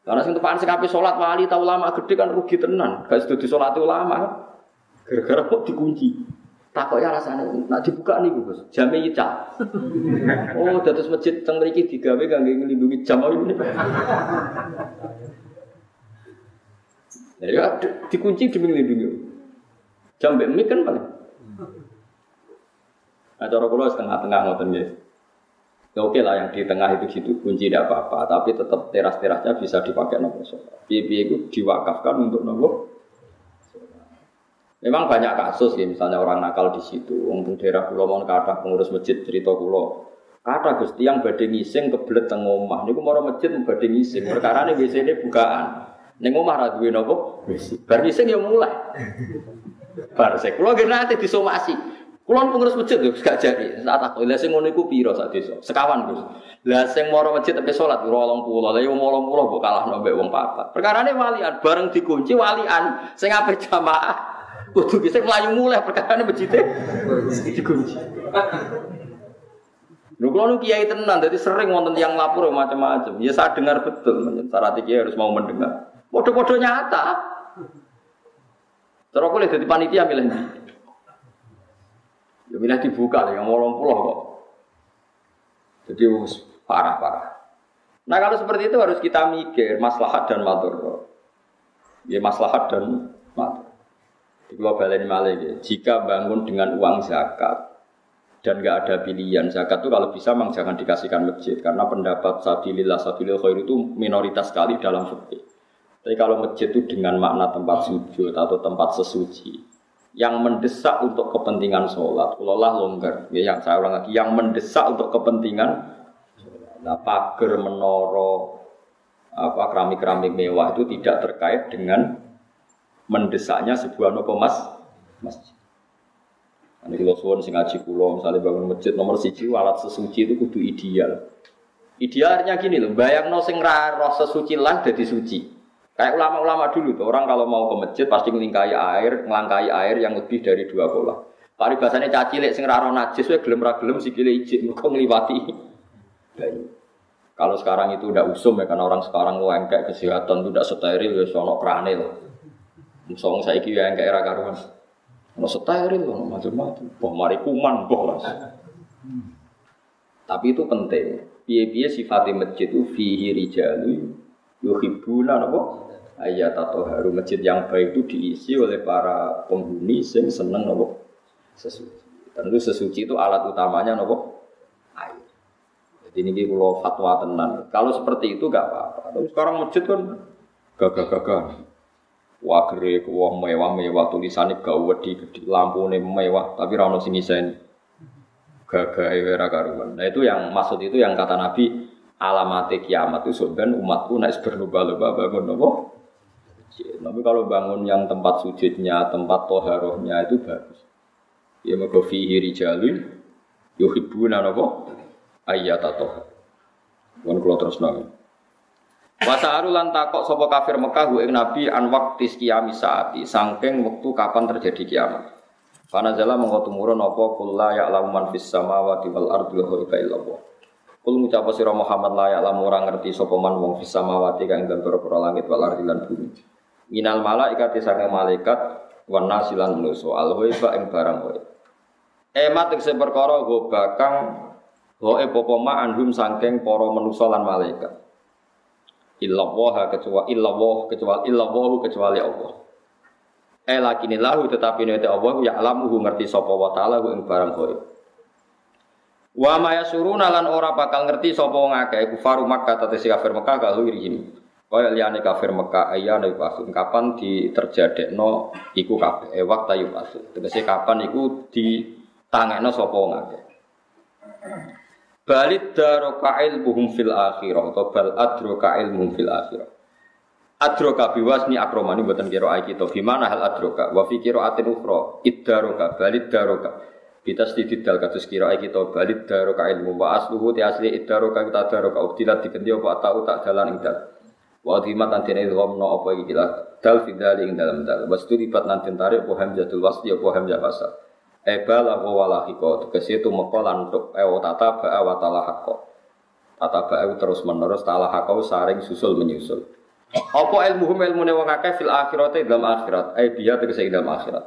Karena 0.02 0.20
sing 0.26 0.34
tepaan 0.34 0.58
sing 0.58 0.66
sholat 0.66 1.14
wali 1.14 1.46
tau 1.46 1.62
lama 1.62 1.94
gede 1.94 2.18
kan 2.18 2.34
rugi 2.34 2.58
tenan. 2.58 3.06
Gak 3.06 3.22
sedo 3.22 3.38
sholat 3.46 3.78
ulama 3.78 4.14
kan. 4.18 4.32
Gara-gara 5.06 5.46
kok 5.46 5.62
dikunci. 5.62 6.08
Takok 6.70 7.02
ya 7.02 7.10
rasanya, 7.10 7.50
nak 7.66 7.82
dibuka 7.82 8.22
nih 8.22 8.30
Gus. 8.30 8.62
Jame 8.70 9.02
ica. 9.02 9.58
Oh, 10.54 10.78
dados 10.86 11.10
masjid 11.10 11.42
teng 11.42 11.58
mriki 11.58 11.86
digawe 11.86 12.22
kangge 12.30 12.50
nglindungi 12.54 13.02
jam 13.02 13.22
ini. 13.26 13.54
Ya 17.40 17.80
dikunci 18.12 18.52
demi 18.52 18.68
nglindungi. 18.68 19.08
Jam 20.20 20.36
mbek 20.36 20.68
kan 20.68 20.84
paling. 20.84 21.06
Nah, 23.40 23.48
cara 23.48 23.66
kula 23.72 23.88
setengah-tengah 23.88 24.40
ngoten 24.44 24.68
nggih. 24.68 24.88
Ya 25.96 26.00
oke 26.06 26.20
lah 26.20 26.38
yang 26.38 26.48
di 26.52 26.62
tengah 26.68 27.00
itu 27.00 27.18
gitu 27.18 27.40
kunci 27.42 27.66
tidak 27.66 27.90
apa-apa, 27.90 28.28
tapi 28.28 28.54
tetap 28.54 28.94
teras-terasnya 28.94 29.58
bisa 29.58 29.82
dipakai 29.82 30.22
nopo 30.22 30.44
sholat. 30.46 30.86
Biaya 30.86 31.26
itu 31.26 31.50
diwakafkan 31.50 32.30
untuk 32.30 32.44
nopo. 32.46 32.68
Memang 34.84 35.10
banyak 35.10 35.34
kasus 35.34 35.74
ya, 35.76 35.84
misalnya 35.88 36.22
orang 36.22 36.44
nakal 36.44 36.70
di 36.70 36.80
situ. 36.84 37.26
Untuk 37.26 37.58
daerah 37.58 37.90
pulau 37.90 38.06
mau 38.06 38.22
kata 38.22 38.62
pengurus 38.62 38.92
masjid 38.92 39.18
cerita 39.24 39.50
pulau. 39.50 40.08
Kata 40.40 40.78
gusti 40.80 41.04
yang 41.04 41.20
badai 41.20 41.52
ngising 41.52 41.92
kebelet 41.92 42.30
teng 42.30 42.46
omah. 42.46 42.86
Niku 42.86 43.00
mau 43.02 43.16
masjid 43.20 43.50
badai 43.60 43.88
ngising. 43.90 44.30
Perkara 44.30 44.70
ini 44.70 44.86
ini 44.86 45.12
bukaan. 45.20 45.89
Neng 46.20 46.32
omah 46.36 46.56
radui 46.56 46.92
nopo. 46.92 47.48
Bar 47.88 48.04
ngising 48.04 48.28
ya 48.28 48.38
mulai. 48.38 48.70
Bar 50.12 50.36
saya 50.36 50.54
pulau 50.54 50.76
nanti 50.84 51.16
disomasi. 51.16 51.72
Kulon 52.30 52.54
pengurus 52.54 52.78
masjid 52.78 53.02
tuh 53.02 53.10
gak 53.10 53.42
jadi. 53.42 53.82
Saat 53.82 54.14
aku 54.14 54.22
lah 54.22 54.38
sing 54.38 54.54
ngono 54.54 54.70
iku 54.70 54.86
piro 54.86 55.10
sak 55.18 55.34
desa? 55.34 55.58
Sekawan, 55.66 56.06
Gus. 56.06 56.22
Lah 56.62 56.86
sing 56.86 57.10
moro 57.10 57.34
masjid 57.34 57.58
tapi 57.58 57.74
salat 57.74 58.06
80. 58.06 58.14
Lah 58.46 58.78
yo 58.78 58.94
80 58.94 59.50
mbok 59.50 59.58
kalah 59.58 59.82
mbek 59.90 60.14
wong 60.14 60.30
papat. 60.30 60.70
Perkarane 60.70 61.10
walian 61.10 61.58
bareng 61.58 61.90
dikunci 61.90 62.38
walian 62.38 63.10
sing 63.18 63.34
ape 63.34 63.58
jamaah 63.58 64.38
Kudu 64.70 65.02
bisa 65.02 65.18
melayu 65.18 65.58
mulai 65.58 65.82
perkara 65.82 66.14
ini 66.14 66.22
bejite 66.22 66.62
dikunci. 67.50 67.98
Lu 70.20 70.30
kalau 70.30 70.60
kiai 70.62 70.86
tenan, 70.86 71.18
jadi 71.18 71.34
sering 71.34 71.72
wonten 71.72 71.96
yang 71.98 72.14
lapor 72.14 72.46
macam-macam. 72.52 73.18
Ya 73.18 73.32
saya 73.34 73.56
dengar 73.56 73.82
betul, 73.82 74.20
syarat 74.46 74.78
kiai 74.84 75.02
harus 75.02 75.16
mau 75.18 75.34
mendengar. 75.34 75.89
Bodoh-bodoh 76.10 76.58
nyata. 76.58 77.04
Terus 79.10 79.26
aku 79.26 79.36
lihat 79.42 79.58
di 79.58 79.66
panitia 79.66 80.06
milih 80.06 80.26
nih. 80.26 80.42
Ya 82.50 82.56
milih 82.58 82.78
dibuka, 82.82 83.30
yang 83.30 83.46
mau 83.46 83.58
pulau 83.78 83.98
kok. 84.02 84.18
Jadi 85.90 86.06
parah-parah. 86.66 87.26
Nah 88.06 88.18
kalau 88.18 88.36
seperti 88.38 88.70
itu 88.70 88.78
harus 88.78 88.98
kita 88.98 89.30
mikir 89.30 89.78
maslahat 89.78 90.26
dan 90.26 90.42
matur. 90.42 91.06
Ya 92.06 92.18
maslahat 92.18 92.70
dan 92.70 93.14
matur. 93.38 93.70
Di 94.50 94.58
global 94.58 94.90
ini 94.90 95.06
malah 95.06 95.34
jika 95.62 96.02
bangun 96.02 96.42
dengan 96.42 96.74
uang 96.74 97.06
zakat, 97.06 97.70
dan 98.40 98.64
nggak 98.64 98.76
ada 98.86 98.94
pilihan 99.04 99.46
zakat 99.52 99.84
itu 99.84 99.92
kalau 99.92 100.08
bisa 100.10 100.32
memang 100.32 100.50
jangan 100.50 100.74
dikasihkan 100.74 101.28
masjid 101.28 101.60
karena 101.60 101.84
pendapat 101.86 102.40
sabilillah 102.40 102.98
sabilil 102.98 103.36
khair 103.36 103.62
itu 103.62 103.76
minoritas 103.94 104.48
sekali 104.48 104.80
dalam 104.80 105.06
fikih. 105.06 105.44
Tapi 106.00 106.14
kalau 106.16 106.40
masjid 106.40 106.72
itu 106.72 106.80
dengan 106.88 107.20
makna 107.20 107.52
tempat 107.52 107.88
sujud 107.88 108.32
atau 108.32 108.56
tempat 108.64 108.96
sesuci 108.96 109.68
yang 110.16 110.40
mendesak 110.42 111.04
untuk 111.04 111.30
kepentingan 111.30 111.86
sholat, 111.92 112.40
Allah 112.40 112.72
longgar. 112.80 113.14
Ya, 113.30 113.52
yang 113.52 113.58
saya 113.62 113.78
ulang 113.78 113.94
lagi, 114.00 114.10
yang 114.10 114.32
mendesak 114.34 114.90
untuk 114.90 115.12
kepentingan 115.12 116.00
Nah, 116.80 116.96
pagar 117.04 117.60
menoro 117.60 118.56
apa 119.30 119.70
keramik-keramik 119.70 120.32
mewah 120.32 120.74
itu 120.74 120.88
tidak 120.96 121.16
terkait 121.22 121.62
dengan 121.70 122.18
mendesaknya 123.06 123.76
sebuah 123.76 124.10
nopo 124.16 124.34
mas 124.40 124.56
masjid. 125.20 125.54
Ini 126.80 126.96
kalau 126.96 127.16
suwon 127.20 127.44
sing 127.44 127.52
ngaji 127.52 127.84
kulo, 127.84 128.18
misalnya 128.18 128.40
bangun 128.40 128.72
masjid 128.72 128.96
nomor 128.96 129.20
siji, 129.20 129.52
alat 129.52 129.84
sesuci 129.84 130.24
itu 130.24 130.34
kudu 130.40 130.64
ideal. 130.64 131.28
Idealnya 132.00 132.56
gini 132.56 132.80
loh, 132.80 132.96
bayang 132.96 133.28
no 133.28 133.44
sing 133.44 133.60
sesuci 133.60 134.56
lah 134.56 134.80
jadi 134.80 135.04
suci. 135.04 135.59
Kayak 136.00 136.16
ulama-ulama 136.16 136.72
dulu 136.72 136.96
tuh, 136.96 137.12
orang 137.12 137.28
kalau 137.28 137.44
mau 137.44 137.68
ke 137.68 137.76
masjid 137.84 138.06
pasti 138.08 138.32
ngelingkai 138.32 138.72
air, 138.72 139.28
ngelangkai 139.28 139.68
air 139.68 140.00
yang 140.00 140.16
lebih 140.16 140.40
dari 140.40 140.64
dua 140.64 140.88
bola. 140.88 141.12
Bahasanya 141.60 142.08
caci 142.08 142.40
lek 142.40 142.56
sing 142.56 142.64
raro 142.64 142.88
najis, 142.88 143.28
we 143.28 143.36
gelem 143.44 143.60
ra 143.60 143.76
gelem 143.76 144.00
sikile 144.00 144.32
ijik, 144.32 144.64
mergo 144.64 144.88
ngliwati. 144.88 145.38
Kalau 147.36 147.52
sekarang 147.60 148.00
itu 148.00 148.08
udah 148.08 148.24
usum 148.32 148.56
ya, 148.56 148.64
karena 148.64 148.88
orang 148.88 149.04
sekarang 149.04 149.44
kayak 149.68 149.92
kesehatan 149.92 150.40
itu 150.40 150.48
udah 150.56 150.64
steril, 150.64 151.20
ya 151.20 151.28
sono 151.28 151.60
kranil. 151.60 152.16
Song 153.20 153.44
saya 153.44 153.60
kira 153.60 153.92
kayak 153.92 154.08
era 154.08 154.24
karuan. 154.24 154.56
Ono 155.36 155.48
steril 155.52 156.00
loh 156.00 156.32
macam-macam. 156.32 156.96
Boh 156.96 157.12
mari 157.12 157.36
kuman 157.44 157.84
boh 157.84 158.08
lah. 158.08 158.24
Tapi 160.24 160.46
itu 160.56 160.64
penting. 160.64 161.28
Piye-piye 161.44 161.92
sifatnya 161.92 162.48
masjid 162.48 162.72
itu 162.72 162.88
fihi 162.96 163.36
rijalu 163.36 164.16
yuhibuna 164.62 165.42
napa 165.42 165.89
ayat 166.20 166.52
atau 166.52 166.84
haru 166.84 167.16
masjid 167.16 167.40
yang 167.40 167.66
baik 167.72 167.96
itu 167.96 168.00
diisi 168.04 168.52
oleh 168.54 168.84
para 168.84 169.48
penghuni 169.48 170.04
yang 170.04 170.28
seneng 170.28 170.68
nopo 170.68 171.00
sesuci. 171.56 171.96
Tentu 172.36 172.56
sesuci 172.60 173.08
itu 173.08 173.16
alat 173.16 173.48
utamanya 173.48 173.96
nopo 173.96 174.44
air. 174.92 175.16
Jadi 176.08 176.18
ini 176.20 176.44
kalau 176.44 176.84
fatwa 176.84 177.24
tenan. 177.24 177.50
Kalau 177.72 177.90
seperti 177.96 178.36
itu 178.36 178.52
gak 178.52 178.68
apa-apa. 178.68 179.16
Tapi 179.16 179.26
sekarang 179.32 179.54
masjid 179.64 179.82
kan 179.84 180.00
gagah-gagah. 180.76 181.44
Gere 182.40 183.04
wah 183.04 183.36
mewah-mewah 183.36 184.08
tulisannya 184.08 184.64
gak 184.64 184.76
wedi 184.80 185.12
lampu 185.44 185.84
mewah 185.92 186.56
tapi 186.56 186.72
rano 186.72 186.96
sini 186.96 187.20
sen 187.20 187.52
gagah 188.64 189.12
era 189.12 189.52
karuan. 189.52 189.96
Nah 189.96 190.08
itu 190.08 190.24
yang 190.24 190.48
maksud 190.48 190.80
itu 190.80 190.96
yang 190.96 191.12
kata 191.16 191.36
Nabi 191.36 191.90
alamat 192.16 192.72
kiamat 192.84 193.28
itu 193.28 193.44
sebenarnya 193.44 193.76
umatku 193.76 194.16
naik 194.16 194.40
berlomba-lomba 194.40 195.16
bangun 195.20 195.44
nopo. 195.52 195.68
Tapi 197.00 197.20
kalau 197.24 197.48
bangun 197.48 197.82
yang 197.88 198.04
tempat 198.04 198.44
sujudnya, 198.44 199.08
tempat 199.08 199.48
toharohnya 199.48 200.28
itu 200.28 200.40
bagus. 200.40 200.80
Ya 201.64 201.76
mergo 201.76 202.00
fihi 202.04 202.40
rijalun 202.40 203.20
yuhibbuna 203.76 204.40
nopo 204.40 204.88
ayat 205.44 205.80
atau. 205.80 206.28
Kan 207.20 207.36
kalau 207.36 207.56
terus 207.60 207.80
nangis. 207.80 208.08
Wasa 209.20 209.60
lan 209.60 209.92
takok 209.92 210.24
sapa 210.24 210.48
kafir 210.48 210.80
Mekah 210.80 211.12
ing 211.20 211.36
Nabi 211.36 211.68
an 211.68 211.92
waqti 211.92 212.24
kiamat 212.40 212.72
saati 212.72 213.28
saking 213.28 213.84
wektu 213.84 214.16
kapan 214.16 214.48
terjadi 214.48 214.82
kiamat. 214.88 215.36
Karena 215.92 216.16
jala 216.16 216.40
mengko 216.40 216.64
tumurun 216.64 217.02
apa 217.02 217.24
kulla 217.36 217.76
ya'lamu 217.76 218.08
man 218.14 218.24
fis 218.32 218.48
samawati 218.48 219.12
wal 219.12 219.28
ardi 219.28 219.60
wa 219.60 219.64
huwa 219.68 219.92
illallah. 219.92 220.40
Kul 221.04 221.16
ngucap 221.20 221.44
sira 221.52 221.76
Muhammad 221.76 222.12
la 222.16 222.26
ya'lamu 222.40 222.64
ora 222.64 222.80
ngerti 222.88 223.12
sapa 223.12 223.36
man 223.36 223.60
wong 223.60 223.76
fis 223.76 223.92
kang 223.92 224.48
ing 224.48 224.68
dalem 224.72 224.88
langit 224.96 225.44
wal 225.50 225.62
ardi 225.68 225.82
bumi. 225.84 226.28
Minal 226.90 227.22
malaikat 227.22 227.78
saking 227.78 228.10
malaikat 228.10 228.58
wan 229.06 229.30
nasilan 229.30 229.78
manusa 229.78 230.10
al 230.18 230.34
ghaiba 230.34 230.74
ing 230.74 230.90
barang 230.90 231.18
ghaib. 231.22 231.44
Emat 232.34 232.74
ing 232.74 232.98
perkara 232.98 233.42
go 233.46 233.70
bakang 233.70 234.46
Goe 235.00 235.24
popoma 235.32 235.80
anhum 235.80 236.12
saking 236.12 236.60
para 236.60 236.86
manusa 236.92 237.24
lan 237.24 237.40
malaikat 237.40 237.88
illallah 239.20 239.92
kecuali 239.92 240.32
illallah 240.32 240.76
kecuali 240.88 241.20
illallah 241.28 241.70
kecuali 241.84 242.18
Allah. 242.20 242.52
Eh 243.68 243.78
lakini 243.78 244.16
lahu 244.16 244.48
tetapi 244.48 244.88
nek 244.88 245.04
Allah 245.04 245.32
ya 245.44 245.52
alamuhu 245.60 246.00
ngerti 246.00 246.26
sapa 246.26 246.50
wa 246.50 246.72
taala 246.72 246.98
ing 247.12 247.28
barang 247.28 247.52
kowe. 247.54 247.74
Wa 249.36 249.62
ma 249.62 249.78
yasuruna 249.78 250.26
lan 250.32 250.48
ora 250.48 250.74
bakal 250.74 251.06
ngerti 251.06 251.36
sapa 251.36 251.54
wong 251.54 251.70
akeh 251.76 252.10
Makkah 252.20 252.76
tetesi 252.88 253.06
kafir 253.12 253.30
Makkah 253.30 253.62
kalau 253.62 253.86
irihim. 253.86 254.26
Kaya 254.70 254.94
liyane 254.94 255.18
kafir 255.18 255.50
Mekah 255.50 255.90
ayane 255.90 256.30
pasun 256.38 256.70
kapan 256.70 257.18
diterjadekno 257.18 258.54
iku 258.78 258.94
kabeh 259.02 259.34
eh 259.34 259.42
waktu 259.42 259.82
yu 259.82 259.90
pasun. 259.90 260.30
Tegese 260.30 260.62
kapan 260.62 261.10
iku 261.10 261.50
ditangekno 261.50 262.70
sapa 262.70 262.94
wong 262.94 263.12
akeh. 263.18 263.42
Balid 265.26 265.74
daroka 265.74 266.38
ilmuhum 266.38 266.94
fil 266.94 267.10
akhirah 267.10 267.74
atau 267.74 267.90
bal 267.90 268.14
adroka 268.14 268.78
ilmuhum 268.78 269.10
fil 269.18 269.26
akhirah. 269.26 269.66
Adroka 270.62 271.18
biwasni 271.18 271.58
akromani 271.58 272.06
buatan 272.06 272.30
ayat 272.30 272.70
kita. 272.70 272.86
Gimana 272.94 273.26
hal 273.26 273.42
adroka? 273.42 273.90
Wa 273.90 274.06
fi 274.06 274.22
kira 274.22 274.54
atin 274.54 274.70
ukhra. 274.70 275.24
Iddaroka 275.26 275.98
balid 275.98 276.30
daroka. 276.30 276.78
Kita 277.26 277.42
sedikit 277.50 277.82
dal 277.82 277.98
katus 277.98 278.30
ayat 278.30 278.62
kita 278.62 278.94
balid 278.94 279.26
daroka 279.26 279.66
ilmu 279.66 279.98
wa 279.98 280.14
asluhu 280.14 280.54
ti 280.54 280.62
asli 280.62 280.94
iddaroka 280.94 281.42
kita 281.42 281.66
daroka 281.66 281.98
ubtilat 282.06 282.38
dikendi 282.46 282.70
apa 282.70 283.02
tau 283.02 283.26
tak 283.26 283.42
jalan 283.42 283.74
ing 283.74 283.78
dal. 283.82 284.19
Wa 284.60 284.84
dhimat 284.84 285.08
nanti 285.08 285.32
ne 285.32 285.48
gomno 285.48 286.00
apa 286.00 286.08
iki 286.20 286.36
dal 286.36 286.98
fidali 287.08 287.48
ing 287.48 287.56
dalam 287.56 287.88
dal. 287.88 288.04
Was 288.12 288.28
tu 288.28 288.36
lipat 288.36 288.68
nanti 288.68 288.92
tarik 288.92 289.24
apa 289.24 289.32
hamzatul 289.40 289.80
wasli 289.80 290.12
apa 290.12 290.26
hamzah 290.36 290.60
wasal. 290.60 290.92
Eba 291.40 291.80
lahu 291.80 292.20
walahiko 292.20 292.84
Tegesi 292.84 293.16
itu 293.16 293.32
mekolan 293.32 293.88
untuk 293.88 294.12
Ewa 294.12 294.44
tata 294.44 294.76
ba'a 294.76 295.00
wa 295.00 295.16
talahako 295.16 295.88
Tata 296.60 296.84
ba'a 296.84 297.16
terus 297.16 297.40
menerus 297.48 297.80
talahako 297.80 298.44
saring 298.44 298.84
susul 298.84 299.16
menyusul. 299.16 299.64
Apa 300.12 300.68
ilmuhum 300.68 301.00
ilmu 301.00 301.24
wong 301.24 301.48
akeh 301.48 301.80
fil 301.80 301.88
akhirat 301.88 302.36
dalam 302.44 302.68
akhirat? 302.68 303.16
Eh 303.16 303.32
biya 303.32 303.56
tegesi 303.56 303.88
dalam 303.88 304.12
akhirat. 304.12 304.44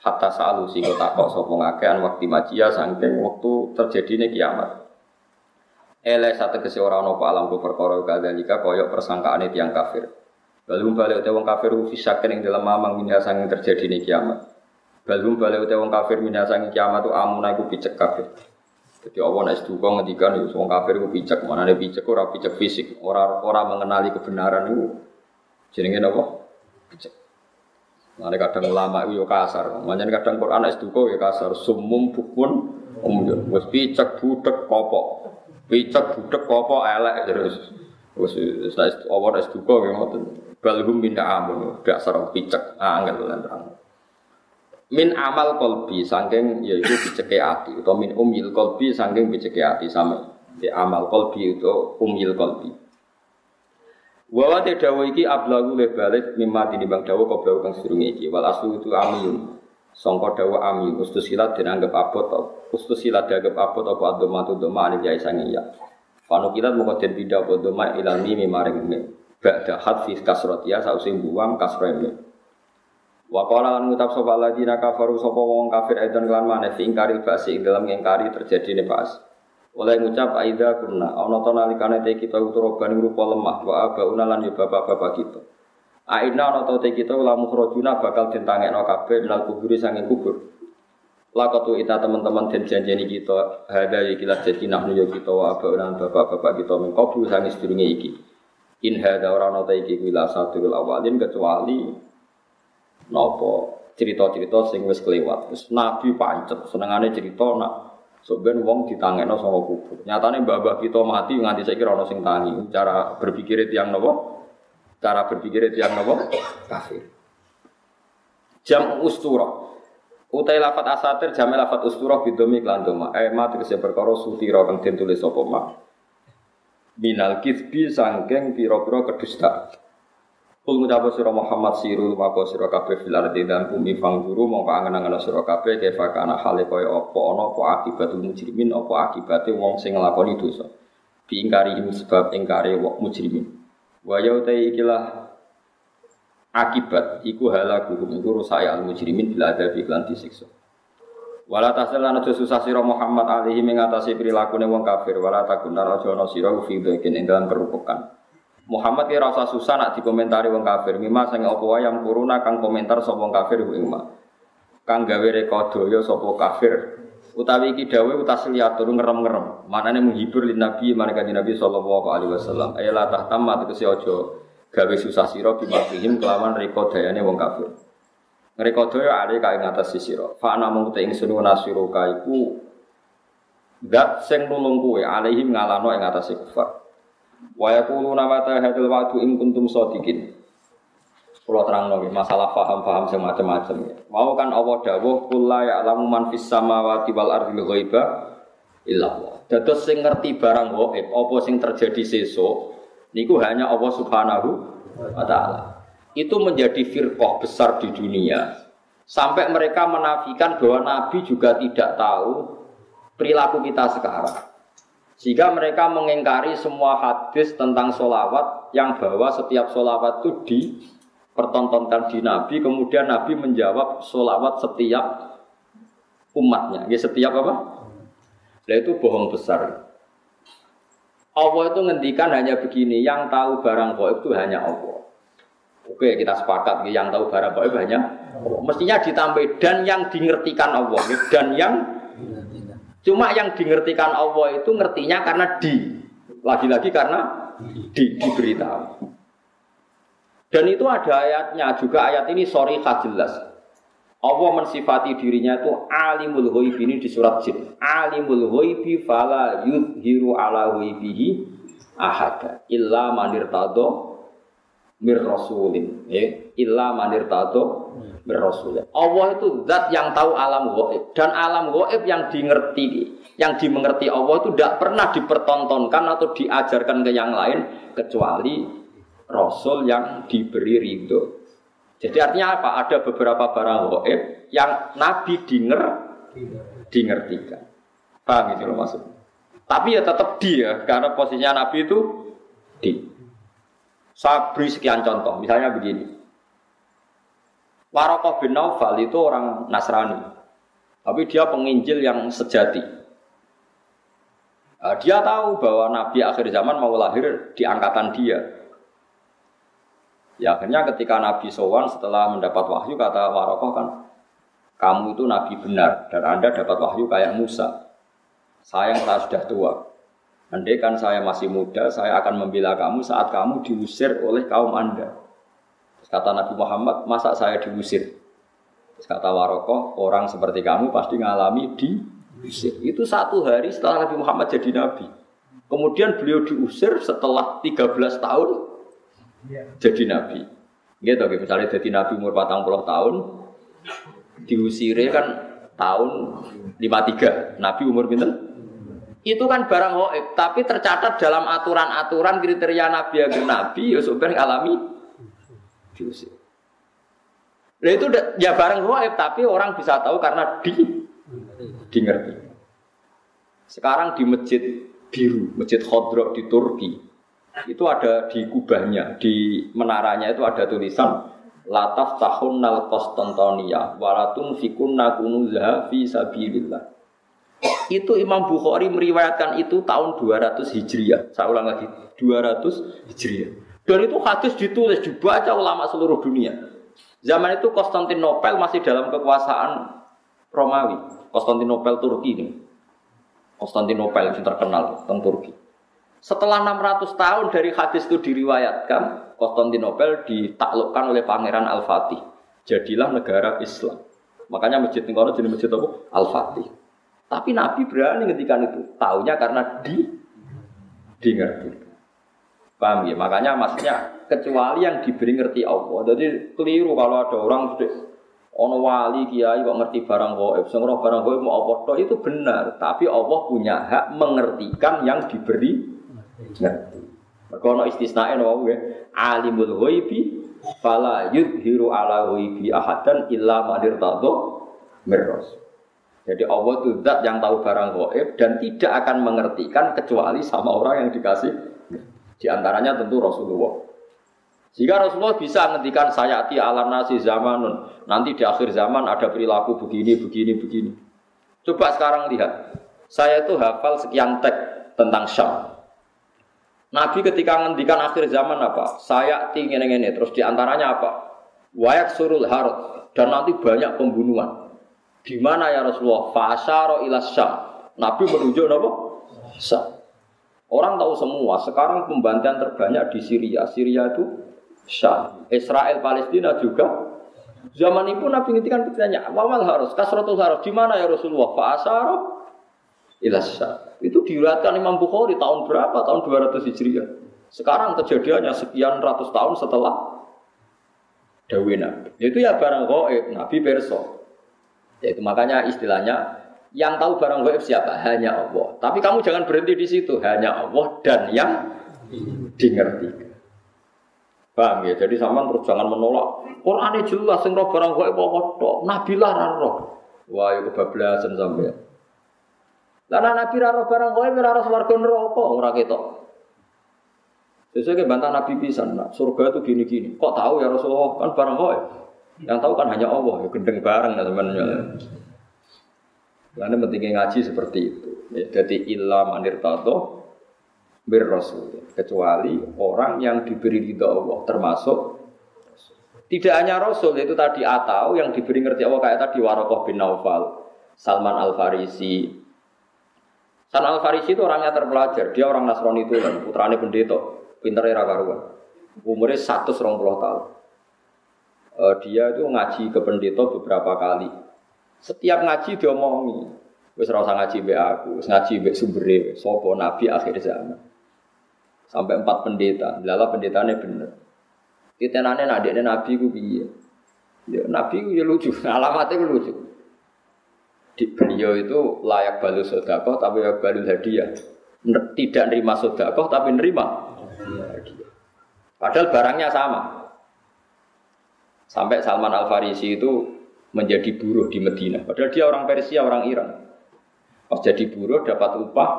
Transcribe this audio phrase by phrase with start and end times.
[0.00, 4.81] Hatta sa'alu singgo takok sopong akeh an waktu majia sangking waktu terjadinya kiamat
[6.02, 10.10] Ele satu kesi orang nopo alam ku perkara kadalika koyok persangkaane tiang kafir
[10.66, 14.38] Lalu balik wong kafir fisaken ing dalam mamang minha sanging terjadinya kiamat
[15.02, 18.30] Balum balik utai wong kafir minasangi kiamat tu amuna iku picek kafir.
[19.02, 22.54] Jadi Allah nek seduka ngendikan ya wong kafir iku picek, mana nek picek ora picek
[22.54, 24.94] fisik, ora ora mengenali kebenaran itu
[25.74, 26.22] jenenge napa?
[26.94, 27.12] Picek.
[28.22, 32.50] Mana kadang ulama itu yo kasar, makanya kadang Quran nek seduka ya kasar, sumum bukun
[33.02, 35.34] umur, wis picek budek kopok.
[35.72, 37.56] Picek budek kopok elek terus.
[38.12, 40.22] Wis wis Allah nek seduka ya ngoten.
[40.60, 43.40] Balhum min amun, dasar picek, angel lan
[44.92, 50.36] min amal kolbi sangking yaitu biceke hati atau min umil kolbi sangking biceke hati sama
[50.60, 52.70] di amal kolbi itu umil kolbi
[54.32, 58.32] Wa wa te dawa iki ablagu le balik mimma tinimbang dawa koblau kang sedurunge iki.
[58.32, 59.60] Wal aslu itu amiyun.
[59.92, 62.28] Sangka dawa amiyun silat dianggap abot
[62.96, 65.14] silat dianggap abot apa adomatu doma alif ya
[65.44, 65.62] ya.
[66.24, 69.02] Panu kilat muka den pindah apa doma ilal mimi maring mim.
[69.42, 72.14] Ba'da kasrot ya sausi buang kasroh mim.
[73.32, 77.16] Wa qala lan ngucap sapa ladina kafaru sapa wong kafir edan kelan maneh fi ingkari
[77.24, 79.08] basi ing dalam ingkari terjadi bas.
[79.72, 84.52] Oleh ngucap aida kunna ana nalikane te kita uturoban rupa lemah wa abauna lan yo
[84.52, 85.40] bapak-bapak kita.
[86.12, 90.44] Aina ana te kita la mukhrajuna bakal ditangekno kabeh minal kuburi sanging kubur.
[91.32, 96.60] Lakatu ita teman-teman dan janjeni kita hada ikilah jadi nahnu yo kita wa abauna bapak-bapak
[96.60, 98.10] kita mengkobu sanging sedurunge iki.
[98.84, 101.80] In hada ora ana te iki kuwi satul awalin kecuali
[103.08, 105.48] nopo cerita-cerita sing wis kelewat.
[105.48, 107.72] Wis nabi pancet senengane cerita nak
[108.22, 109.98] Sebenarnya wong ditangekno sama kubur.
[110.06, 112.70] Nyatane mbah kita mati nganti saya kira sing tangi.
[112.70, 114.31] Cara berpikir yang nopo?
[115.02, 116.30] Cara berpikir yang nopo?
[116.70, 117.02] Kafir.
[118.62, 119.74] Jam ustura.
[120.30, 123.10] Utai lafat asatir jam lafat ustura bidomi klan doma.
[123.18, 125.18] Eh ma tegese perkara sutira kang den tulis
[125.50, 125.74] ma.
[127.02, 129.74] Minal kisbi sangking pira-pira kedustaan.
[130.62, 135.42] Kul ngucap Muhammad siru maka sira kabeh fil ardi dan bumi fangguru mongko angen-angen sira
[135.42, 140.38] kabeh kefa kana hale kaya apa ana apa akibatul mujrimin apa akibate wong sing nglakoni
[140.38, 140.70] dosa.
[141.26, 143.61] Bi ingkari sebab ingkari wong mujrimin.
[144.02, 145.02] Wa ya ikilah
[146.52, 150.50] akibat iku halaku iku rusak al mujrimin bila ada iklan disiksa.
[151.46, 156.06] Wala tasal lan aja susah sira Muhammad alaihi mengatasi prilakune wong kafir wala takun aja
[156.14, 158.14] ana sira fi ing dalam kerupukan.
[158.70, 160.96] Muhammad ya rasa susah nak dikomentari wong kafir.
[161.02, 163.90] Mima sing apa wae yang kuruna kang komentar sapa wong kafir ing
[164.82, 167.01] Kang gawe rekodaya sapa kafir.
[167.32, 169.66] Utawi iki dawuh utasliatur ngerem-ngerem.
[169.68, 172.76] Manane menghibur lin Nabi kanjeng Nabi sallallahu alaihi wasallam.
[172.76, 174.16] Ayala tahtamma tegese aja
[174.72, 177.72] gawe susah sira bimakihim kelawan rekodayane wong kafir.
[178.60, 180.36] Rekodaya ale kae ngatas sira.
[180.36, 182.60] Fa ana mung te ingsun nasiruka iku
[183.82, 186.86] Dat sing nulung kowe alaihim ngalano ing atase kufar.
[187.58, 190.30] Wa yaquluna mata hadzal wa'du in kuntum shadiqin.
[191.52, 193.76] Kula terangno masalah paham-paham sing macam-macam.
[194.08, 198.02] Mau kan Allah dawuh kul la ya'lamu man fis samawati wal ardi ghaiba
[198.88, 199.34] illa Allah.
[199.52, 202.72] Dados sing ngerti barang gaib apa sing terjadi sesuk
[203.12, 204.48] niku hanya Allah Subhanahu
[204.96, 205.84] wa taala.
[206.16, 208.72] Itu menjadi firqah besar di dunia.
[209.04, 212.48] Sampai mereka menafikan bahwa Nabi juga tidak tahu
[213.20, 214.40] perilaku kita sekarang.
[215.20, 220.48] Sehingga mereka mengingkari semua hadis tentang solawat yang bahwa setiap solawat itu
[221.32, 225.40] dipertontonkan di Nabi, kemudian Nabi menjawab solawat setiap
[226.36, 226.84] umatnya.
[226.92, 227.54] Ya setiap apa?
[228.68, 229.88] Nah itu bohong besar.
[231.32, 235.08] Allah itu ngendikan hanya begini, yang tahu barang gaib itu hanya Allah.
[235.88, 238.60] Oke, kita sepakat yang tahu barang gaib hanya Allah.
[238.68, 241.00] Mestinya ditambah dan yang dimengertikan Allah,
[241.32, 241.74] dan yang
[243.02, 245.74] Cuma yang dimengertikan Allah itu ngertinya karena di.
[246.46, 247.50] Lagi-lagi karena
[247.90, 249.10] di, diberitahu.
[250.52, 253.32] Dan itu ada ayatnya juga ayat ini sorry jelas.
[254.22, 257.74] Allah mensifati dirinya itu alimul ghaib ini di surat jin.
[257.80, 261.28] Alimul ghaibi fala yudhiru ala ghaibihi
[261.98, 264.20] ahada illa manir tado
[265.02, 267.90] mir rasulin ya illa manir tado
[268.22, 268.78] berasul.
[268.94, 274.38] Allah itu zat yang tahu alam goib dan alam goib yang dimengerti yang dimengerti Allah
[274.38, 277.58] itu tidak pernah dipertontonkan atau diajarkan ke yang lain
[277.98, 278.81] kecuali
[279.32, 281.42] Rasul yang diberi ridho.
[281.98, 282.68] Jadi artinya apa?
[282.84, 284.20] Ada beberapa barang goib
[284.52, 285.82] yang Nabi dinger
[286.92, 287.62] dingertikan.
[288.22, 289.02] Paham itu loh maksud.
[289.66, 291.98] Tapi ya tetap dia karena posisinya Nabi itu
[292.78, 292.92] di.
[294.12, 296.04] Saya beri sekian contoh, misalnya begini.
[297.92, 300.20] Warokoh bin Naufal itu orang Nasrani,
[301.00, 302.80] tapi dia penginjil yang sejati.
[304.82, 308.61] Nah, dia tahu bahwa Nabi akhir zaman mau lahir di angkatan dia.
[310.40, 313.86] Ya akhirnya ketika Nabi Sowan setelah mendapat wahyu kata Warokoh kan,
[314.80, 317.92] kamu itu Nabi benar dan Anda dapat wahyu kayak Musa.
[318.62, 319.72] Saya yang sudah tua.
[320.52, 325.16] Andai kan saya masih muda, saya akan membela kamu saat kamu diusir oleh kaum Anda.
[326.12, 328.20] Kata Nabi Muhammad, masa saya diusir?
[329.00, 332.76] Kata Warokoh, orang seperti kamu pasti ngalami diusir.
[332.84, 335.08] Itu satu hari setelah Nabi Muhammad jadi Nabi.
[335.72, 338.48] Kemudian beliau diusir setelah 13 tahun
[339.78, 340.40] jadi Nabi.
[341.02, 343.14] Gitu, misalnya jadi Nabi umur 40 tahun,
[344.46, 345.26] diusirnya kan
[345.74, 346.10] tahun
[346.78, 347.58] 53.
[347.58, 348.30] Nabi umur pinter?
[349.22, 354.74] Itu kan barang goib, tapi tercatat dalam aturan-aturan kriteria nabi agar nabi ya sebenarnya alami
[355.94, 356.34] diusir.
[357.82, 358.10] Nah itu
[358.42, 360.74] ya barang goib, tapi orang bisa tahu karena di
[361.86, 362.34] di ngerti.
[363.70, 364.62] Sekarang di masjid
[365.14, 366.98] biru, masjid Khodro di Turki,
[367.68, 371.32] itu ada di kubahnya, di menaranya itu ada tulisan
[371.62, 376.90] Lataf tahun nal Konstantonia, walatun fikun nakunuzaha fi sabilillah.
[377.86, 381.30] Itu Imam Bukhari meriwayatkan itu tahun 200 Hijriah.
[381.30, 381.86] Saya ulang lagi,
[382.18, 383.50] 200 Hijriah.
[383.86, 386.50] Dan itu hadis ditulis, dibaca ulama seluruh dunia.
[387.22, 390.02] Zaman itu Konstantinopel masih dalam kekuasaan
[390.50, 390.98] Romawi.
[391.30, 392.46] Konstantinopel Turki ini.
[393.54, 395.61] Konstantinopel yang terkenal tentang Turki.
[396.22, 402.22] Setelah 600 tahun dari hadis itu diriwayatkan, Konstantinopel ditaklukkan oleh Pangeran Al-Fatih.
[402.62, 403.98] Jadilah negara Islam.
[404.46, 405.88] Makanya masjid ini jadi masjid apa?
[406.14, 406.70] Al-Fatih.
[407.26, 408.94] Tapi Nabi berani ngendikan itu.
[409.02, 409.98] Taunya karena di
[411.18, 411.70] ngerti.
[412.78, 413.18] Paham ya?
[413.18, 416.06] Makanya maksudnya kecuali yang diberi ngerti Allah.
[416.14, 417.62] Jadi keliru kalau ada orang
[418.52, 423.08] ono wali kiai kok ngerti barang gaib, sing barang gaib mau apa itu benar, tapi
[423.08, 426.01] Allah punya hak mengertikan yang diberi
[426.58, 427.00] ngerti.
[427.52, 428.76] Mergo ono istisnae no ya,
[429.12, 430.40] alimul ghaibi
[430.80, 434.32] fala yudhiru ala ghaibi ahadan illa man irtadha
[435.04, 435.62] mirras.
[436.22, 441.06] Jadi Allah itu zat yang tahu barang goib dan tidak akan mengertikan kecuali sama orang
[441.06, 441.50] yang dikasih.
[442.38, 443.82] Di antaranya tentu Rasulullah.
[444.72, 447.90] Jika Rasulullah bisa menghentikan sayati ala nasi zamanun.
[448.06, 450.90] Nanti di akhir zaman ada perilaku begini, begini, begini.
[451.66, 452.70] Coba sekarang lihat.
[453.10, 455.71] Saya itu hafal sekian teks tentang Syam.
[456.92, 459.00] Nabi ketika menghentikan akhir zaman apa?
[459.00, 461.10] Saya tinggi ini, terus di antaranya apa?
[461.72, 464.76] Wayak surul harut dan nanti banyak pembunuhan.
[465.24, 466.36] Di mana ya Rasulullah?
[466.36, 467.52] Fasaro ilas Syam.
[467.96, 468.90] Nabi menunjuk apa?
[469.56, 470.04] Syam.
[470.68, 473.64] Orang tahu semua, sekarang pembantian terbanyak di Syria.
[473.72, 474.24] Syria itu
[474.84, 475.48] Syam.
[475.48, 477.08] Israel Palestina juga.
[477.72, 481.56] Zaman itu Nabi ngintikan bertanya, awal harus, kasratul harus, di mana ya Rasulullah?
[481.56, 482.16] Fasaro
[483.22, 483.78] ilas Syam.
[484.02, 485.94] Itu diriwayatkan Imam Bukhari tahun berapa?
[486.02, 487.08] Tahun 200 Hijriah.
[487.54, 489.94] Sekarang kejadiannya sekian ratus tahun setelah
[491.46, 492.08] Dawe Nabi.
[492.18, 494.24] Itu ya barang goib, Nabi Perso.
[495.04, 496.42] Yaitu makanya istilahnya
[496.72, 498.00] yang tahu barang gaib siapa?
[498.00, 498.74] Hanya Allah.
[498.80, 500.16] Tapi kamu jangan berhenti di situ.
[500.24, 501.50] Hanya Allah dan yang
[502.56, 503.30] dimengerti.
[504.56, 504.96] Paham ya?
[504.96, 506.48] Jadi sama terus jangan menolak.
[506.64, 508.76] Quran jelas sing roh barang gaib apa tok.
[508.88, 509.74] Nabi lah roh.
[510.32, 511.91] Wah, ya kebablasan sampai.
[513.12, 516.02] Karena Nabi roh barang gaib ora roh swarga neraka ora ketok.
[517.76, 520.08] Sesuai ke bantah Nabi pisan, nah, surga itu gini-gini.
[520.16, 521.20] Kok tahu ya Rasulullah?
[521.20, 521.82] Kan barang gaib.
[522.48, 524.76] Yang tahu kan hanya Allah, ya gendeng bareng ya teman-teman.
[526.52, 528.08] Karena pentingnya ngaji seperti itu.
[528.32, 530.24] Ya, jadi ilah manir tato
[531.04, 531.84] bir rasul.
[531.92, 534.98] Kecuali orang yang diberi ridho Allah termasuk
[536.32, 540.64] tidak hanya Rasul itu tadi atau yang diberi ngerti Allah kayak tadi Warokoh bin Naufal,
[540.96, 542.41] Salman Al Farisi.
[543.72, 547.16] Salman Al Farisi itu orangnya terpelajar, dia orang Nasrani itu kan, putrane pendeta,
[547.64, 548.52] pinter era karuan.
[549.00, 550.62] Umurnya 120 tahun
[551.78, 554.28] uh, dia itu ngaji ke pendeta beberapa kali.
[555.02, 556.46] Setiap ngaji dia omongi,
[556.94, 560.78] wis ora usah ngaji mbek aku, wis ngaji mbek sumbere, sapa nabi akhir zaman.
[561.90, 564.10] Sampai empat pendeta, lala pendetanya bener.
[564.96, 566.64] Titenane nak dekne nabi ku piye?
[567.50, 569.52] Ya nabi ku ya lucu, alamatnya ku lucu.
[571.02, 574.30] Di beliau itu layak balu sodakoh tapi layak balu hadiah.
[575.18, 577.10] Tidak nerima sodakoh tapi nerima
[577.74, 578.06] hadiah.
[578.78, 579.80] Padahal barangnya sama.
[581.66, 583.34] Sampai Salman Al Farisi itu
[583.74, 585.02] menjadi buruh di Medina.
[585.02, 586.70] Padahal dia orang Persia, orang Iran.
[587.50, 588.90] Pas jadi buruh dapat upah,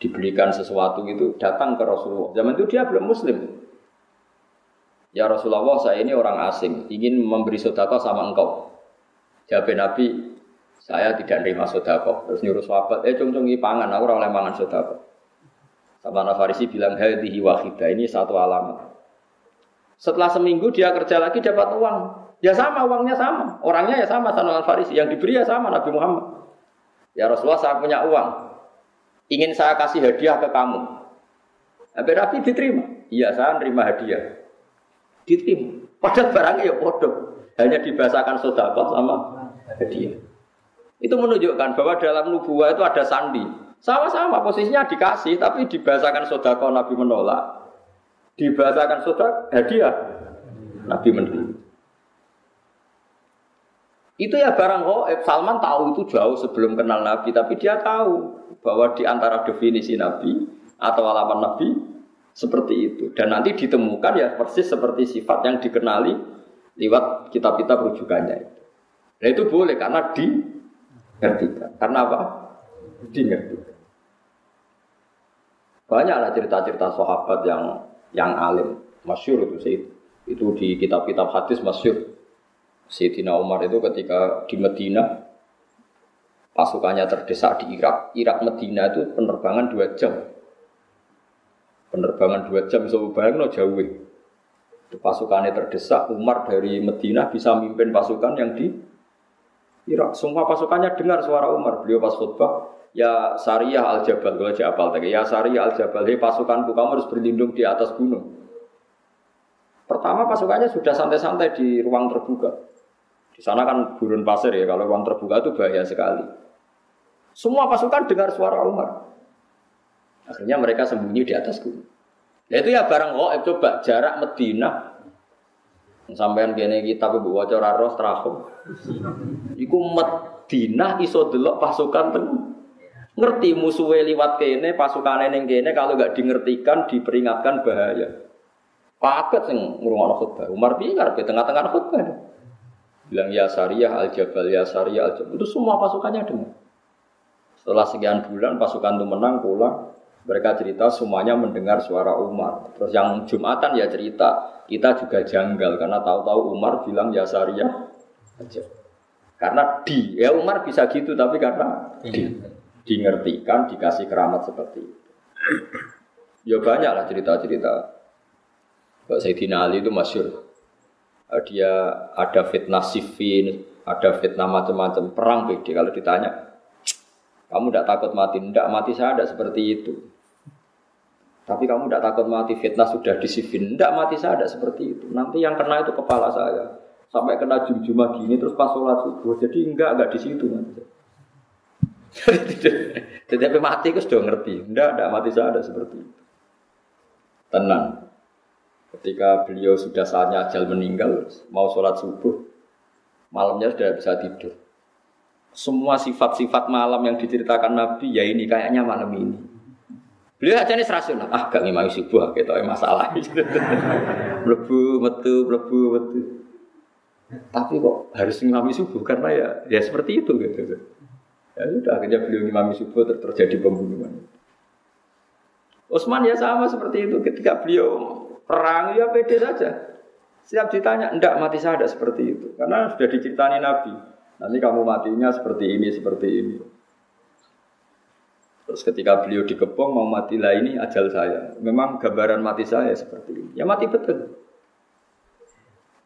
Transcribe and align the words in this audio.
dibelikan 0.00 0.48
sesuatu 0.48 1.04
itu 1.04 1.36
datang 1.36 1.76
ke 1.76 1.84
Rasulullah. 1.84 2.32
Zaman 2.32 2.56
itu 2.56 2.64
dia 2.72 2.88
belum 2.88 3.04
Muslim. 3.04 3.36
Ya 5.12 5.28
Rasulullah, 5.28 5.76
saya 5.76 6.00
ini 6.00 6.16
orang 6.16 6.40
asing, 6.48 6.88
ingin 6.88 7.20
memberi 7.20 7.60
sodako 7.60 8.00
sama 8.00 8.32
engkau. 8.32 8.77
Jawab 9.48 9.68
Nabi, 9.72 10.36
saya 10.76 11.16
tidak 11.16 11.40
nerima 11.40 11.64
sodako. 11.64 12.28
Terus 12.28 12.40
nyuruh 12.44 12.64
sahabat, 12.64 13.04
eh 13.08 13.16
cung 13.16 13.32
cung 13.32 13.48
pangan, 13.60 13.88
aku 13.88 14.04
orang 14.04 14.32
mangan 14.32 14.54
sodako. 14.56 15.08
Sama 16.04 16.30
Farisi 16.36 16.70
bilang, 16.70 16.94
hadihi 16.94 17.42
wahidah, 17.42 17.88
ini 17.90 18.06
satu 18.06 18.38
alamat. 18.38 18.88
Setelah 19.98 20.30
seminggu 20.30 20.70
dia 20.70 20.94
kerja 20.94 21.18
lagi 21.18 21.42
dapat 21.42 21.74
uang. 21.74 21.98
Ya 22.38 22.54
sama, 22.54 22.86
uangnya 22.86 23.18
sama. 23.18 23.58
Orangnya 23.66 23.98
ya 23.98 24.06
sama 24.06 24.30
Salman 24.30 24.62
Al-Farisi. 24.62 24.94
Yang 24.94 25.18
diberi 25.18 25.42
ya 25.42 25.44
sama 25.44 25.74
Nabi 25.74 25.90
Muhammad. 25.90 26.54
Ya 27.18 27.26
Rasulullah 27.26 27.58
saya 27.58 27.82
punya 27.82 28.06
uang. 28.06 28.28
Ingin 29.26 29.50
saya 29.58 29.74
kasih 29.74 29.98
hadiah 29.98 30.38
ke 30.38 30.46
kamu. 30.54 31.02
Nabi 31.98 32.12
Nabi 32.14 32.36
diterima. 32.46 32.84
Iya 33.10 33.34
saya 33.34 33.58
nerima 33.58 33.90
hadiah. 33.90 34.38
Diterima. 35.26 35.82
Padahal 35.98 36.30
barangnya 36.30 36.62
ya 36.70 36.74
bodoh. 36.78 37.42
Hanya 37.58 37.82
dibahasakan 37.82 38.38
sodako 38.38 38.94
sama 38.94 39.14
hadiah. 39.76 40.16
Itu 40.98 41.14
menunjukkan 41.14 41.78
bahwa 41.78 41.94
dalam 42.00 42.32
nubuah 42.32 42.74
itu 42.74 42.82
ada 42.82 43.04
sandi. 43.04 43.44
Sama-sama 43.78 44.42
posisinya 44.42 44.88
dikasih, 44.88 45.38
tapi 45.38 45.68
dibahasakan 45.70 46.26
sodako 46.26 46.74
Nabi 46.74 46.98
menolak 46.98 47.58
dibahasakan 48.38 49.02
sudah 49.02 49.30
hadiah 49.50 49.94
Nabi 50.86 51.08
menerima. 51.10 51.54
Itu 54.18 54.34
ya 54.34 54.50
barang 54.50 54.82
goib. 54.82 55.20
Salman 55.22 55.62
tahu 55.62 55.94
itu 55.94 56.10
jauh 56.10 56.34
sebelum 56.34 56.74
kenal 56.74 57.06
Nabi, 57.06 57.30
tapi 57.30 57.54
dia 57.54 57.78
tahu 57.78 58.34
bahwa 58.66 58.90
di 58.98 59.06
antara 59.06 59.46
definisi 59.46 59.94
Nabi 59.94 60.42
atau 60.74 61.02
alaman 61.06 61.38
Nabi 61.38 61.68
seperti 62.34 62.74
itu. 62.74 63.04
Dan 63.14 63.30
nanti 63.30 63.54
ditemukan 63.54 64.12
ya 64.18 64.34
persis 64.34 64.66
seperti 64.66 65.06
sifat 65.06 65.38
yang 65.46 65.56
dikenali 65.62 66.18
lewat 66.78 67.30
kitab-kitab 67.30 67.78
rujukannya 67.90 68.36
itu. 68.42 68.57
Nah 69.18 69.28
itu 69.34 69.42
boleh 69.50 69.74
karena 69.74 70.14
dingertikan. 70.14 71.70
Karena 71.74 71.98
apa? 72.06 72.18
Dingertikan. 73.10 73.74
Banyaklah 75.88 76.30
cerita-cerita 76.36 76.86
sahabat 76.94 77.40
yang 77.48 77.62
yang 78.12 78.36
alim, 78.36 78.78
masyur 79.02 79.48
itu 79.48 79.56
sih. 79.58 79.76
Itu 80.28 80.52
di 80.54 80.76
kitab-kitab 80.76 81.32
hadis 81.32 81.64
masyur. 81.64 82.14
Sayyidina 82.88 83.36
Umar 83.36 83.64
itu 83.64 83.80
ketika 83.80 84.44
di 84.48 84.56
Medina 84.60 85.28
pasukannya 86.52 87.04
terdesak 87.08 87.64
di 87.64 87.80
Irak. 87.80 88.12
Irak 88.16 88.44
Medina 88.44 88.92
itu 88.92 89.12
penerbangan 89.16 89.72
dua 89.72 89.96
jam. 89.96 90.12
Penerbangan 91.88 92.48
dua 92.52 92.68
jam, 92.68 92.84
so 92.84 93.08
no 93.08 93.46
jauh. 93.48 93.80
Pasukannya 94.88 95.52
terdesak, 95.52 96.08
Umar 96.12 96.48
dari 96.48 96.80
Medina 96.80 97.28
bisa 97.28 97.56
mimpin 97.60 97.92
pasukan 97.92 98.36
yang 98.40 98.56
di 98.56 98.72
Irak. 99.88 100.12
Semua 100.14 100.44
pasukannya 100.44 100.94
dengar 100.94 101.24
suara 101.24 101.48
Umar. 101.50 101.82
Beliau 101.82 101.98
pas 101.98 102.12
khutbah, 102.12 102.68
ya 102.92 103.34
Sariyah 103.40 103.84
al 103.84 104.00
Jabal, 104.04 104.36
kalau 104.36 104.52
apal 104.52 104.86
tadi. 104.92 105.08
Ya 105.10 105.24
Sariyah 105.24 105.62
al 105.68 105.74
Jabal, 105.74 106.04
hei 106.04 106.20
pasukanku 106.20 106.76
kamu 106.76 106.88
harus 106.94 107.06
berlindung 107.08 107.56
di 107.56 107.64
atas 107.64 107.90
gunung. 107.96 108.36
Pertama 109.88 110.28
pasukannya 110.28 110.68
sudah 110.68 110.92
santai-santai 110.92 111.56
di 111.56 111.80
ruang 111.80 112.12
terbuka. 112.12 112.52
Di 113.32 113.40
sana 113.40 113.64
kan 113.64 113.96
gurun 113.96 114.22
pasir 114.26 114.52
ya, 114.52 114.68
kalau 114.68 114.84
ruang 114.84 115.02
terbuka 115.02 115.40
itu 115.40 115.50
bahaya 115.56 115.82
sekali. 115.82 116.28
Semua 117.32 117.70
pasukan 117.70 118.04
dengar 118.04 118.28
suara 118.34 118.60
Umar. 118.68 119.08
Akhirnya 120.28 120.60
mereka 120.60 120.84
sembunyi 120.84 121.24
di 121.24 121.32
atas 121.32 121.56
gunung. 121.64 121.88
Nah 122.48 122.56
itu 122.64 122.72
ya 122.72 122.88
barang 122.88 123.12
oh 123.16 123.28
coba 123.44 123.84
jarak 123.84 124.24
Medina 124.24 124.87
sampean 126.16 126.56
kene 126.56 126.80
kita 126.84 127.12
bu 127.20 127.36
waca 127.36 127.58
ora 127.60 127.76
roh 127.76 127.92
Iku 129.58 129.78
Medina 129.92 130.96
iso 131.02 131.28
delok 131.28 131.60
pasukan 131.60 132.06
ten 132.14 132.24
ngerti 133.18 133.52
musuhe 133.52 134.06
liwat 134.06 134.40
kene 134.40 134.72
pasukane 134.72 135.28
ning 135.28 135.44
kene 135.44 135.74
kalau 135.74 135.98
gak 135.98 136.14
dingertikan 136.14 136.86
diperingatkan 136.88 137.66
bahaya. 137.66 138.08
Paket 138.98 139.42
sing 139.46 139.58
ngrungokno 139.78 140.14
khutbah. 140.18 140.46
Umar 140.50 140.74
piye 140.74 140.94
ngarepe 140.96 141.22
tengah-tengah 141.22 141.70
khutbah 141.70 142.02
bilang 143.08 143.32
ya 143.32 143.48
Sariyah 143.48 144.04
al 144.04 144.08
Jabal 144.12 144.52
ya 144.52 144.68
Sariyah 144.68 145.02
al 145.08 145.12
Jabal 145.16 145.34
itu 145.40 145.46
semua 145.48 145.80
pasukannya 145.80 146.28
dengar. 146.28 146.52
Setelah 147.58 147.86
sekian 147.88 148.24
bulan 148.28 148.56
pasukan 148.56 149.00
itu 149.00 149.06
menang 149.08 149.44
pulang 149.44 149.92
mereka 150.28 150.54
cerita 150.60 150.92
semuanya 150.92 151.32
mendengar 151.34 151.80
suara 151.80 152.12
Umar. 152.20 152.76
Terus 152.76 152.92
yang 152.92 153.24
Jumatan 153.24 153.80
ya 153.80 153.88
cerita 153.88 154.60
kita 154.68 155.00
juga 155.00 155.24
janggal 155.24 155.80
karena 155.80 156.04
tahu-tahu 156.04 156.52
Umar 156.52 156.84
bilang 156.84 157.08
ya 157.10 157.24
Sariyah 157.24 157.72
aja. 158.44 158.62
Karena 159.40 159.80
di 159.88 160.20
ya 160.20 160.36
Umar 160.36 160.62
bisa 160.68 160.84
gitu 160.92 161.16
tapi 161.16 161.40
karena 161.40 161.96
di 162.04 162.36
di 162.84 162.94
ngertikan 163.00 163.72
dikasih 163.72 164.04
keramat 164.04 164.44
seperti 164.44 164.84
itu. 164.84 165.08
Ya 166.44 166.60
banyak 166.60 166.92
lah 166.92 167.08
cerita-cerita. 167.08 167.72
Pak 169.08 169.24
Sayyidina 169.24 169.64
Ali 169.64 169.80
itu 169.80 169.88
masyur 169.88 170.48
Eh, 171.28 171.42
dia 171.44 171.72
ada 172.16 172.48
fitnah 172.48 172.80
sifin, 172.80 173.60
ada 173.84 174.16
fitnah 174.16 174.48
macam-macam 174.48 175.12
perang 175.12 175.40
beda 175.44 175.70
kalau 175.76 175.92
ditanya 175.92 176.30
kamu 177.52 177.68
tidak 177.68 177.84
takut 177.84 178.12
mati, 178.16 178.40
tidak 178.40 178.68
mati 178.72 178.92
saya 178.96 179.12
tidak 179.12 179.28
seperti 179.36 179.60
itu. 179.76 179.92
Tapi 181.48 181.64
kamu 181.64 181.88
tidak 181.88 182.12
takut 182.12 182.28
mati 182.28 182.60
fitnah 182.60 182.84
sudah 182.84 183.16
di 183.16 183.24
sifin, 183.24 183.72
tidak 183.72 183.96
mati 183.96 184.20
saya 184.20 184.36
tidak 184.36 184.52
seperti 184.52 184.92
itu. 184.92 185.08
Nanti 185.08 185.40
yang 185.40 185.56
kena 185.56 185.80
itu 185.80 185.96
kepala 185.96 186.28
saya 186.28 186.76
sampai 187.08 187.40
kena 187.40 187.64
jum-jumah 187.64 188.20
gini 188.20 188.36
terus 188.36 188.52
pas 188.52 188.68
sholat 188.76 189.00
subuh. 189.00 189.40
Jadi 189.40 189.72
enggak 189.72 189.96
enggak 189.96 190.12
di 190.12 190.18
situ. 190.20 190.44
Jadi 193.32 193.56
mati 193.56 193.96
itu 193.96 194.00
sudah 194.04 194.20
ngerti, 194.28 194.68
enggak 194.68 194.88
enggak 194.92 195.08
mati 195.08 195.32
saya 195.32 195.56
ada 195.56 195.64
seperti 195.64 195.96
itu. 195.96 196.12
Tenang. 197.48 198.12
Ketika 198.92 199.48
beliau 199.48 199.76
sudah 199.76 200.04
saatnya 200.04 200.48
ajal 200.48 200.68
meninggal, 200.68 201.28
mau 201.48 201.72
sholat 201.72 201.96
subuh, 201.96 202.44
malamnya 203.32 203.72
sudah 203.72 203.96
bisa 203.96 204.20
tidur. 204.20 204.52
Semua 205.52 205.96
sifat-sifat 205.96 206.68
malam 206.68 207.00
yang 207.08 207.16
diceritakan 207.16 207.72
Nabi, 207.72 208.12
ya 208.12 208.24
ini 208.24 208.44
kayaknya 208.44 208.84
malam 208.84 209.12
ini. 209.16 209.57
Beliau 210.38 210.62
aja 210.62 210.72
nih 210.78 210.86
rasional, 210.86 211.26
ah 211.34 211.50
gak 211.50 211.66
ngimami 211.66 211.90
subuh, 211.90 212.30
gitu 212.30 212.46
ya 212.46 212.62
masalah. 212.62 213.10
Melebu, 214.46 215.02
metu, 215.02 215.34
melebu, 215.50 215.80
metu. 215.98 216.20
Tapi 217.50 217.74
kok 217.82 218.14
harus 218.14 218.36
ngimami 218.40 218.70
subuh 218.70 219.02
karena 219.02 219.28
ya 219.34 219.48
ya 219.66 219.80
seperti 219.82 220.22
itu 220.22 220.38
gitu. 220.38 220.78
Ya 221.58 221.64
sudah 221.66 221.98
akhirnya 221.98 222.22
beliau 222.22 222.46
ngimami 222.46 222.72
subuh 222.78 223.02
ter 223.02 223.18
terjadi 223.18 223.58
pembunuhan. 223.58 224.24
Utsman 225.90 226.22
ya 226.22 226.38
sama 226.38 226.70
seperti 226.70 227.10
itu 227.10 227.18
ketika 227.18 227.58
beliau 227.58 228.18
Perang 228.48 228.96
ya 228.96 229.12
pede 229.12 229.36
saja. 229.36 229.70
Siap 230.48 230.72
ditanya, 230.72 231.12
enggak 231.12 231.36
mati 231.36 231.60
saya 231.60 231.84
seperti 231.84 232.32
itu. 232.32 232.56
Karena 232.56 232.88
sudah 232.88 233.08
diceritani 233.12 233.60
Nabi. 233.60 233.92
Nanti 234.40 234.56
kamu 234.56 234.80
matinya 234.80 235.28
seperti 235.28 235.76
ini, 235.76 235.92
seperti 235.92 236.28
ini. 236.32 236.56
Terus 238.68 238.84
ketika 238.84 239.24
beliau 239.24 239.48
dikepung 239.48 239.96
mau 239.96 240.04
mati 240.04 240.36
lah 240.36 240.52
ini 240.52 240.76
ajal 240.76 241.08
saya. 241.08 241.56
Memang 241.64 241.96
gambaran 241.96 242.44
mati 242.44 242.68
saya 242.68 242.92
seperti 242.92 243.32
ini. 243.32 243.50
Ya 243.56 243.64
mati 243.64 243.88
betul. 243.88 244.36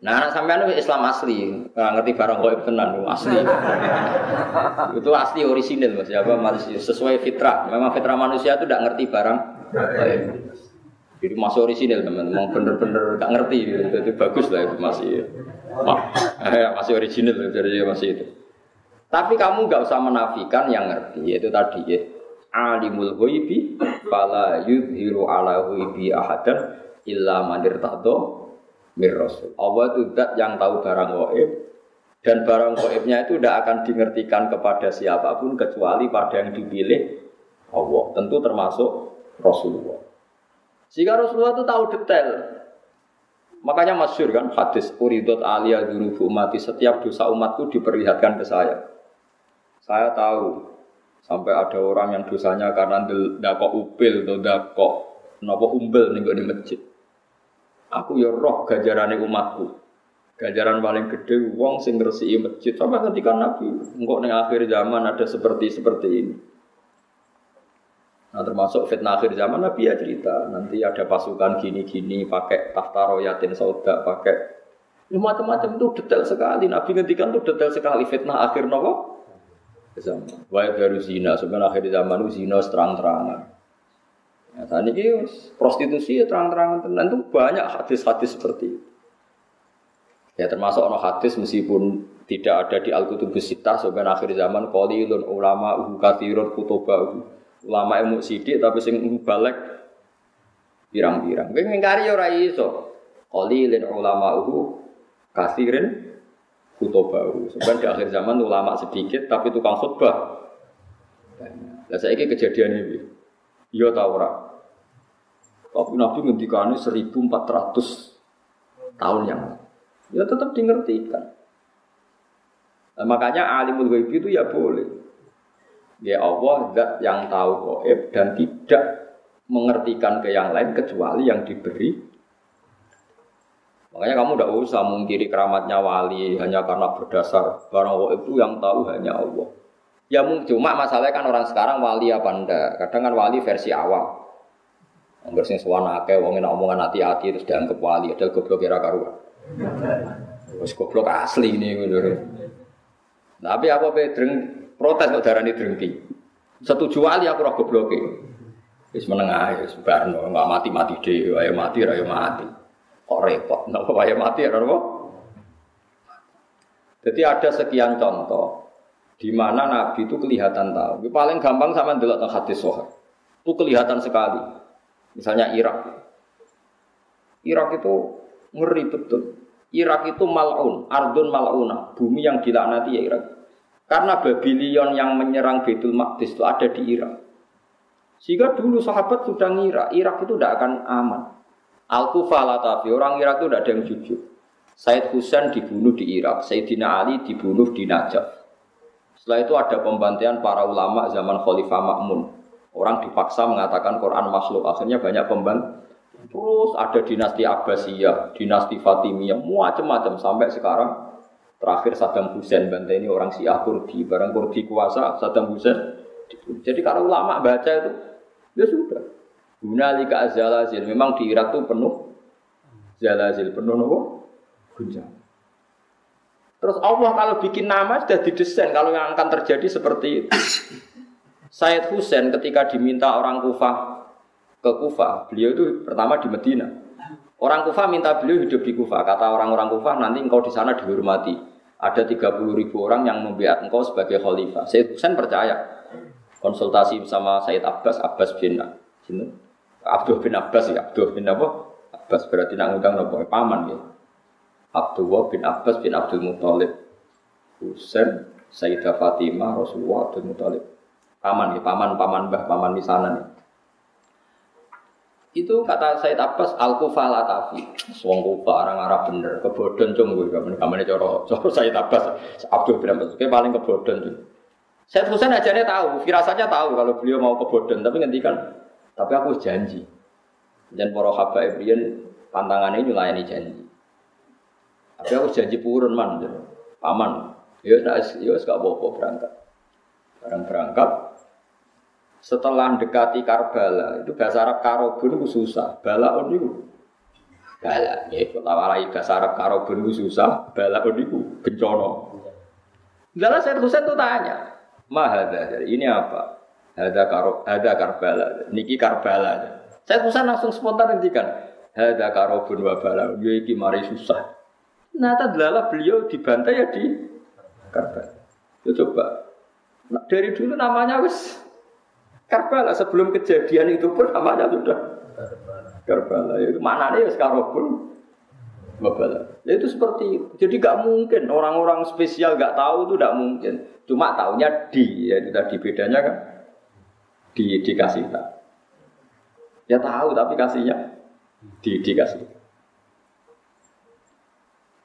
Nah, 0.02 0.18
anak 0.18 0.34
sampean 0.34 0.66
itu 0.66 0.82
Islam 0.82 1.06
asli, 1.06 1.38
nggak 1.78 1.90
ngerti 1.94 2.10
barang 2.18 2.38
goib 2.42 2.60
tenan, 2.66 3.06
asli. 3.06 3.38
itu 4.98 5.10
asli 5.14 5.40
orisinil 5.46 5.94
mas, 5.94 6.10
ya, 6.10 6.26
apa 6.26 6.58
sesuai 6.58 7.22
fitrah. 7.22 7.70
Memang 7.70 7.94
fitrah 7.94 8.18
manusia 8.18 8.58
itu 8.58 8.66
tidak 8.66 8.82
ngerti 8.82 9.04
barang 9.06 9.38
jadi 11.22 11.38
masih 11.38 11.60
orisinil 11.62 12.02
teman-teman, 12.02 12.50
bener-bener 12.50 13.14
gak 13.22 13.30
ngerti. 13.30 13.58
Jadi 13.94 14.10
bagus 14.18 14.50
lah 14.50 14.66
itu 14.66 14.76
masih. 14.82 15.08
ya, 16.50 16.74
masih 16.74 16.92
orisinil 16.98 17.54
jadi 17.54 17.86
masih 17.86 18.08
itu. 18.18 18.24
Tapi 19.06 19.38
kamu 19.38 19.70
gak 19.70 19.86
usah 19.86 20.02
menafikan 20.02 20.66
yang 20.66 20.90
ngerti, 20.90 21.22
yaitu 21.22 21.46
tadi 21.54 21.80
ya. 21.86 22.00
Alimul 22.52 23.16
ghaibi 23.16 23.80
fala 24.12 24.60
yudhiru 24.68 25.24
ala 25.24 25.72
ghaibi 25.72 26.12
ahadan 26.12 26.76
illa 27.08 27.48
man 27.48 27.64
irtado 27.64 28.48
mir 29.00 29.16
rasul. 29.16 29.56
Allah 29.56 29.96
itu 29.96 30.12
dat 30.12 30.36
yang 30.36 30.60
tahu 30.60 30.84
barang 30.84 31.10
gaib 31.16 31.50
dan 32.22 32.44
barang 32.44 32.78
gaibnya 32.78 33.24
itu 33.26 33.40
tidak 33.40 33.66
akan 33.66 33.76
dimengertikan 33.88 34.52
kepada 34.52 34.92
siapa 34.92 35.40
pun 35.40 35.56
kecuali 35.56 36.06
pada 36.12 36.44
yang 36.44 36.52
dipilih 36.52 37.24
Allah. 37.72 38.04
Tentu 38.14 38.36
termasuk 38.38 38.90
Rasulullah. 39.40 39.98
Jika 40.92 41.12
Rasulullah 41.16 41.56
itu 41.56 41.64
tahu 41.64 41.82
detail. 41.88 42.28
Makanya 43.62 43.94
masyur 43.94 44.34
kan 44.34 44.50
hadis 44.58 44.90
uridot 44.98 45.38
alia 45.40 45.86
durubu 45.86 46.26
umati 46.26 46.58
setiap 46.58 46.98
dosa 46.98 47.30
umatku 47.30 47.70
diperlihatkan 47.70 48.34
ke 48.34 48.44
saya. 48.44 48.90
Saya 49.78 50.10
tahu 50.18 50.71
sampai 51.22 51.54
ada 51.54 51.78
orang 51.78 52.18
yang 52.18 52.22
dosanya 52.26 52.74
karena 52.74 53.06
dakok 53.38 53.72
upil 53.72 54.26
atau 54.26 54.38
dakok 54.42 54.94
nopo 55.42 55.66
umbel 55.78 56.14
nih 56.14 56.22
di 56.22 56.44
masjid. 56.46 56.80
Aku 57.92 58.18
ya 58.18 58.30
roh 58.32 58.64
gajaran 58.66 59.14
umatku. 59.20 59.78
Gajaran 60.40 60.82
paling 60.82 61.06
gede 61.06 61.54
wong 61.54 61.78
sing 61.78 62.02
ngresiki 62.02 62.40
masjid 62.42 62.74
sampai 62.74 63.04
ketika 63.10 63.30
Nabi 63.36 63.68
engkau 63.94 64.18
ning 64.18 64.34
akhir 64.34 64.66
zaman 64.66 65.06
ada 65.06 65.22
seperti 65.22 65.70
seperti 65.70 66.08
ini. 66.08 66.34
Nah 68.32 68.42
termasuk 68.42 68.88
fitnah 68.88 69.20
akhir 69.20 69.36
zaman 69.36 69.60
Nabi 69.60 69.86
ya 69.86 69.94
cerita 69.94 70.48
nanti 70.48 70.80
ada 70.80 71.04
pasukan 71.04 71.60
gini-gini 71.60 72.24
pakai 72.26 72.72
tahta 72.72 73.12
royatin 73.12 73.52
sauda 73.52 74.02
pakai 74.02 74.34
ya, 75.12 75.20
macam-macam 75.20 75.76
itu 75.76 75.86
detail 76.00 76.24
sekali 76.24 76.64
Nabi 76.66 76.90
ngendikan 76.96 77.28
itu 77.28 77.44
detail 77.44 77.70
sekali 77.70 78.08
fitnah 78.08 78.48
akhir 78.48 78.66
nopo. 78.66 79.11
Wae 80.48 80.72
baru 80.72 80.98
zina 81.00 81.36
sebenarnya 81.36 81.68
akhir 81.68 81.84
zaman 81.92 82.24
itu 82.24 82.42
zina 82.42 82.56
terang-terangan. 82.64 83.40
Ya, 84.52 84.64
tadi 84.68 84.90
ini 84.92 85.24
prostitusi 85.56 86.20
ya 86.20 86.24
terang-terangan 86.28 86.84
dan 86.84 87.08
itu 87.08 87.18
banyak 87.28 87.64
hadis-hadis 87.64 88.36
seperti 88.36 88.72
itu. 88.72 88.80
Ya 90.40 90.48
termasuk 90.48 90.80
ono 90.80 90.96
hadis 90.96 91.36
meskipun 91.36 92.08
tidak 92.24 92.68
ada 92.68 92.76
di 92.80 92.88
Al-Kutubus 92.88 93.52
Sittah 93.52 93.76
sebenarnya 93.76 94.16
akhir 94.16 94.32
zaman 94.32 94.72
qalilun 94.72 95.28
ulama 95.28 95.76
uhu 95.76 96.00
kathirun 96.00 96.56
kutubahu 96.56 97.42
Ulama 97.62 98.02
ilmu 98.02 98.18
sidik 98.18 98.58
tapi 98.58 98.82
sing 98.82 98.98
balik 99.22 99.54
pirang-pirang. 100.90 101.54
Kowe 101.54 101.62
ngingkari 101.62 102.10
ora 102.10 102.26
iso. 102.34 102.90
Qalilin 103.30 103.86
ulama 103.86 104.34
uhu 104.42 104.82
kathirin 105.30 106.01
baru. 106.88 107.46
Sebenarnya 107.52 107.78
di 107.78 107.86
akhir 107.86 108.08
zaman 108.10 108.40
ulama 108.40 108.74
sedikit, 108.74 109.28
tapi 109.28 109.52
tukang 109.54 109.76
khutbah. 109.76 110.40
Saya 111.92 112.16
ini 112.16 112.24
kejadian 112.24 112.72
ini. 112.82 112.98
Iya 113.76 113.92
tahu 113.92 114.16
ora. 114.16 114.30
Tapi 115.72 115.92
Nabi 115.96 116.18
ngendikane 116.24 116.76
1400 116.76 118.96
tahun 118.96 119.22
yang 119.28 119.40
Ya 120.12 120.28
tetap 120.28 120.52
dimengertikan. 120.52 121.32
Nah, 123.00 123.06
makanya 123.08 123.64
alimul 123.64 123.88
ghaib 123.88 124.12
itu 124.12 124.28
ya 124.28 124.44
boleh. 124.44 124.84
Ya 126.04 126.20
Allah 126.20 126.68
zat 126.76 127.00
yang 127.00 127.32
tahu 127.32 127.80
gaib 127.80 128.12
dan 128.12 128.36
tidak 128.36 128.84
mengertikan 129.48 130.20
ke 130.20 130.28
yang 130.28 130.52
lain 130.52 130.76
kecuali 130.76 131.32
yang 131.32 131.48
diberi 131.48 131.96
Makanya 133.92 134.14
kamu 134.24 134.30
tidak 134.40 134.50
usah 134.56 134.82
mungkiri 134.88 135.28
keramatnya 135.28 135.76
wali 135.76 136.40
hanya 136.40 136.64
karena 136.64 136.96
berdasar 136.96 137.68
barang 137.68 138.24
itu 138.24 138.40
yang 138.40 138.56
tahu 138.56 138.88
hanya 138.88 139.20
Allah. 139.20 139.48
Ya 140.08 140.24
cuma 140.24 140.72
masalahnya 140.76 141.12
kan 141.12 141.24
orang 141.28 141.44
sekarang 141.44 141.80
wali 141.84 142.08
apa 142.08 142.30
enggak. 142.32 142.68
Kadang 142.80 143.08
kan 143.08 143.14
wali 143.16 143.40
versi 143.44 143.68
awal. 143.68 144.22
Angger 145.28 145.44
sing 145.44 145.60
suwana 145.60 146.02
akeh 146.02 146.18
wong 146.18 146.40
omongan 146.40 146.88
hati-hati 146.88 147.30
terus 147.30 147.46
dianggap 147.46 147.78
wali, 147.78 148.10
ada 148.10 148.32
goblok 148.32 148.58
kira 148.58 148.80
karuan. 148.80 149.14
Wis 150.58 150.72
goblok 150.74 151.06
asli 151.06 151.54
ini 151.54 151.78
ngono. 151.78 152.12
Tapi 153.42 153.66
aku 153.70 153.86
pedreng 153.92 154.32
protes 154.74 155.08
kok 155.12 155.24
darani 155.24 155.52
drengki. 155.52 155.88
Setuju 156.64 156.98
wali 157.02 157.24
aku 157.28 157.40
ora 157.44 157.52
gobloke. 157.54 158.00
Wis 158.92 159.08
meneng 159.08 159.32
ae, 159.32 159.64
wis 159.64 159.72
barno, 159.80 160.28
enggak 160.28 160.48
mati-mati 160.48 160.94
dhewe, 161.00 161.40
ayo 161.40 161.52
mati 161.56 161.80
ra 161.80 161.96
yo 161.96 162.04
mati. 162.04 162.61
Kok 163.12 163.20
repot, 163.28 163.68
napa 163.68 163.92
wae 163.92 164.16
mati 164.16 164.48
ora 164.48 164.64
apa? 164.64 164.76
Jadi 167.04 167.20
ada 167.20 167.48
sekian 167.52 168.00
contoh 168.00 168.72
di 169.20 169.28
mana 169.36 169.68
Nabi 169.68 170.08
itu 170.08 170.16
kelihatan 170.16 170.72
tahu. 170.72 171.12
Paling 171.12 171.36
gampang 171.44 171.76
sama 171.76 172.00
delok 172.00 172.24
teng 172.24 172.32
hadis 172.32 172.64
sahih. 172.64 172.88
Itu 173.44 173.52
kelihatan 173.52 174.00
sekali. 174.00 174.40
Misalnya 175.12 175.52
Irak. 175.52 175.92
Irak 177.44 177.76
itu 177.76 177.94
ngeri 178.56 178.88
betul. 178.88 179.44
Irak 179.76 180.08
itu 180.08 180.24
mal'un, 180.24 180.88
ardun 180.88 181.28
mal'una, 181.28 181.92
bumi 181.92 182.24
yang 182.24 182.40
dilaknati 182.40 182.96
ya 182.96 183.02
Irak. 183.12 183.24
Karena 183.84 184.24
Babylon 184.24 184.96
yang 184.96 185.20
menyerang 185.20 185.68
Betul 185.68 185.92
Maqdis 185.92 186.32
itu 186.32 186.48
ada 186.48 186.64
di 186.64 186.80
Irak. 186.96 187.12
Sehingga 188.24 188.56
dulu 188.56 188.80
sahabat 188.80 189.28
sudah 189.28 189.52
ngira 189.52 189.92
Irak 189.92 190.24
itu 190.24 190.32
tidak 190.40 190.56
akan 190.56 190.72
aman. 190.88 191.41
Al-Kufah 191.92 192.42
Latafi, 192.48 192.88
orang 192.88 193.20
Irak 193.20 193.44
itu 193.44 193.46
tidak 193.52 193.60
ada 193.60 193.70
yang 193.70 193.82
jujur. 193.84 194.20
Said 194.72 195.12
Husain 195.12 195.52
dibunuh 195.52 195.92
di 195.92 196.16
Irak, 196.16 196.48
Sayyidina 196.48 197.04
Ali 197.04 197.20
dibunuh 197.20 197.68
di 197.76 197.84
Najaf. 197.84 198.40
Setelah 199.20 199.38
itu 199.44 199.52
ada 199.54 199.76
pembantaian 199.84 200.40
para 200.40 200.64
ulama 200.64 201.12
zaman 201.12 201.44
Khalifah 201.44 201.80
Makmun. 201.84 202.20
Orang 202.72 203.04
dipaksa 203.04 203.44
mengatakan 203.44 204.00
Quran 204.00 204.32
makhluk, 204.32 204.64
akhirnya 204.64 204.96
banyak 204.96 205.28
pembantu 205.28 205.82
Terus 206.30 206.70
ada 206.78 207.00
dinasti 207.02 207.42
Abbasiyah, 207.42 208.36
dinasti 208.36 208.78
Fatimiyah, 208.78 209.42
macam-macam 209.42 210.14
sampai 210.20 210.46
sekarang 210.52 210.90
terakhir 211.58 211.98
Saddam 211.98 212.38
Hussein 212.38 212.70
bantai 212.70 213.02
ini 213.02 213.10
orang 213.10 213.34
Syiah 213.34 213.62
Kurdi, 213.66 214.06
barang 214.06 214.30
Kurdi 214.30 214.62
kuasa 214.70 215.18
Saddam 215.18 215.50
Hussein. 215.50 215.98
Jadi 216.62 216.80
kalau 216.80 217.10
ulama 217.10 217.42
baca 217.42 217.70
itu 217.70 217.90
ya 218.54 218.66
sudah. 218.66 219.01
Hunalika 219.62 220.26
azalazil. 220.26 220.82
Memang 220.82 221.14
di 221.14 221.30
Irak 221.30 221.54
itu 221.54 221.62
penuh 221.64 222.12
zalazil, 222.98 223.54
penuh 223.54 223.74
nopo? 223.78 223.98
Gunjang. 224.74 225.06
Terus 226.62 226.78
Allah 226.78 227.10
kalau 227.14 227.34
bikin 227.42 227.66
nama 227.66 227.98
sudah 228.02 228.22
didesain 228.22 228.70
kalau 228.70 228.94
yang 228.94 229.14
akan 229.14 229.26
terjadi 229.38 229.66
seperti 229.66 230.08
itu. 230.22 230.30
Said 231.58 231.90
Hussein 231.90 232.30
ketika 232.30 232.70
diminta 232.70 233.18
orang 233.18 233.42
Kufah 233.42 234.06
ke 234.62 234.70
Kufa. 234.78 235.26
Beliau 235.28 235.50
itu 235.52 235.64
pertama 235.82 236.22
di 236.22 236.30
Medina. 236.30 236.70
Orang 237.42 237.66
Kufa 237.66 237.90
minta 237.90 238.14
beliau 238.22 238.46
hidup 238.46 238.62
di 238.62 238.72
Kufa. 238.78 239.02
Kata 239.02 239.34
orang-orang 239.34 239.74
Kufa, 239.74 239.98
nanti 239.98 240.22
engkau 240.22 240.38
di 240.38 240.54
sana 240.54 240.78
dihormati. 240.78 241.34
Ada 241.82 242.06
30 242.06 242.54
ribu 242.54 242.86
orang 242.86 243.02
yang 243.02 243.26
membiat 243.26 243.66
engkau 243.66 243.82
sebagai 243.82 244.22
khalifah. 244.22 244.70
Said 244.70 244.94
Husain 244.94 245.18
percaya. 245.18 245.82
Konsultasi 246.38 247.02
bersama 247.02 247.42
Said 247.42 247.66
Abbas, 247.66 247.98
Abbas 247.98 248.38
bin 248.38 248.62
Abdul 249.82 250.22
bin 250.22 250.34
Abbas 250.38 250.70
ya, 250.70 250.88
Abdul 250.88 251.14
bin 251.14 251.26
apa? 251.26 251.46
Abbas 251.92 252.26
berarti 252.30 252.54
nak 252.54 252.74
ngundang 252.74 252.94
nopo 252.98 253.18
paman 253.26 253.60
ya. 253.70 253.78
Abdullah 254.72 255.22
bin 255.28 255.42
Abbas 255.44 255.76
bin 255.82 255.92
Abdul 255.92 256.22
Muthalib. 256.22 256.72
Husain, 257.62 258.26
Sayyidah 258.50 258.98
Fatimah, 258.98 259.58
Rasulullah 259.58 260.10
Abdul 260.10 260.26
Muthalib. 260.32 260.64
Paman 261.22 261.54
ya, 261.54 261.60
paman, 261.62 261.94
paman 261.94 262.22
bah, 262.30 262.46
paman 262.50 262.74
di 262.74 262.82
sana 262.82 263.08
nih. 263.14 263.26
Itu 265.32 265.64
kata 265.64 265.96
Said 265.96 266.20
Abbas 266.20 266.52
al 266.60 266.76
kufah 266.76 267.08
latafi. 267.08 267.64
Wong 268.04 268.20
kufah 268.20 268.68
orang 268.68 268.78
Arab 268.84 269.00
bener, 269.08 269.40
kebodon 269.40 269.96
cung 269.96 270.12
gue 270.12 270.28
kamen 270.28 270.60
kamane 270.60 270.84
coro 270.84 271.24
coro 271.24 271.48
Said 271.48 271.72
Abbas 271.72 272.04
Abdul 272.52 272.84
bin 272.84 272.92
Abbas 272.92 273.16
kayak 273.16 273.32
paling 273.32 273.56
kebodon 273.56 273.96
cung. 274.04 274.16
Said 274.92 275.08
Husain 275.08 275.32
aja 275.32 275.56
nih 275.56 275.64
tahu, 275.64 276.04
firasatnya 276.04 276.52
tahu 276.52 276.76
kalau 276.76 277.00
beliau 277.00 277.16
mau 277.16 277.40
kebodon, 277.40 277.80
tapi 277.80 277.96
ngendikan, 277.96 278.36
tapi 278.98 279.12
aku 279.16 279.38
janji. 279.40 279.84
Dan 280.72 280.96
para 280.96 281.12
habaib 281.12 281.60
riyen 281.60 282.08
pantangannya 282.32 282.88
nyulayani 282.88 283.22
janji. 283.28 283.62
Tapi 284.96 285.12
aku 285.12 285.28
janji 285.36 285.60
purun 285.60 285.92
man, 285.92 286.20
paman. 286.80 287.36
Ya, 287.62 287.78
ya, 287.78 288.34
gak 288.42 288.58
apa-apa 288.58 288.86
berangkat. 288.98 289.32
Barang 290.18 290.42
berangkat, 290.50 290.90
setelah 292.22 292.78
dekati 292.78 293.26
Karbala 293.26 294.06
itu 294.06 294.14
bahasa 294.14 294.46
Arab 294.46 294.62
karobun 294.62 295.18
itu 295.18 295.42
susah 295.42 295.82
balaun 295.82 296.30
itu 296.30 296.50
bala 297.58 298.06
ya 298.14 298.22
lawalai 298.38 298.86
bahasa 298.94 299.18
Arab 299.18 299.34
karobun 299.34 299.82
itu 299.82 300.06
susah 300.06 300.54
balaun 300.54 300.96
itu 301.02 301.18
bencana 301.42 301.90
Lalu 303.12 303.38
saya 303.44 303.60
Husain 303.60 303.84
itu 303.84 303.92
tanya 303.98 304.54
mahada 304.86 305.66
ini 305.66 305.84
apa 305.84 306.41
ada 306.78 307.02
karo 307.08 307.44
ada 307.44 307.72
Karbala 307.76 308.48
niki 308.52 308.80
Karbala 308.80 309.64
saya 309.84 310.04
Husain 310.06 310.24
langsung 310.24 310.54
spontan 310.54 310.96
ngendikan 310.96 311.26
ada 311.72 312.06
karobun 312.12 312.64
wa 312.64 312.80
bala 312.80 313.16
ya 313.20 313.32
iki 313.38 313.52
mari 313.56 313.84
susah 313.86 314.32
nah 314.96 315.16
tadlala 315.16 315.72
beliau 315.72 316.08
dibantai 316.08 316.54
ya 316.56 316.66
di 316.72 316.84
Karbala 317.72 318.12
coba 318.62 319.06
nah, 319.92 320.02
dari 320.08 320.32
dulu 320.32 320.56
namanya 320.56 321.00
wis 321.04 321.42
Karbala 322.32 322.72
sebelum 322.72 323.12
kejadian 323.12 323.76
itu 323.76 323.92
pun 323.92 324.08
namanya 324.08 324.48
sudah 324.48 324.78
Karbala. 325.84 326.40
Itu 326.40 326.62
mana 326.62 326.96
nih 326.96 327.12
sekarang 327.12 327.52
pun 327.52 327.92
Karbala. 328.80 329.44
Ya 329.44 329.60
itu 329.60 329.68
seperti. 329.68 330.16
Jadi 330.40 330.56
gak 330.56 330.80
mungkin 330.86 331.28
orang-orang 331.28 331.84
spesial 331.84 332.40
gak 332.40 332.56
tahu 332.56 332.88
itu 332.88 332.94
gak 332.96 333.14
mungkin. 333.14 333.54
Cuma 333.84 334.14
tahunya 334.16 334.72
di, 334.72 335.10
ya 335.10 335.20
itu 335.20 335.28
tadi 335.34 335.54
bedanya 335.58 335.98
kan 336.00 336.14
di 337.32 337.60
dikasih 337.64 338.08
tak. 338.12 338.44
Ya 339.70 339.78
tahu 339.80 340.12
tapi 340.12 340.36
kasihnya 340.36 340.96
di 341.64 341.80
dikasih. 341.80 342.22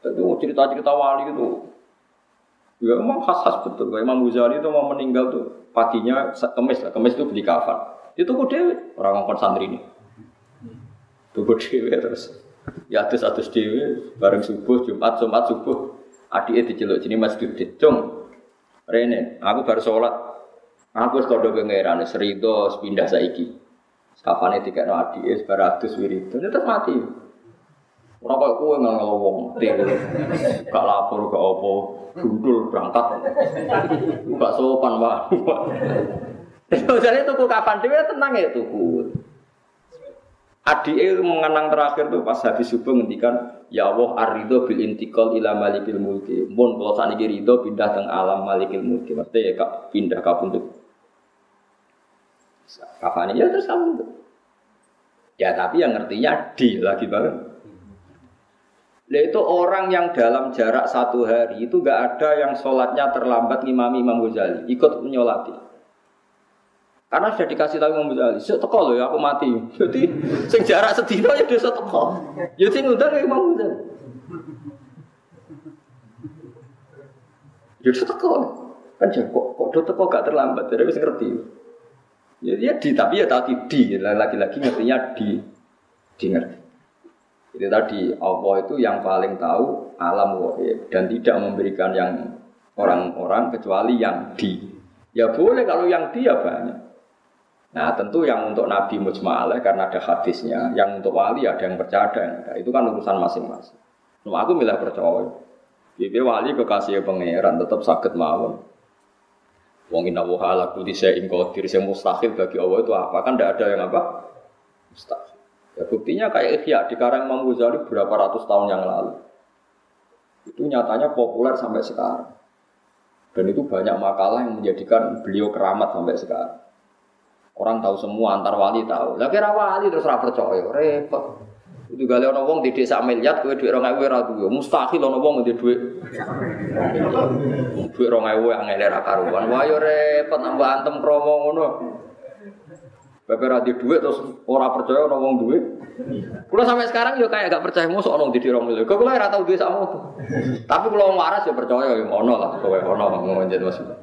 Itu 0.08 0.24
cerita-cerita 0.40 0.92
wali 0.94 1.36
itu 1.36 1.68
Ya 2.78 2.94
memang 2.94 3.26
khas-khas 3.26 3.66
betul. 3.66 3.90
Imam 3.98 4.22
Ghazali 4.22 4.62
itu 4.62 4.70
mau 4.70 4.86
meninggal 4.94 5.34
tuh 5.34 5.46
paginya 5.74 6.30
kemis 6.54 6.86
lah, 6.86 6.94
kemis 6.94 7.18
itu 7.18 7.26
beli 7.26 7.42
kafan. 7.42 7.90
Itu 8.14 8.38
kok 8.38 8.54
dewe 8.54 8.94
orang 9.02 9.26
ngomong 9.26 9.38
santri 9.42 9.66
ini. 9.66 9.80
Tuku 11.34 11.58
dewe 11.58 11.90
terus. 11.98 12.38
Ya 12.86 13.10
atus 13.10 13.26
atus 13.26 13.50
dewe 13.50 14.14
bareng 14.22 14.46
subuh 14.46 14.86
Jumat 14.86 15.18
Jumat 15.18 15.50
subuh 15.50 15.98
adiknya 16.30 16.70
diceluk 16.70 17.02
sini 17.02 17.18
Mas 17.18 17.34
Dudit 17.40 17.82
Rene 18.88 19.42
aku 19.42 19.60
baru 19.68 19.82
sholat 19.82 20.14
aku 20.98 21.22
sekolah 21.22 21.54
pengeran 21.54 22.02
serido 22.10 22.74
pindah 22.82 23.06
saiki 23.06 23.54
kafane 24.26 24.66
tiga 24.66 24.90
no 24.90 24.98
adiknya 24.98 25.38
sebaratus 25.38 25.94
wirid 26.02 26.34
terus 26.34 26.50
mati 26.66 26.98
Ora 28.18 28.34
kok 28.34 28.58
kowe 28.58 28.76
ngangel 28.82 29.14
wong 29.14 29.38
Gak 30.74 30.86
lapor 30.90 31.30
gak 31.30 31.38
apa, 31.38 31.74
gundul 32.18 32.66
berangkat. 32.74 33.06
Gak 34.26 34.54
sopan, 34.58 34.94
Pak. 34.98 35.18
Jadi 36.74 37.20
tuku 37.24 37.46
kapan 37.46 37.78
dhewe 37.80 38.02
tenang 38.10 38.34
ya 38.36 38.50
tuku. 38.52 39.14
Adik 40.68 41.24
mengenang 41.24 41.72
terakhir 41.72 42.12
tuh 42.12 42.28
pas 42.28 42.36
habis 42.44 42.68
subuh 42.68 42.92
ngendikan 42.92 43.64
ya 43.72 43.88
Allah 43.88 44.20
arido 44.20 44.68
bil 44.68 44.84
intikal 44.84 45.32
ila 45.32 45.56
malikil 45.56 45.96
mulki. 45.96 46.44
Mun 46.52 46.76
kalau 46.76 46.92
saniki 46.92 47.24
rido 47.24 47.64
pindah 47.64 47.96
teng 47.96 48.04
alam 48.12 48.44
malikil 48.44 48.84
mulki. 48.84 49.16
Maksudnya 49.16 49.48
ya 49.48 49.52
kak 49.56 49.96
pindah 49.96 50.20
kapunduk. 50.20 50.77
Kapan 52.76 53.32
ya 53.32 53.48
terus 53.48 53.64
kamu 53.64 54.04
Ya 55.38 55.56
tapi 55.56 55.80
yang 55.80 55.94
ngertinya 55.96 56.52
di 56.58 56.82
lagi 56.82 57.06
banget. 57.08 57.48
Nah 59.08 59.22
itu 59.24 59.40
orang 59.40 59.88
yang 59.88 60.12
dalam 60.12 60.52
jarak 60.52 60.84
satu 60.84 61.24
hari 61.24 61.64
itu 61.64 61.80
gak 61.80 62.20
ada 62.20 62.44
yang 62.44 62.52
sholatnya 62.52 63.08
terlambat 63.16 63.64
ngimami 63.64 64.04
Imam 64.04 64.20
Ghazali 64.28 64.68
ikut 64.68 65.00
menyolati. 65.00 65.56
Karena 67.08 67.32
sudah 67.32 67.48
dikasih 67.48 67.80
tahu 67.80 67.92
Imam 67.96 68.12
Ghazali, 68.12 68.44
teko 68.44 68.78
loh 68.84 68.94
ya 69.00 69.08
aku 69.08 69.18
mati. 69.22 69.48
Jadi 69.80 70.02
sing 70.52 70.62
jarak 70.68 70.92
sedino 70.92 71.32
ya 71.32 71.46
dia 71.48 71.62
teko. 71.62 72.04
Ya 72.60 72.68
sing 72.68 72.84
ngundang 72.84 73.16
ya 73.16 73.22
Imam 73.24 73.56
Ghazali. 73.56 73.78
Ya 77.86 77.92
teko. 77.96 78.34
Kan 78.98 79.08
kok 79.14 79.46
kok 79.56 79.68
do 79.72 79.80
teko 79.86 80.04
gak 80.10 80.26
terlambat, 80.26 80.74
jadi 80.74 80.84
bisa 80.90 80.98
ngerti. 80.98 81.57
Ya 82.38 82.54
dia 82.54 82.78
di 82.78 82.94
tapi 82.94 83.18
ya 83.18 83.26
tadi 83.26 83.58
di 83.66 83.98
lagi-lagi 83.98 84.58
ngertinya 84.62 85.18
di 85.18 85.42
di 86.18 86.26
ngerti. 86.30 86.58
Jadi 87.58 87.66
tadi 87.74 88.00
Allah 88.22 88.56
itu 88.62 88.78
yang 88.78 89.02
paling 89.02 89.42
tahu 89.42 89.98
alam 89.98 90.38
wahid 90.38 90.94
dan 90.94 91.10
tidak 91.10 91.36
memberikan 91.42 91.90
yang 91.98 92.12
orang-orang 92.78 93.50
kecuali 93.50 93.98
yang 93.98 94.38
di. 94.38 94.62
Ya 95.18 95.34
boleh 95.34 95.66
kalau 95.66 95.90
yang 95.90 96.14
di 96.14 96.30
ya 96.30 96.38
banyak. 96.38 96.78
Nah 97.74 97.90
tentu 97.98 98.22
yang 98.22 98.54
untuk 98.54 98.70
Nabi 98.70 99.02
mujma'alah 99.02 99.58
karena 99.66 99.90
ada 99.90 99.98
hadisnya, 99.98 100.78
yang 100.78 101.02
untuk 101.02 101.18
wali 101.18 101.50
ada 101.50 101.66
yang 101.66 101.74
percaya 101.74 102.14
ada 102.14 102.20
yang 102.22 102.34
enggak. 102.46 102.56
Itu 102.62 102.70
kan 102.70 102.86
urusan 102.94 103.18
masing-masing. 103.18 103.78
Nah, 104.28 104.44
aku 104.46 104.52
milih 104.54 104.78
percaya. 104.78 105.26
Jadi 105.98 106.18
wali 106.22 106.54
kekasih 106.54 107.02
pangeran 107.02 107.58
tetap 107.58 107.82
sakit 107.82 108.14
mawon. 108.14 108.62
Wong 109.88 110.04
inna 110.12 110.24
wa 110.24 110.36
ala 110.44 110.76
kulli 110.76 110.92
syai'in 110.92 111.32
qadir. 111.32 111.64
Yang 111.64 111.84
mustahil 111.88 112.36
bagi 112.36 112.60
Allah 112.60 112.78
itu 112.84 112.92
apa? 112.92 113.18
Kan 113.24 113.40
tidak 113.40 113.50
ada 113.56 113.66
yang 113.72 113.82
apa? 113.88 114.02
Mustahil. 114.92 115.36
Ya, 115.78 115.84
buktinya 115.86 116.26
kayak 116.34 116.66
Ihya 116.66 116.80
di 116.90 116.96
Karang 116.98 117.30
Imam 117.30 117.48
berapa 117.88 118.14
ratus 118.18 118.44
tahun 118.50 118.68
yang 118.74 118.84
lalu. 118.84 119.14
Itu 120.50 120.66
nyatanya 120.66 121.14
populer 121.14 121.54
sampai 121.54 121.86
sekarang. 121.86 122.34
Dan 123.38 123.46
itu 123.54 123.62
banyak 123.62 123.96
makalah 124.02 124.42
yang 124.42 124.58
menjadikan 124.58 125.22
beliau 125.22 125.54
keramat 125.54 125.94
sampai 125.94 126.18
sekarang. 126.18 126.58
Orang 127.54 127.86
tahu 127.86 127.96
semua, 127.98 128.42
antar 128.42 128.58
wali 128.58 128.86
tahu. 128.90 129.22
Lah 129.22 129.30
kira 129.30 129.54
wali 129.54 129.94
terus 129.94 130.06
ra 130.06 130.18
percaya, 130.18 130.66
repot. 130.74 131.47
Itu 131.88 132.04
gale 132.04 132.28
ana 132.28 132.44
wong 132.44 132.60
di 132.64 132.76
desa 132.76 133.00
miliar 133.00 133.40
kowe 133.40 133.56
dhuwit 133.56 133.74
2000 133.74 134.04
ora 134.04 134.20
duwe. 134.28 134.48
Mustahil 134.52 135.00
ana 135.00 135.18
wong 135.18 135.48
di 135.48 135.56
dhuwit. 135.56 135.80
Dhuwit 137.96 138.12
2000 138.12 138.54
yang 138.54 138.64
ngene 138.68 138.86
ra 138.92 139.00
karuan. 139.02 139.48
Wah 139.48 139.64
yo 139.64 139.80
repot 139.80 140.40
nambah 140.44 140.68
antem 140.68 140.96
kromo 141.00 141.34
ngono. 141.48 141.68
Bapak 143.28 143.44
rati 143.52 143.76
duit 143.76 144.00
terus 144.00 144.24
orang 144.48 144.72
percaya 144.72 145.04
orang 145.04 145.20
wong 145.20 145.36
duit. 145.44 145.64
Kalau 146.48 146.64
sampai 146.64 146.88
sekarang 146.88 147.20
juga 147.20 147.36
kayak 147.36 147.52
gak 147.52 147.64
percaya 147.68 147.84
musuh 147.92 148.16
orang 148.16 148.32
di 148.32 148.40
dirong 148.40 148.64
miliar. 148.64 148.88
Kalau 148.88 149.04
ora 149.04 149.28
tahu 149.28 149.44
duit 149.44 149.60
sama 149.60 149.84
tuh. 149.84 150.16
Tapi 150.64 150.86
kalau 150.88 151.12
waras 151.12 151.44
ya 151.44 151.52
percaya 151.52 151.92
ya 151.92 152.08
ono 152.08 152.34
lah. 152.40 152.56
Kowe 152.64 152.80
ono 152.80 153.20
ngonjen 153.20 153.60
maksudnya. 153.60 154.00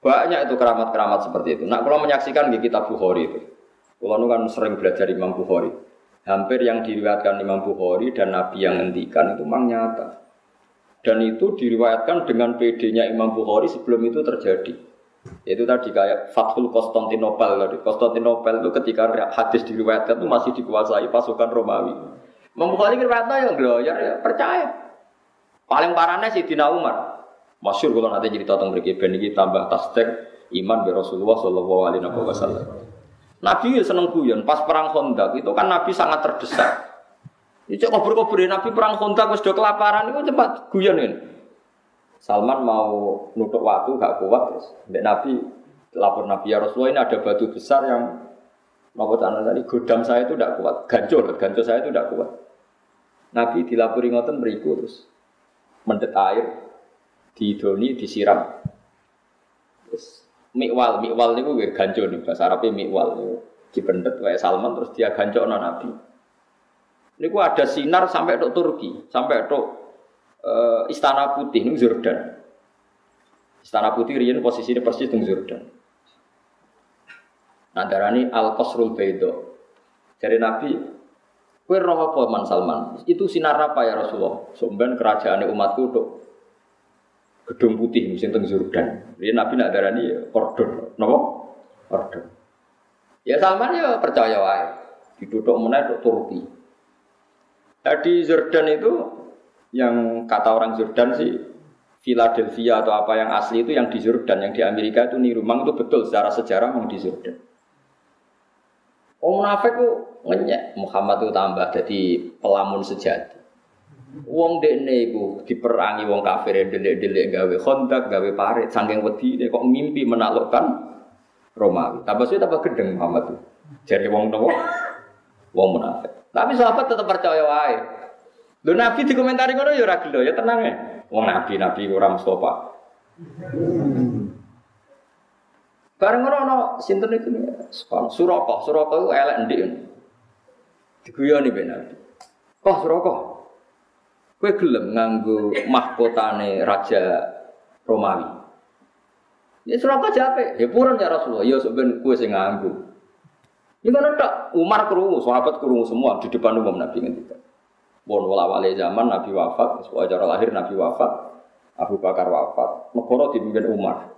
Banyak 0.00 0.40
itu 0.48 0.54
keramat-keramat 0.56 1.20
seperti 1.28 1.48
itu. 1.60 1.64
Nah, 1.66 1.82
kalau 1.82 1.98
menyaksikan 1.98 2.48
di 2.54 2.62
kitab 2.62 2.86
Bukhari 2.86 3.26
itu, 3.26 3.42
kalau 4.00 4.26
kan 4.28 4.44
sering 4.52 4.76
belajar 4.76 5.08
Imam 5.08 5.32
Bukhari. 5.32 5.72
Hampir 6.26 6.58
yang 6.66 6.82
diriwayatkan 6.82 7.38
Imam 7.38 7.62
Bukhari 7.62 8.10
dan 8.10 8.34
Nabi 8.34 8.66
yang 8.66 8.82
ngendikan 8.82 9.38
itu 9.38 9.46
memang 9.46 9.70
nyata. 9.70 10.26
Dan 11.06 11.22
itu 11.22 11.54
diriwayatkan 11.54 12.26
dengan 12.26 12.58
PD-nya 12.58 13.06
Imam 13.06 13.30
Bukhari 13.30 13.70
sebelum 13.70 14.02
itu 14.10 14.26
terjadi. 14.26 14.74
Itu 15.46 15.62
tadi 15.62 15.94
kayak 15.94 16.34
Fathul 16.34 16.74
Konstantinopel 16.74 17.62
tadi. 17.62 17.76
Konstantinopel 17.78 18.58
itu 18.58 18.70
ketika 18.74 19.06
hadis 19.30 19.62
diriwayatkan 19.62 20.18
itu 20.18 20.26
masih 20.26 20.50
dikuasai 20.58 21.06
pasukan 21.14 21.46
Romawi. 21.46 21.94
Membukhari 22.58 22.98
riwayatnya 22.98 23.36
yang 23.46 23.54
gloyer 23.54 23.96
ya 23.96 24.14
percaya. 24.18 24.66
Paling 25.66 25.94
parahnya 25.94 26.30
si 26.34 26.42
Dina 26.42 26.70
Umar. 26.74 27.22
Masyur 27.62 27.94
kalau 27.94 28.10
nanti 28.10 28.30
jadi 28.30 28.46
tentang 28.46 28.74
ben 28.74 29.12
ini 29.14 29.32
tambah 29.34 29.66
tasdek 29.70 30.08
iman 30.62 30.78
be 30.86 30.90
Rasulullah 30.94 31.38
Alaihi 31.38 32.02
Wasallam. 32.02 32.66
Nabi 33.44 33.76
ya 33.76 33.82
seneng 33.84 34.12
guyon. 34.12 34.44
Pas 34.48 34.64
perang 34.64 34.92
Khandaq 34.92 35.36
itu 35.36 35.50
kan 35.52 35.66
Nabi 35.68 35.92
sangat 35.92 36.24
terdesak. 36.24 36.70
Ini 37.66 37.82
cek 37.82 37.90
kubur-kubur 37.90 38.38
Nabi 38.46 38.68
perang 38.72 38.96
Khandaq 38.96 39.36
sudah 39.40 39.54
kelaparan 39.54 40.14
itu 40.14 40.32
cepat 40.32 40.70
guyon 40.72 40.96
ini. 40.96 41.16
Salman 42.16 42.64
mau 42.64 43.28
nutup 43.36 43.60
waktu 43.60 44.00
gak 44.00 44.18
kuat 44.24 44.42
terus. 44.50 44.66
Mbak 44.88 45.02
Nabi 45.04 45.32
lapor 45.96 46.24
Nabi 46.28 46.52
ya 46.52 46.58
Rasulullah 46.60 46.92
ini 46.92 47.00
ada 47.00 47.16
batu 47.22 47.48
besar 47.48 47.86
yang 47.86 48.02
mau 48.96 49.12
tanah 49.14 49.44
tadi 49.44 49.60
godam 49.68 50.00
saya 50.02 50.24
itu 50.24 50.34
tidak 50.34 50.56
kuat, 50.56 50.76
gancur, 50.88 51.24
gancur 51.36 51.64
saya 51.64 51.84
itu 51.84 51.92
tidak 51.92 52.08
kuat. 52.12 52.30
Nabi 53.36 53.68
dilapori 53.68 54.08
ngoten 54.10 54.40
beriku 54.40 54.80
terus 54.80 55.04
mendet 55.84 56.16
air 56.16 56.66
di 57.36 57.54
doni 57.54 57.94
disiram. 57.94 58.58
Terus 59.86 60.25
mikwal, 60.56 61.04
mikwal 61.04 61.36
niku 61.36 61.52
gue 61.54 61.76
gancur 61.76 62.08
nih 62.08 62.24
bahasa 62.24 62.48
Arabnya 62.48 62.72
mikwal 62.72 63.08
niku 63.14 63.36
dipendet 63.76 64.16
kayak 64.16 64.40
Salman 64.40 64.72
terus 64.72 64.90
dia 64.96 65.12
gancur 65.12 65.44
Nabi. 65.44 65.92
Niku 67.20 67.36
ada 67.40 67.64
sinar 67.68 68.08
sampai 68.08 68.40
ke 68.40 68.48
Turki, 68.52 69.08
sampai 69.12 69.44
ke 69.48 69.56
uh, 70.44 70.84
Istana 70.88 71.36
Putih 71.36 71.64
ini 71.64 71.76
Jordan. 71.76 72.40
Istana 73.60 73.92
Putih 73.92 74.16
riyen 74.16 74.40
posisinya 74.40 74.80
persis 74.80 75.12
di 75.12 75.20
Jordan. 75.24 75.62
Nah 77.76 77.84
darani 77.84 78.28
Al 78.32 78.56
Qasrul 78.56 78.96
Baido. 78.96 79.60
Jadi 80.16 80.36
Nabi, 80.40 80.72
kue 81.68 81.76
roh 81.76 82.16
Salman? 82.48 83.04
Itu 83.04 83.28
sinar 83.28 83.60
apa 83.60 83.84
ya 83.84 84.00
Rasulullah? 84.00 84.48
Sumben 84.56 84.96
kerajaan 84.96 85.44
umatku 85.52 85.82
tuh 85.92 86.06
gedung 87.46 87.78
putih 87.78 88.10
musim 88.10 88.34
teng 88.34 88.42
Jordan. 88.42 89.16
Dia 89.22 89.32
Nabi 89.32 89.54
nak 89.54 89.70
darani 89.70 90.02
ya 90.10 90.18
ordon, 90.34 90.92
nopo? 90.98 91.18
Ordon. 91.88 92.26
Ya 93.22 93.38
Salman 93.38 93.74
ya 93.74 94.02
percaya 94.02 94.38
wae. 94.42 94.66
Diduduk 95.22 95.56
meneh 95.56 95.98
Turki. 96.02 96.42
Tadi 97.80 98.12
Jordan 98.26 98.66
itu 98.66 98.92
yang 99.70 100.26
kata 100.26 100.50
orang 100.50 100.74
Jordan 100.74 101.14
sih 101.14 101.30
Philadelphia 102.02 102.82
atau 102.82 102.92
apa 102.94 103.18
yang 103.18 103.30
asli 103.34 103.62
itu 103.66 103.74
yang 103.74 103.90
di 103.90 103.98
Jordan, 103.98 104.42
yang 104.42 104.52
di 104.54 104.62
Amerika 104.62 105.06
itu 105.10 105.18
niru. 105.18 105.42
Memang 105.42 105.66
itu 105.66 105.74
betul 105.74 106.06
secara 106.06 106.30
sejarah 106.30 106.74
memang 106.74 106.90
di 106.90 106.98
Jordan. 106.98 107.36
Oh 109.22 109.42
munafik 109.42 109.74
itu 109.74 109.88
ngenyek 110.22 110.78
Muhammad 110.78 111.24
itu 111.24 111.30
tambah 111.34 111.66
jadi 111.72 112.00
pelamun 112.38 112.82
sejati. 112.84 113.35
Wong 114.06 114.62
dekne 114.62 115.10
iku 115.10 115.42
diperangi 115.44 116.06
wong 116.08 116.22
kafir 116.24 116.70
delik-delik 116.70 117.34
gawe 117.34 117.56
kontak, 117.60 118.08
gawe 118.08 118.30
parit, 118.32 118.70
saking 118.72 119.02
wedi 119.04 119.36
kok 119.50 119.66
mimpi 119.66 120.06
menaklukkan 120.06 120.64
Romawi. 121.56 122.04
Tambah 122.04 122.24
suwe 122.28 122.40
tambah 122.40 122.60
gedeng 122.64 122.96
Muhammad 122.96 123.32
itu. 123.32 123.36
Jadi 123.88 124.06
wong 124.12 124.28
nopo? 124.28 124.52
Wong 125.56 125.68
munafik. 125.80 126.12
Tapi 126.30 126.52
sahabat 126.52 126.84
tetap 126.84 127.08
percaya 127.08 127.42
wae. 127.44 127.76
Lho 128.62 128.72
Nabi 128.76 129.08
dikomentari 129.08 129.56
ngono 129.56 129.72
ya 129.72 129.82
ora 129.88 129.96
gelo, 130.04 130.20
ya 130.20 130.32
tenang 130.36 130.60
ya. 130.60 130.74
Wong 131.08 131.24
Nabi 131.24 131.56
Nabi 131.56 131.82
ora 131.88 132.12
Mustafa. 132.12 132.52
Bareng 135.96 136.20
ngono 136.20 136.36
ono 136.44 136.56
sinten 136.84 137.08
Suraka, 138.12 138.54
Suraka 138.64 138.94
iku 139.00 139.10
elek 139.16 139.36
ndik. 139.48 139.60
Diguyoni 141.08 141.48
ben 141.56 141.66
Nabi. 141.72 141.94
Kok 142.60 142.76
Suraka? 142.84 143.35
Kowe 144.46 144.54
gelem 144.62 144.94
nganggo 144.94 145.50
mahkotane 145.66 146.62
raja 146.62 147.18
Romawi. 147.82 148.30
Ya 149.66 149.74
Suraka 149.74 150.14
jape, 150.14 150.54
ya 150.54 150.70
purun 150.70 150.94
ya 150.94 151.10
Rasulullah, 151.10 151.42
ya 151.42 151.58
sampeyan 151.58 151.98
kowe 151.98 152.14
sing 152.14 152.30
nganggo. 152.30 152.94
Ini 153.82 153.90
kan 153.90 154.06
ada 154.06 154.54
Umar 154.54 154.86
kerungu, 154.86 155.18
sahabat 155.18 155.58
kerungu 155.58 155.82
semua 155.82 156.22
di 156.22 156.30
depan 156.30 156.62
umum 156.62 156.78
Nabi 156.78 157.02
ngendika. 157.02 157.34
Bon 158.06 158.22
wala 158.30 158.62
zaman 158.70 159.10
Nabi 159.10 159.34
wafat, 159.34 159.90
sebuah 159.90 160.14
lahir 160.14 160.54
Nabi 160.54 160.78
wafat, 160.78 161.10
Abu 161.82 161.98
Bakar 161.98 162.30
wafat, 162.30 162.94
negara 162.94 163.34
dipimpin 163.34 163.66
Umar. 163.66 164.14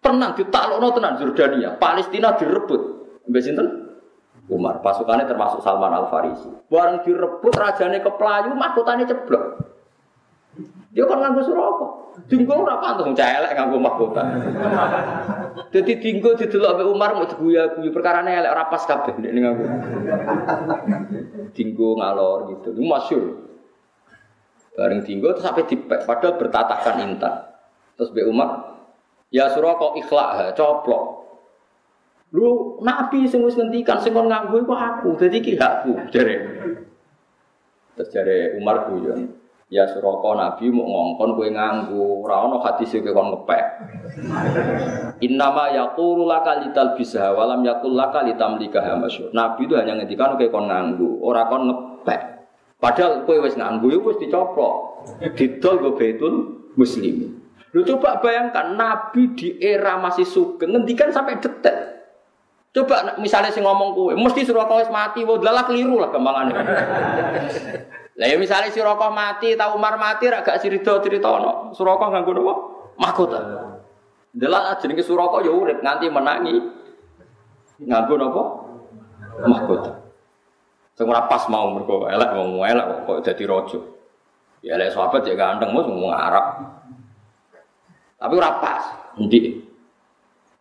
Tenang, 0.00 0.32
ditaklukno 0.32 0.96
tenan 0.96 1.20
Jordania, 1.20 1.76
Palestina 1.76 2.32
direbut. 2.40 3.04
Mbak 3.28 3.42
sinten? 3.44 3.85
Umar. 4.46 4.78
Pasukannya 4.78 5.26
termasuk 5.26 5.62
Salman 5.62 5.90
Al 5.90 6.06
Farisi. 6.06 6.46
Bareng 6.70 7.02
direbut 7.02 7.54
rajane 7.54 7.98
keplayu, 7.98 8.54
mahkotane 8.54 9.02
ceblok. 9.06 9.44
Dia 10.96 11.04
kan 11.04 11.20
nganggo 11.20 11.44
suraka. 11.44 11.86
Dinggo 12.24 12.64
ora 12.64 12.80
pantes 12.80 13.04
elek 13.12 13.52
nganggo 13.52 13.76
mahkota. 13.76 14.24
Dadi 15.72 16.00
dinggo 16.00 16.32
didelok 16.32 16.80
mbek 16.80 16.88
Umar 16.88 17.10
mau 17.12 17.28
diguya-guyu 17.28 17.92
perkarane 17.92 18.32
elek 18.32 18.48
ora 18.48 18.64
pas 18.72 18.80
kabeh 18.88 19.12
nek 19.20 19.32
nganggo. 19.36 19.64
Dinggo 21.52 22.00
ngalor 22.00 22.38
gitu. 22.56 22.72
Itu 22.72 22.82
masyhur. 22.88 23.44
Bareng 24.72 25.04
dinggo 25.04 25.36
terus 25.36 25.44
sampai 25.44 25.68
dipek 25.68 26.08
padahal 26.08 26.40
bertatahkan 26.40 27.04
intan. 27.04 27.44
Terus 28.00 28.16
mbek 28.16 28.26
Umar 28.32 28.80
ya 29.28 29.52
suraka 29.52 30.00
ikhlak 30.00 30.56
coplok. 30.56 31.25
Lu 32.34 32.78
nabi 32.82 33.22
sing 33.30 33.46
wis 33.46 33.54
ngendikan 33.54 34.02
sing 34.02 34.10
kon 34.10 34.26
nganggo 34.26 34.58
iku 34.58 34.74
aku, 34.74 35.08
dadi 35.14 35.38
ki 35.38 35.54
hakku 35.54 36.10
jare. 36.10 36.36
Terus 37.96 38.12
dari 38.12 38.38
Umar 38.60 38.90
guyon, 38.90 39.24
ya 39.72 39.88
suraka 39.88 40.36
Nabi 40.36 40.68
mau 40.68 40.84
ngongkon 40.84 41.32
kue 41.32 41.48
nganggu, 41.48 42.28
ora 42.28 42.44
ono 42.44 42.60
hadis 42.60 42.92
kowe 42.92 43.08
kon 43.14 43.32
ngepek. 43.32 43.64
Innama 45.24 45.72
yaqulu 45.72 46.28
laka 46.28 46.60
lital 46.60 46.92
bisa 46.92 47.32
walam 47.32 47.64
yaqul 47.64 47.96
laka 47.96 48.20
litamlika 48.20 48.84
masyhur. 49.00 49.32
Nabi 49.32 49.64
itu 49.64 49.80
hanya 49.80 49.96
ngendikan 49.96 50.36
kowe 50.36 50.50
kon 50.52 50.68
nganggu, 50.68 51.24
ora 51.24 51.48
kon 51.48 51.72
ngepek. 51.72 52.20
Padahal 52.76 53.24
kowe 53.24 53.38
wis 53.40 53.56
nganggu 53.56 53.86
ya 53.88 53.98
wis 54.04 54.20
dicoplok. 54.20 54.74
Didol 55.32 55.80
go 55.80 55.90
betul 55.96 56.34
muslim. 56.76 57.32
Lu 57.72 57.80
coba 57.80 58.20
bayangkan 58.20 58.76
Nabi 58.76 59.32
di 59.32 59.56
era 59.56 59.96
masih 59.96 60.28
sugeng 60.28 60.76
ngendikan 60.76 61.08
sampai 61.08 61.40
detik. 61.40 61.95
Coba 62.76 63.16
misalnya 63.16 63.48
si 63.48 63.64
ngomong 63.64 63.96
kue, 63.96 64.12
mesti 64.12 64.44
suruh 64.44 64.68
kau 64.68 64.76
mati, 64.92 65.24
wah 65.24 65.40
lala 65.40 65.64
keliru 65.64 65.96
lah 65.96 66.12
kembangannya. 66.12 66.60
lah 68.20 68.26
ya 68.28 68.36
misalnya 68.36 68.68
si 68.68 68.84
rokok 68.84 69.16
mati, 69.16 69.56
tahu 69.56 69.80
Umar 69.80 69.96
mati, 69.96 70.28
agak 70.28 70.60
cerita 70.60 71.00
cerita 71.00 71.40
no, 71.40 71.72
surokok 71.72 72.06
nggak 72.12 72.24
guna 72.28 72.40
apa? 72.44 72.54
Mahkota. 73.00 73.40
Delala 74.28 74.76
jenenge 74.76 75.00
surokok 75.00 75.40
ya 75.40 75.56
urip 75.56 75.80
nganti 75.80 76.06
menangi, 76.12 76.56
nganggo 77.80 78.14
apa? 78.20 78.42
Mahkota. 79.48 79.92
Sing 80.96 81.08
ora 81.08 81.24
pas 81.28 81.48
mau 81.48 81.72
mergo 81.72 82.08
elek 82.08 82.30
mau 82.36 82.60
elek 82.60 83.08
kok 83.08 83.20
dadi 83.24 83.44
raja. 83.48 83.80
Ya 84.60 84.76
elek 84.76 84.92
sahabat 84.92 85.24
ya 85.24 85.32
ganteng 85.32 85.72
mau 85.72 85.80
ngomong 85.80 86.12
Arab. 86.12 86.60
Tapi 88.20 88.32
ora 88.36 88.52
pas. 88.60 88.84
Endi? 89.16 89.64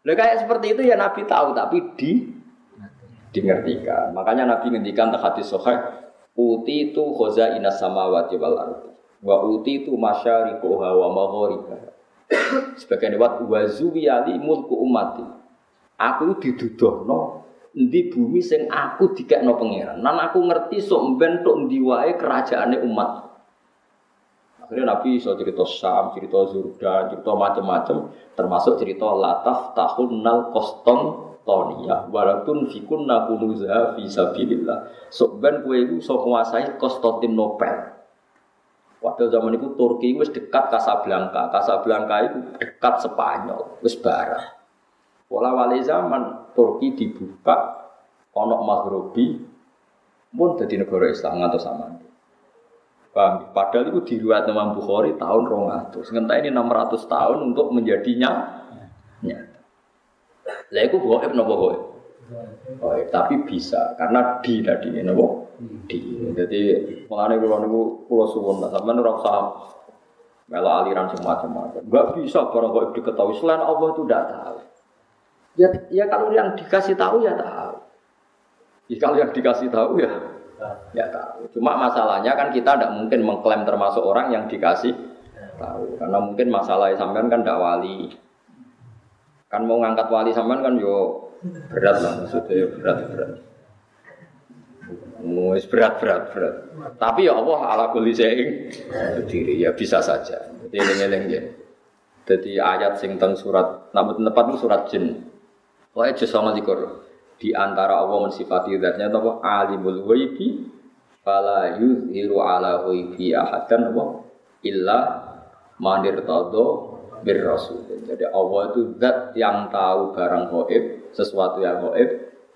Lah 0.05 0.13
kayak 0.13 0.45
seperti 0.45 0.77
itu 0.77 0.81
ya 0.85 0.95
Nabi 0.95 1.25
tahu 1.25 1.57
tapi 1.57 1.81
di 1.97 2.11
dimengertikan. 3.33 4.13
Makanya 4.13 4.45
Nabi 4.47 4.71
ngendikan 4.71 5.11
tak 5.11 5.25
hadis 5.25 5.51
sahih, 5.51 5.81
uti 6.37 6.93
itu 6.93 7.03
khoza 7.17 7.57
inas 7.57 7.81
samawati 7.81 8.37
wal 8.37 8.55
ardi. 8.55 8.89
Wa 9.25 9.41
uti 9.43 9.83
itu 9.83 9.97
masyariquha 9.97 10.89
wa 10.93 11.07
magharibaha. 11.09 11.89
Sebagian 12.77 13.17
lewat 13.17 13.43
wa 13.49 13.61
zuwiyali 13.65 14.37
mulku 14.37 14.77
umati. 14.77 15.25
Aku 15.97 16.37
didudohno 16.37 17.45
di 17.73 18.07
bumi 18.07 18.39
sing 18.39 18.69
aku 18.69 19.17
dikekno 19.17 19.57
pangeran. 19.57 19.99
Nan 19.99 20.21
aku 20.21 20.45
ngerti 20.45 20.79
sok 20.79 21.17
mben 21.17 21.41
tok 21.41 21.65
ndi 21.65 21.81
wae 21.81 22.13
kerajaane 22.13 22.77
umat. 22.85 23.24
Akhirnya 24.65 24.97
Nabi 24.97 25.21
bisa 25.21 25.37
cerita 25.37 25.61
Sam, 25.61 26.17
cerita 26.17 26.41
Zurda, 26.49 27.05
cerita 27.13 27.31
macam-macam, 27.37 28.09
termasuk 28.33 28.81
cerita 28.81 29.05
Lataf 29.13 29.77
tahun 29.77 30.25
nal 30.25 30.49
koston 30.49 31.21
tonia, 31.45 32.09
waratun 32.09 32.65
fikun 32.65 33.05
nakunuza 33.05 33.93
visabilillah. 33.93 34.89
So 35.13 35.37
ben 35.37 35.61
kue 35.61 35.85
itu 35.85 36.01
so 36.01 36.17
menguasai 36.17 36.81
Konstantinopel. 36.81 37.93
Pada 38.97 39.29
zaman 39.29 39.53
itu 39.53 39.77
Turki 39.77 40.17
itu 40.17 40.25
dekat 40.33 40.73
Casablanca, 40.73 41.53
Casablanca 41.53 42.25
itu 42.25 42.41
dekat 42.57 43.05
Spanyol, 43.05 43.77
wis 43.85 43.93
barang. 44.01 44.45
Pola 45.29 45.53
wali 45.53 45.85
zaman 45.85 46.49
Turki 46.57 46.97
dibuka, 46.97 47.85
onok 48.33 48.61
Maghribi, 48.65 49.37
pun 50.33 50.57
jadi 50.57 50.81
negara 50.81 51.05
Islam 51.13 51.37
atau 51.45 51.61
sama. 51.61 51.85
Paham? 53.15 53.55
Padahal 53.55 53.95
itu 53.95 53.99
diriwayat 54.11 54.51
Imam 54.51 54.75
Bukhari 54.75 55.15
tahun 55.15 55.47
200. 55.47 56.03
Sementara 56.03 56.43
ini 56.43 56.51
600 56.51 56.99
tahun 57.07 57.37
untuk 57.47 57.71
menjadinya 57.71 58.59
nyata. 59.23 59.59
Lah 60.75 60.83
itu 60.83 60.99
goib 60.99 61.31
napa 61.31 61.53
goib? 61.55 61.81
Goib, 62.75 63.07
tapi 63.15 63.39
bisa 63.47 63.95
karena 63.95 64.43
di 64.43 64.59
tadi 64.59 64.99
napa? 64.99 65.47
Di. 65.87 65.99
Jadi 66.35 66.59
mengenai 67.07 67.39
kula 67.39 67.63
niku 67.63 68.03
kula 68.11 68.25
suwun 68.27 68.59
lah 68.59 68.75
sampean 68.75 68.99
ora 68.99 69.15
usah 69.15 69.39
melo 70.51 70.69
aliran 70.83 71.07
semacam-macam. 71.15 71.87
Enggak 71.87 72.19
bisa 72.19 72.51
barang 72.51 72.71
goib 72.75 72.91
diketahui 72.99 73.39
selain 73.39 73.63
Allah 73.63 73.95
itu 73.95 74.03
tidak 74.03 74.23
tahu. 74.27 74.57
Ya, 75.55 75.67
ya 75.87 76.05
kalau 76.11 76.35
yang 76.35 76.51
dikasih 76.59 76.99
tahu 76.99 77.23
ya 77.23 77.31
tahu. 77.39 77.79
Ya, 78.91 78.95
kalau 78.99 79.15
yang 79.15 79.31
dikasih 79.31 79.71
tahu 79.71 80.03
ya 80.03 80.34
Ya 80.95 81.05
tahu. 81.11 81.49
Cuma 81.57 81.75
masalahnya 81.75 82.33
kan 82.33 82.49
kita 82.51 82.77
tidak 82.77 82.91
mungkin 82.95 83.21
mengklaim 83.25 83.67
termasuk 83.67 84.01
orang 84.01 84.31
yang 84.31 84.43
dikasih 84.47 84.95
tahu. 85.59 85.99
Karena 85.99 86.19
mungkin 86.21 86.47
masalah 86.51 86.93
sampean 86.95 87.27
kan 87.27 87.43
tidak 87.43 87.59
wali. 87.59 88.13
Kan 89.51 89.67
mau 89.67 89.79
ngangkat 89.79 90.07
wali 90.09 90.31
sampean 90.31 90.63
kan 90.63 90.75
yo 90.79 91.27
berat 91.69 92.01
lah 92.01 92.13
maksudnya 92.23 92.65
berat 92.79 92.97
berat. 93.11 93.31
Wis 95.25 95.65
berat 95.69 95.93
berat 95.99 96.23
berat. 96.33 96.55
Tapi 96.97 97.25
ya 97.25 97.33
Allah 97.37 97.59
ala 97.65 97.85
kulli 97.89 98.13
diri 99.25 99.53
ya 99.61 99.73
bisa 99.73 99.99
saja. 100.01 100.51
Jadi 100.65 100.75
eling-eling 100.75 101.23
ya. 101.29 101.43
Jadi 102.25 102.57
ayat 102.57 102.97
sing 102.97 103.21
teng 103.21 103.37
surat 103.37 103.93
namun 103.93 104.25
tempat 104.25 104.57
surat 104.57 104.89
jin. 104.89 105.29
Wae 105.95 106.11
jus 106.11 106.27
29 106.27 107.04
di 107.35 107.51
antara 107.51 107.99
Allah 107.99 108.31
mensifati 108.31 108.79
zatnya 108.79 109.11
apa 109.11 109.43
alimul 109.43 110.07
ghaibi 110.07 110.71
fala 111.25 111.75
yuzhiru 111.79 112.39
ala 112.39 112.87
ghaibi 112.87 113.35
ahadan 113.35 113.91
apa 113.91 114.03
illa 114.63 114.99
mandir 115.81 116.23
tado 116.23 116.95
bir 117.25 117.41
rasul. 117.41 117.81
Jadi 118.05 118.25
Allah 118.29 118.61
itu 118.71 118.81
zat 119.01 119.33
yang 119.33 119.67
tahu 119.73 120.13
barang 120.13 120.45
gaib, 120.53 120.83
sesuatu 121.11 121.59
yang 121.59 121.81
gaib 121.81 122.09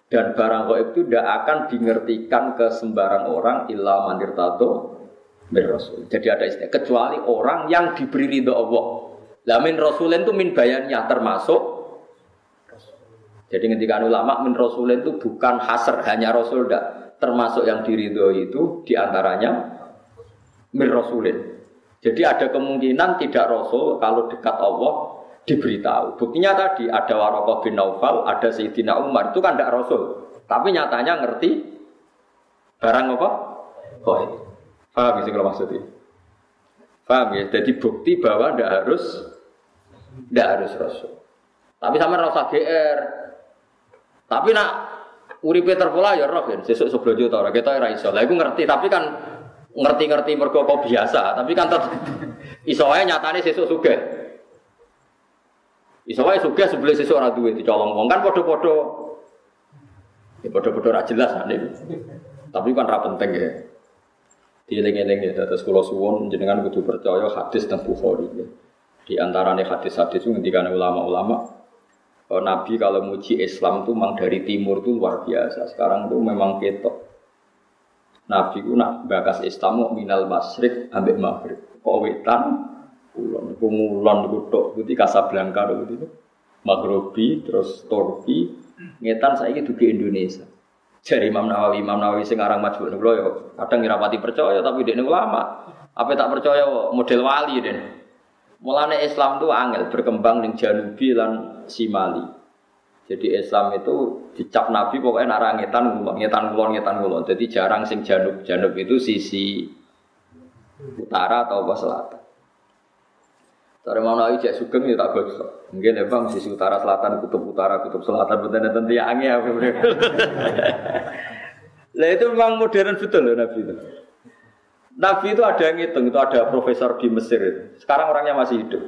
dan 0.10 0.38
barang 0.38 0.64
gaib 0.70 0.88
itu 0.94 1.02
tidak 1.10 1.26
akan 1.44 1.58
dimengertikan 1.70 2.44
ke 2.54 2.70
sembarang 2.78 3.30
orang 3.30 3.58
illa 3.74 4.08
mandir 4.10 4.38
tado 4.38 5.00
bir 5.50 5.66
rasul. 5.66 6.06
Jadi 6.06 6.28
ada 6.30 6.46
istilah 6.46 6.72
kecuali 6.72 7.18
orang 7.20 7.68
yang 7.68 7.98
diberi 7.98 8.30
ridho 8.30 8.54
Allah. 8.54 8.86
Lamin 9.50 9.82
rasulin 9.82 10.22
itu 10.22 10.34
min 10.36 10.54
bayannya 10.54 11.10
termasuk 11.10 11.62
jadi 13.50 13.66
ketika 13.76 14.06
ulama 14.06 14.46
min 14.46 14.54
rasulin 14.54 15.02
itu 15.02 15.18
bukan 15.18 15.58
hasr 15.58 16.06
hanya 16.06 16.30
rasul 16.30 16.70
dak 16.70 17.18
termasuk 17.18 17.66
yang 17.66 17.82
diridhoi 17.82 18.48
itu 18.48 18.86
di 18.86 18.94
antaranya 18.94 19.82
min 20.78 20.90
rasulin. 20.90 21.38
Jadi 22.00 22.22
ada 22.24 22.48
kemungkinan 22.48 23.20
tidak 23.20 23.50
rasul 23.50 24.00
kalau 24.00 24.32
dekat 24.32 24.56
Allah 24.56 25.20
diberitahu. 25.44 26.16
Buktinya 26.16 26.56
tadi 26.56 26.88
ada 26.88 27.12
Waraqah 27.12 27.58
bin 27.66 27.76
Naufal, 27.76 28.24
ada 28.24 28.54
Sayyidina 28.54 29.02
Umar 29.02 29.34
itu 29.34 29.42
kan 29.44 29.58
tidak 29.58 29.74
rasul, 29.74 30.32
tapi 30.48 30.72
nyatanya 30.72 31.20
ngerti 31.26 31.50
barang 32.80 33.06
apa? 33.18 33.30
Oh, 34.06 34.18
paham 34.96 35.16
sih 35.26 35.32
kalau 35.34 35.50
maksudnya? 35.52 35.84
Paham 37.04 37.36
ya? 37.36 37.44
Jadi 37.52 37.76
bukti 37.82 38.16
bahwa 38.22 38.56
tidak 38.56 38.70
harus 38.80 39.04
tidak 40.32 40.48
harus 40.56 40.72
rasul. 40.80 41.12
Tapi 41.80 41.96
sama 42.00 42.16
rasa 42.16 42.48
GR, 42.48 43.00
tapi 44.30 44.54
nak 44.54 44.70
uripe 45.42 45.74
terpola 45.74 46.14
ya 46.14 46.30
roh 46.30 46.46
kan, 46.46 46.62
sesuk 46.62 46.94
sebelah 46.94 47.18
juta 47.18 47.36
orang 47.42 47.56
kita 47.56 47.74
ora 47.74 47.90
iso. 47.90 48.14
Lah 48.14 48.22
iku 48.22 48.38
ngerti, 48.38 48.70
tapi 48.70 48.86
kan 48.86 49.04
ngerti-ngerti 49.74 50.38
mergo 50.38 50.62
kok 50.70 50.86
biasa, 50.86 51.34
tapi 51.34 51.52
kan 51.58 51.66
tetep 51.66 51.92
iso 52.72 52.86
wae 52.86 53.02
nyatane 53.10 53.42
sesuk 53.42 53.66
sugih. 53.66 53.98
Iso 56.06 56.22
wae 56.22 56.38
sugih 56.38 56.70
sebelah 56.70 56.94
sesuk 56.94 57.18
ora 57.18 57.34
duwe 57.34 57.58
dicolong 57.58 57.98
wong 57.98 58.06
kan 58.06 58.22
padha-padha 58.22 58.76
ya 60.46 60.50
padha-padha 60.54 60.90
ra 60.94 61.02
jelas 61.10 61.32
nek. 61.50 61.60
Tapi 62.54 62.70
kan 62.78 62.86
ra 62.86 62.98
penting 63.02 63.32
ya. 63.34 63.50
Dieling-eling 64.70 65.34
ya, 65.34 65.50
terus 65.50 65.66
kula 65.66 65.82
suwun 65.82 66.30
jenengan 66.30 66.62
kudu 66.62 66.86
percaya 66.86 67.26
hadis 67.26 67.66
tentang 67.66 67.90
Bukhari 67.90 68.30
ya. 68.38 68.46
Di 69.10 69.18
antarane 69.18 69.66
hadis-hadis 69.66 70.22
itu 70.22 70.30
ngendikan 70.30 70.70
ulama-ulama 70.70 71.59
oh, 72.30 72.42
Nabi 72.42 72.78
kalau 72.78 73.02
muji 73.04 73.42
Islam 73.42 73.84
tuh 73.84 73.98
memang 73.98 74.14
dari 74.16 74.46
timur 74.46 74.86
tuh 74.86 74.96
luar 74.96 75.26
biasa. 75.26 75.70
Sekarang 75.74 76.08
tuh 76.08 76.22
memang 76.22 76.62
ketok. 76.62 77.10
Nabi 78.30 78.62
ku 78.62 78.78
nak 78.78 79.10
bakas 79.10 79.42
Islam 79.42 79.82
mau 79.82 79.90
minal 79.92 80.30
masrik 80.30 80.94
ambek 80.94 81.18
maghrib. 81.18 81.60
Kok 81.82 81.98
wetan 82.06 82.42
kulon, 83.18 83.58
ku 83.58 83.68
ngulon 83.68 84.20
ku 84.30 84.38
tok, 84.54 84.78
putih 84.78 84.94
Casablanca 84.94 85.66
gitu. 85.90 86.06
Maghribi 86.60 87.42
terus 87.48 87.88
Turki, 87.88 88.52
ngetan 89.00 89.40
saya 89.40 89.56
itu 89.56 89.72
di 89.74 89.96
Indonesia. 89.96 90.44
Jadi 91.00 91.32
Imam 91.32 91.48
Nawawi, 91.48 91.80
Imam 91.80 91.98
Nawawi 91.98 92.28
sing 92.28 92.44
aran 92.44 92.60
majmu 92.60 92.92
ya 92.92 93.32
kadang 93.56 93.80
ngira 93.80 93.96
percaya 94.20 94.60
tapi 94.60 94.84
dia 94.84 95.00
ulama. 95.00 95.66
Apa 95.96 96.16
tak 96.16 96.32
percaya 96.32 96.68
model 96.92 97.24
wali 97.24 97.64
den. 97.64 97.99
Mulane 98.60 99.08
Islam 99.08 99.40
itu 99.40 99.48
angel 99.56 99.88
berkembang 99.88 100.44
di 100.44 100.52
Janubi 100.60 101.16
lan 101.16 101.64
Simali. 101.72 102.40
Jadi 103.10 103.34
Islam 103.34 103.74
itu 103.74 104.22
dicap 104.38 104.70
Nabi 104.70 105.02
pokoknya 105.02 105.34
nak 105.34 105.58
ngetan 105.58 105.98
ngulon, 105.98 106.22
ngetan 106.22 106.54
ngetan. 107.02 107.24
Jadi 107.26 107.44
jarang 107.50 107.82
sing 107.88 108.06
Janub. 108.06 108.46
Janub 108.46 108.78
itu 108.78 109.02
sisi 109.02 109.66
utara 111.00 111.50
atau 111.50 111.66
apa 111.66 111.74
selatan. 111.74 112.22
Cara 113.80 114.00
mau 114.06 114.14
naik 114.14 114.46
cek 114.46 114.54
sugeng 114.60 114.86
ya 114.86 115.00
tak 115.00 115.18
bagus. 115.18 115.42
Mungkin 115.74 115.98
ya 115.98 116.06
bang 116.06 116.30
sisi 116.30 116.54
utara 116.54 116.78
selatan, 116.78 117.26
kutub 117.26 117.42
utara, 117.50 117.82
kutub 117.82 118.06
selatan, 118.06 118.46
betul 118.46 118.70
tentu 118.70 118.94
yang 118.94 119.18
ya. 119.24 119.40
Lah 122.00 122.10
itu 122.14 122.26
memang 122.30 122.62
modern 122.62 122.94
betul 123.00 123.26
loh 123.26 123.34
Nabi 123.34 123.66
itu. 123.66 123.74
Nabi 125.00 125.32
itu 125.32 125.42
ada 125.48 125.64
yang 125.64 125.80
ngitung, 125.80 126.12
itu 126.12 126.20
ada 126.20 126.52
profesor 126.52 127.00
di 127.00 127.08
Mesir. 127.08 127.72
Sekarang 127.80 128.12
orangnya 128.12 128.36
masih 128.36 128.68
hidup. 128.68 128.84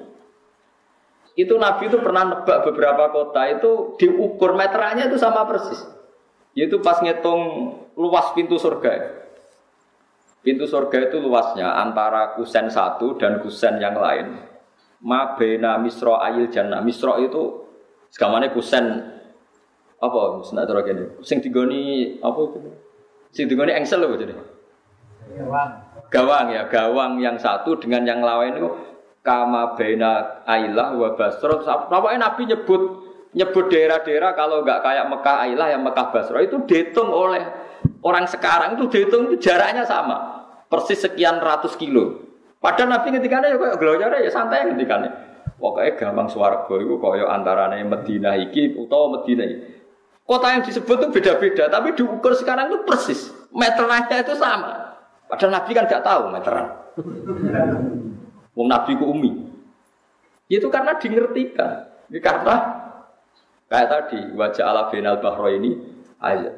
Itu 1.39 1.55
Nabi 1.55 1.87
itu 1.87 2.03
pernah 2.03 2.27
nebak 2.27 2.67
beberapa 2.67 3.07
kota 3.15 3.47
itu 3.47 3.95
diukur 3.95 4.51
meterannya 4.59 5.07
itu 5.07 5.15
sama 5.15 5.47
persis. 5.47 5.79
Yaitu 6.51 6.83
pas 6.83 6.99
ngitung 6.99 7.39
luas 7.95 8.35
pintu 8.35 8.59
surga. 8.59 9.23
Pintu 10.43 10.67
surga 10.67 11.07
itu 11.07 11.23
luasnya 11.23 11.79
antara 11.79 12.35
kusen 12.35 12.67
satu 12.67 13.15
dan 13.15 13.39
kusen 13.39 13.79
yang 13.79 13.95
lain. 13.95 14.35
Ma 14.99 15.39
bena 15.39 15.79
misro 15.79 16.19
ayil 16.19 16.51
jannah. 16.51 16.83
Misro 16.83 17.23
itu 17.23 17.71
segamane 18.11 18.51
kusen 18.51 18.83
apa 19.95 20.43
senak 20.43 20.67
terus 20.67 20.83
gini. 20.83 21.03
Sing 21.23 21.39
digoni 21.39 21.81
apa 22.19 22.39
itu? 22.51 22.57
Sing 23.31 23.45
digoni 23.47 23.71
engsel 23.71 24.03
loh 24.03 24.19
jadi. 24.19 24.35
Gawang 26.11 26.51
ya, 26.51 26.67
gawang 26.67 27.23
yang 27.23 27.39
satu 27.39 27.79
dengan 27.79 28.03
yang 28.03 28.19
lain 28.19 28.59
itu 28.59 28.69
kama 29.23 29.79
bena 29.79 30.43
ailah 30.43 30.91
wa 30.99 31.15
basro. 31.15 31.63
Pokoknya 31.63 32.19
Nabi 32.19 32.51
nyebut 32.51 32.81
nyebut 33.31 33.71
daerah-daerah 33.71 34.35
kalau 34.35 34.63
nggak 34.63 34.83
kayak 34.83 35.05
Mekah 35.07 35.37
Ailah 35.47 35.67
yang 35.71 35.81
Mekah 35.87 36.11
Basro 36.11 36.37
itu 36.43 36.67
dihitung 36.67 37.07
oleh 37.07 37.39
orang 38.03 38.27
sekarang 38.27 38.75
itu 38.75 38.91
dihitung 38.91 39.31
itu 39.31 39.35
jaraknya 39.39 39.87
sama. 39.87 40.43
Persis 40.67 41.03
sekian 41.03 41.39
ratus 41.39 41.75
kilo. 41.75 42.27
Padahal 42.59 42.99
Nabi 42.99 43.15
ketika 43.15 43.43
ya 43.43 43.55
kayak 43.55 43.75
gelojar 43.79 44.11
ya 44.19 44.31
santai 44.31 44.67
ketika 44.75 44.99
pokoknya 45.59 45.91
gampang 45.97 46.27
suarga 46.29 46.75
itu 46.79 46.95
kayak 46.99 47.27
antaranya 47.27 47.83
Medina 47.83 48.35
iki 48.35 48.75
atau 48.75 49.15
Medina 49.15 49.43
iki. 49.47 49.79
Kota 50.27 50.47
yang 50.55 50.63
disebut 50.63 50.95
itu 51.01 51.07
beda-beda 51.11 51.67
tapi 51.67 51.91
diukur 51.95 52.31
sekarang 52.35 52.71
itu 52.71 52.83
persis. 52.87 53.31
Meterannya 53.51 54.23
itu 54.23 54.35
sama 54.39 54.80
padahal 55.31 55.51
Nabi 55.55 55.71
kan 55.71 55.87
nggak 55.87 56.03
tahu 56.03 56.21
meteran 56.29 56.67
Wong 58.51 58.67
Nabi 58.67 58.99
ku 58.99 59.07
umi. 59.07 59.31
Itu 60.51 60.67
karena 60.67 60.99
dingertikan. 60.99 61.87
Karena 62.19 62.81
Kayak 63.71 63.87
tadi 63.87 64.19
wajah 64.35 64.67
ala 64.67 64.91
benal 64.91 65.23
bahro 65.23 65.47
ini 65.47 65.79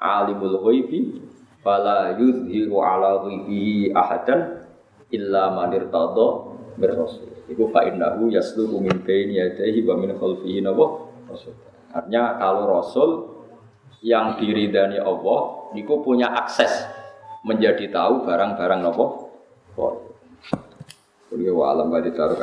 alimul 0.03 0.59
ghaibi 0.59 1.23
fala 1.63 2.11
yuzhiru 2.19 2.75
ala 2.83 3.23
ghaibihi 3.23 3.95
ahadan 3.95 4.67
illa 5.15 5.47
man 5.55 5.71
irtada 5.71 6.27
bir 6.75 6.91
rasul. 6.91 7.31
Iku 7.47 7.71
fa 7.71 7.87
innahu 7.87 8.27
yasluhu 8.35 8.83
min 8.83 8.99
baini 9.07 9.39
yadayhi 9.39 9.87
wa 9.87 9.95
min 9.95 10.11
khalfihi 10.19 10.59
nawa 10.59 11.07
rasul. 11.31 11.55
Artinya 11.95 12.35
kalau 12.35 12.63
rasul 12.67 13.09
yang 14.03 14.35
diridani 14.35 14.99
Allah 14.99 15.71
niku 15.71 16.03
punya 16.03 16.35
akses 16.35 16.83
menjadi 17.47 17.87
tahu 17.87 18.27
barang-barang 18.27 18.83
nopo. 18.83 19.31
Wa 21.35 21.65
alam 21.75 21.91
badi 21.91 22.15
taruh 22.15 22.39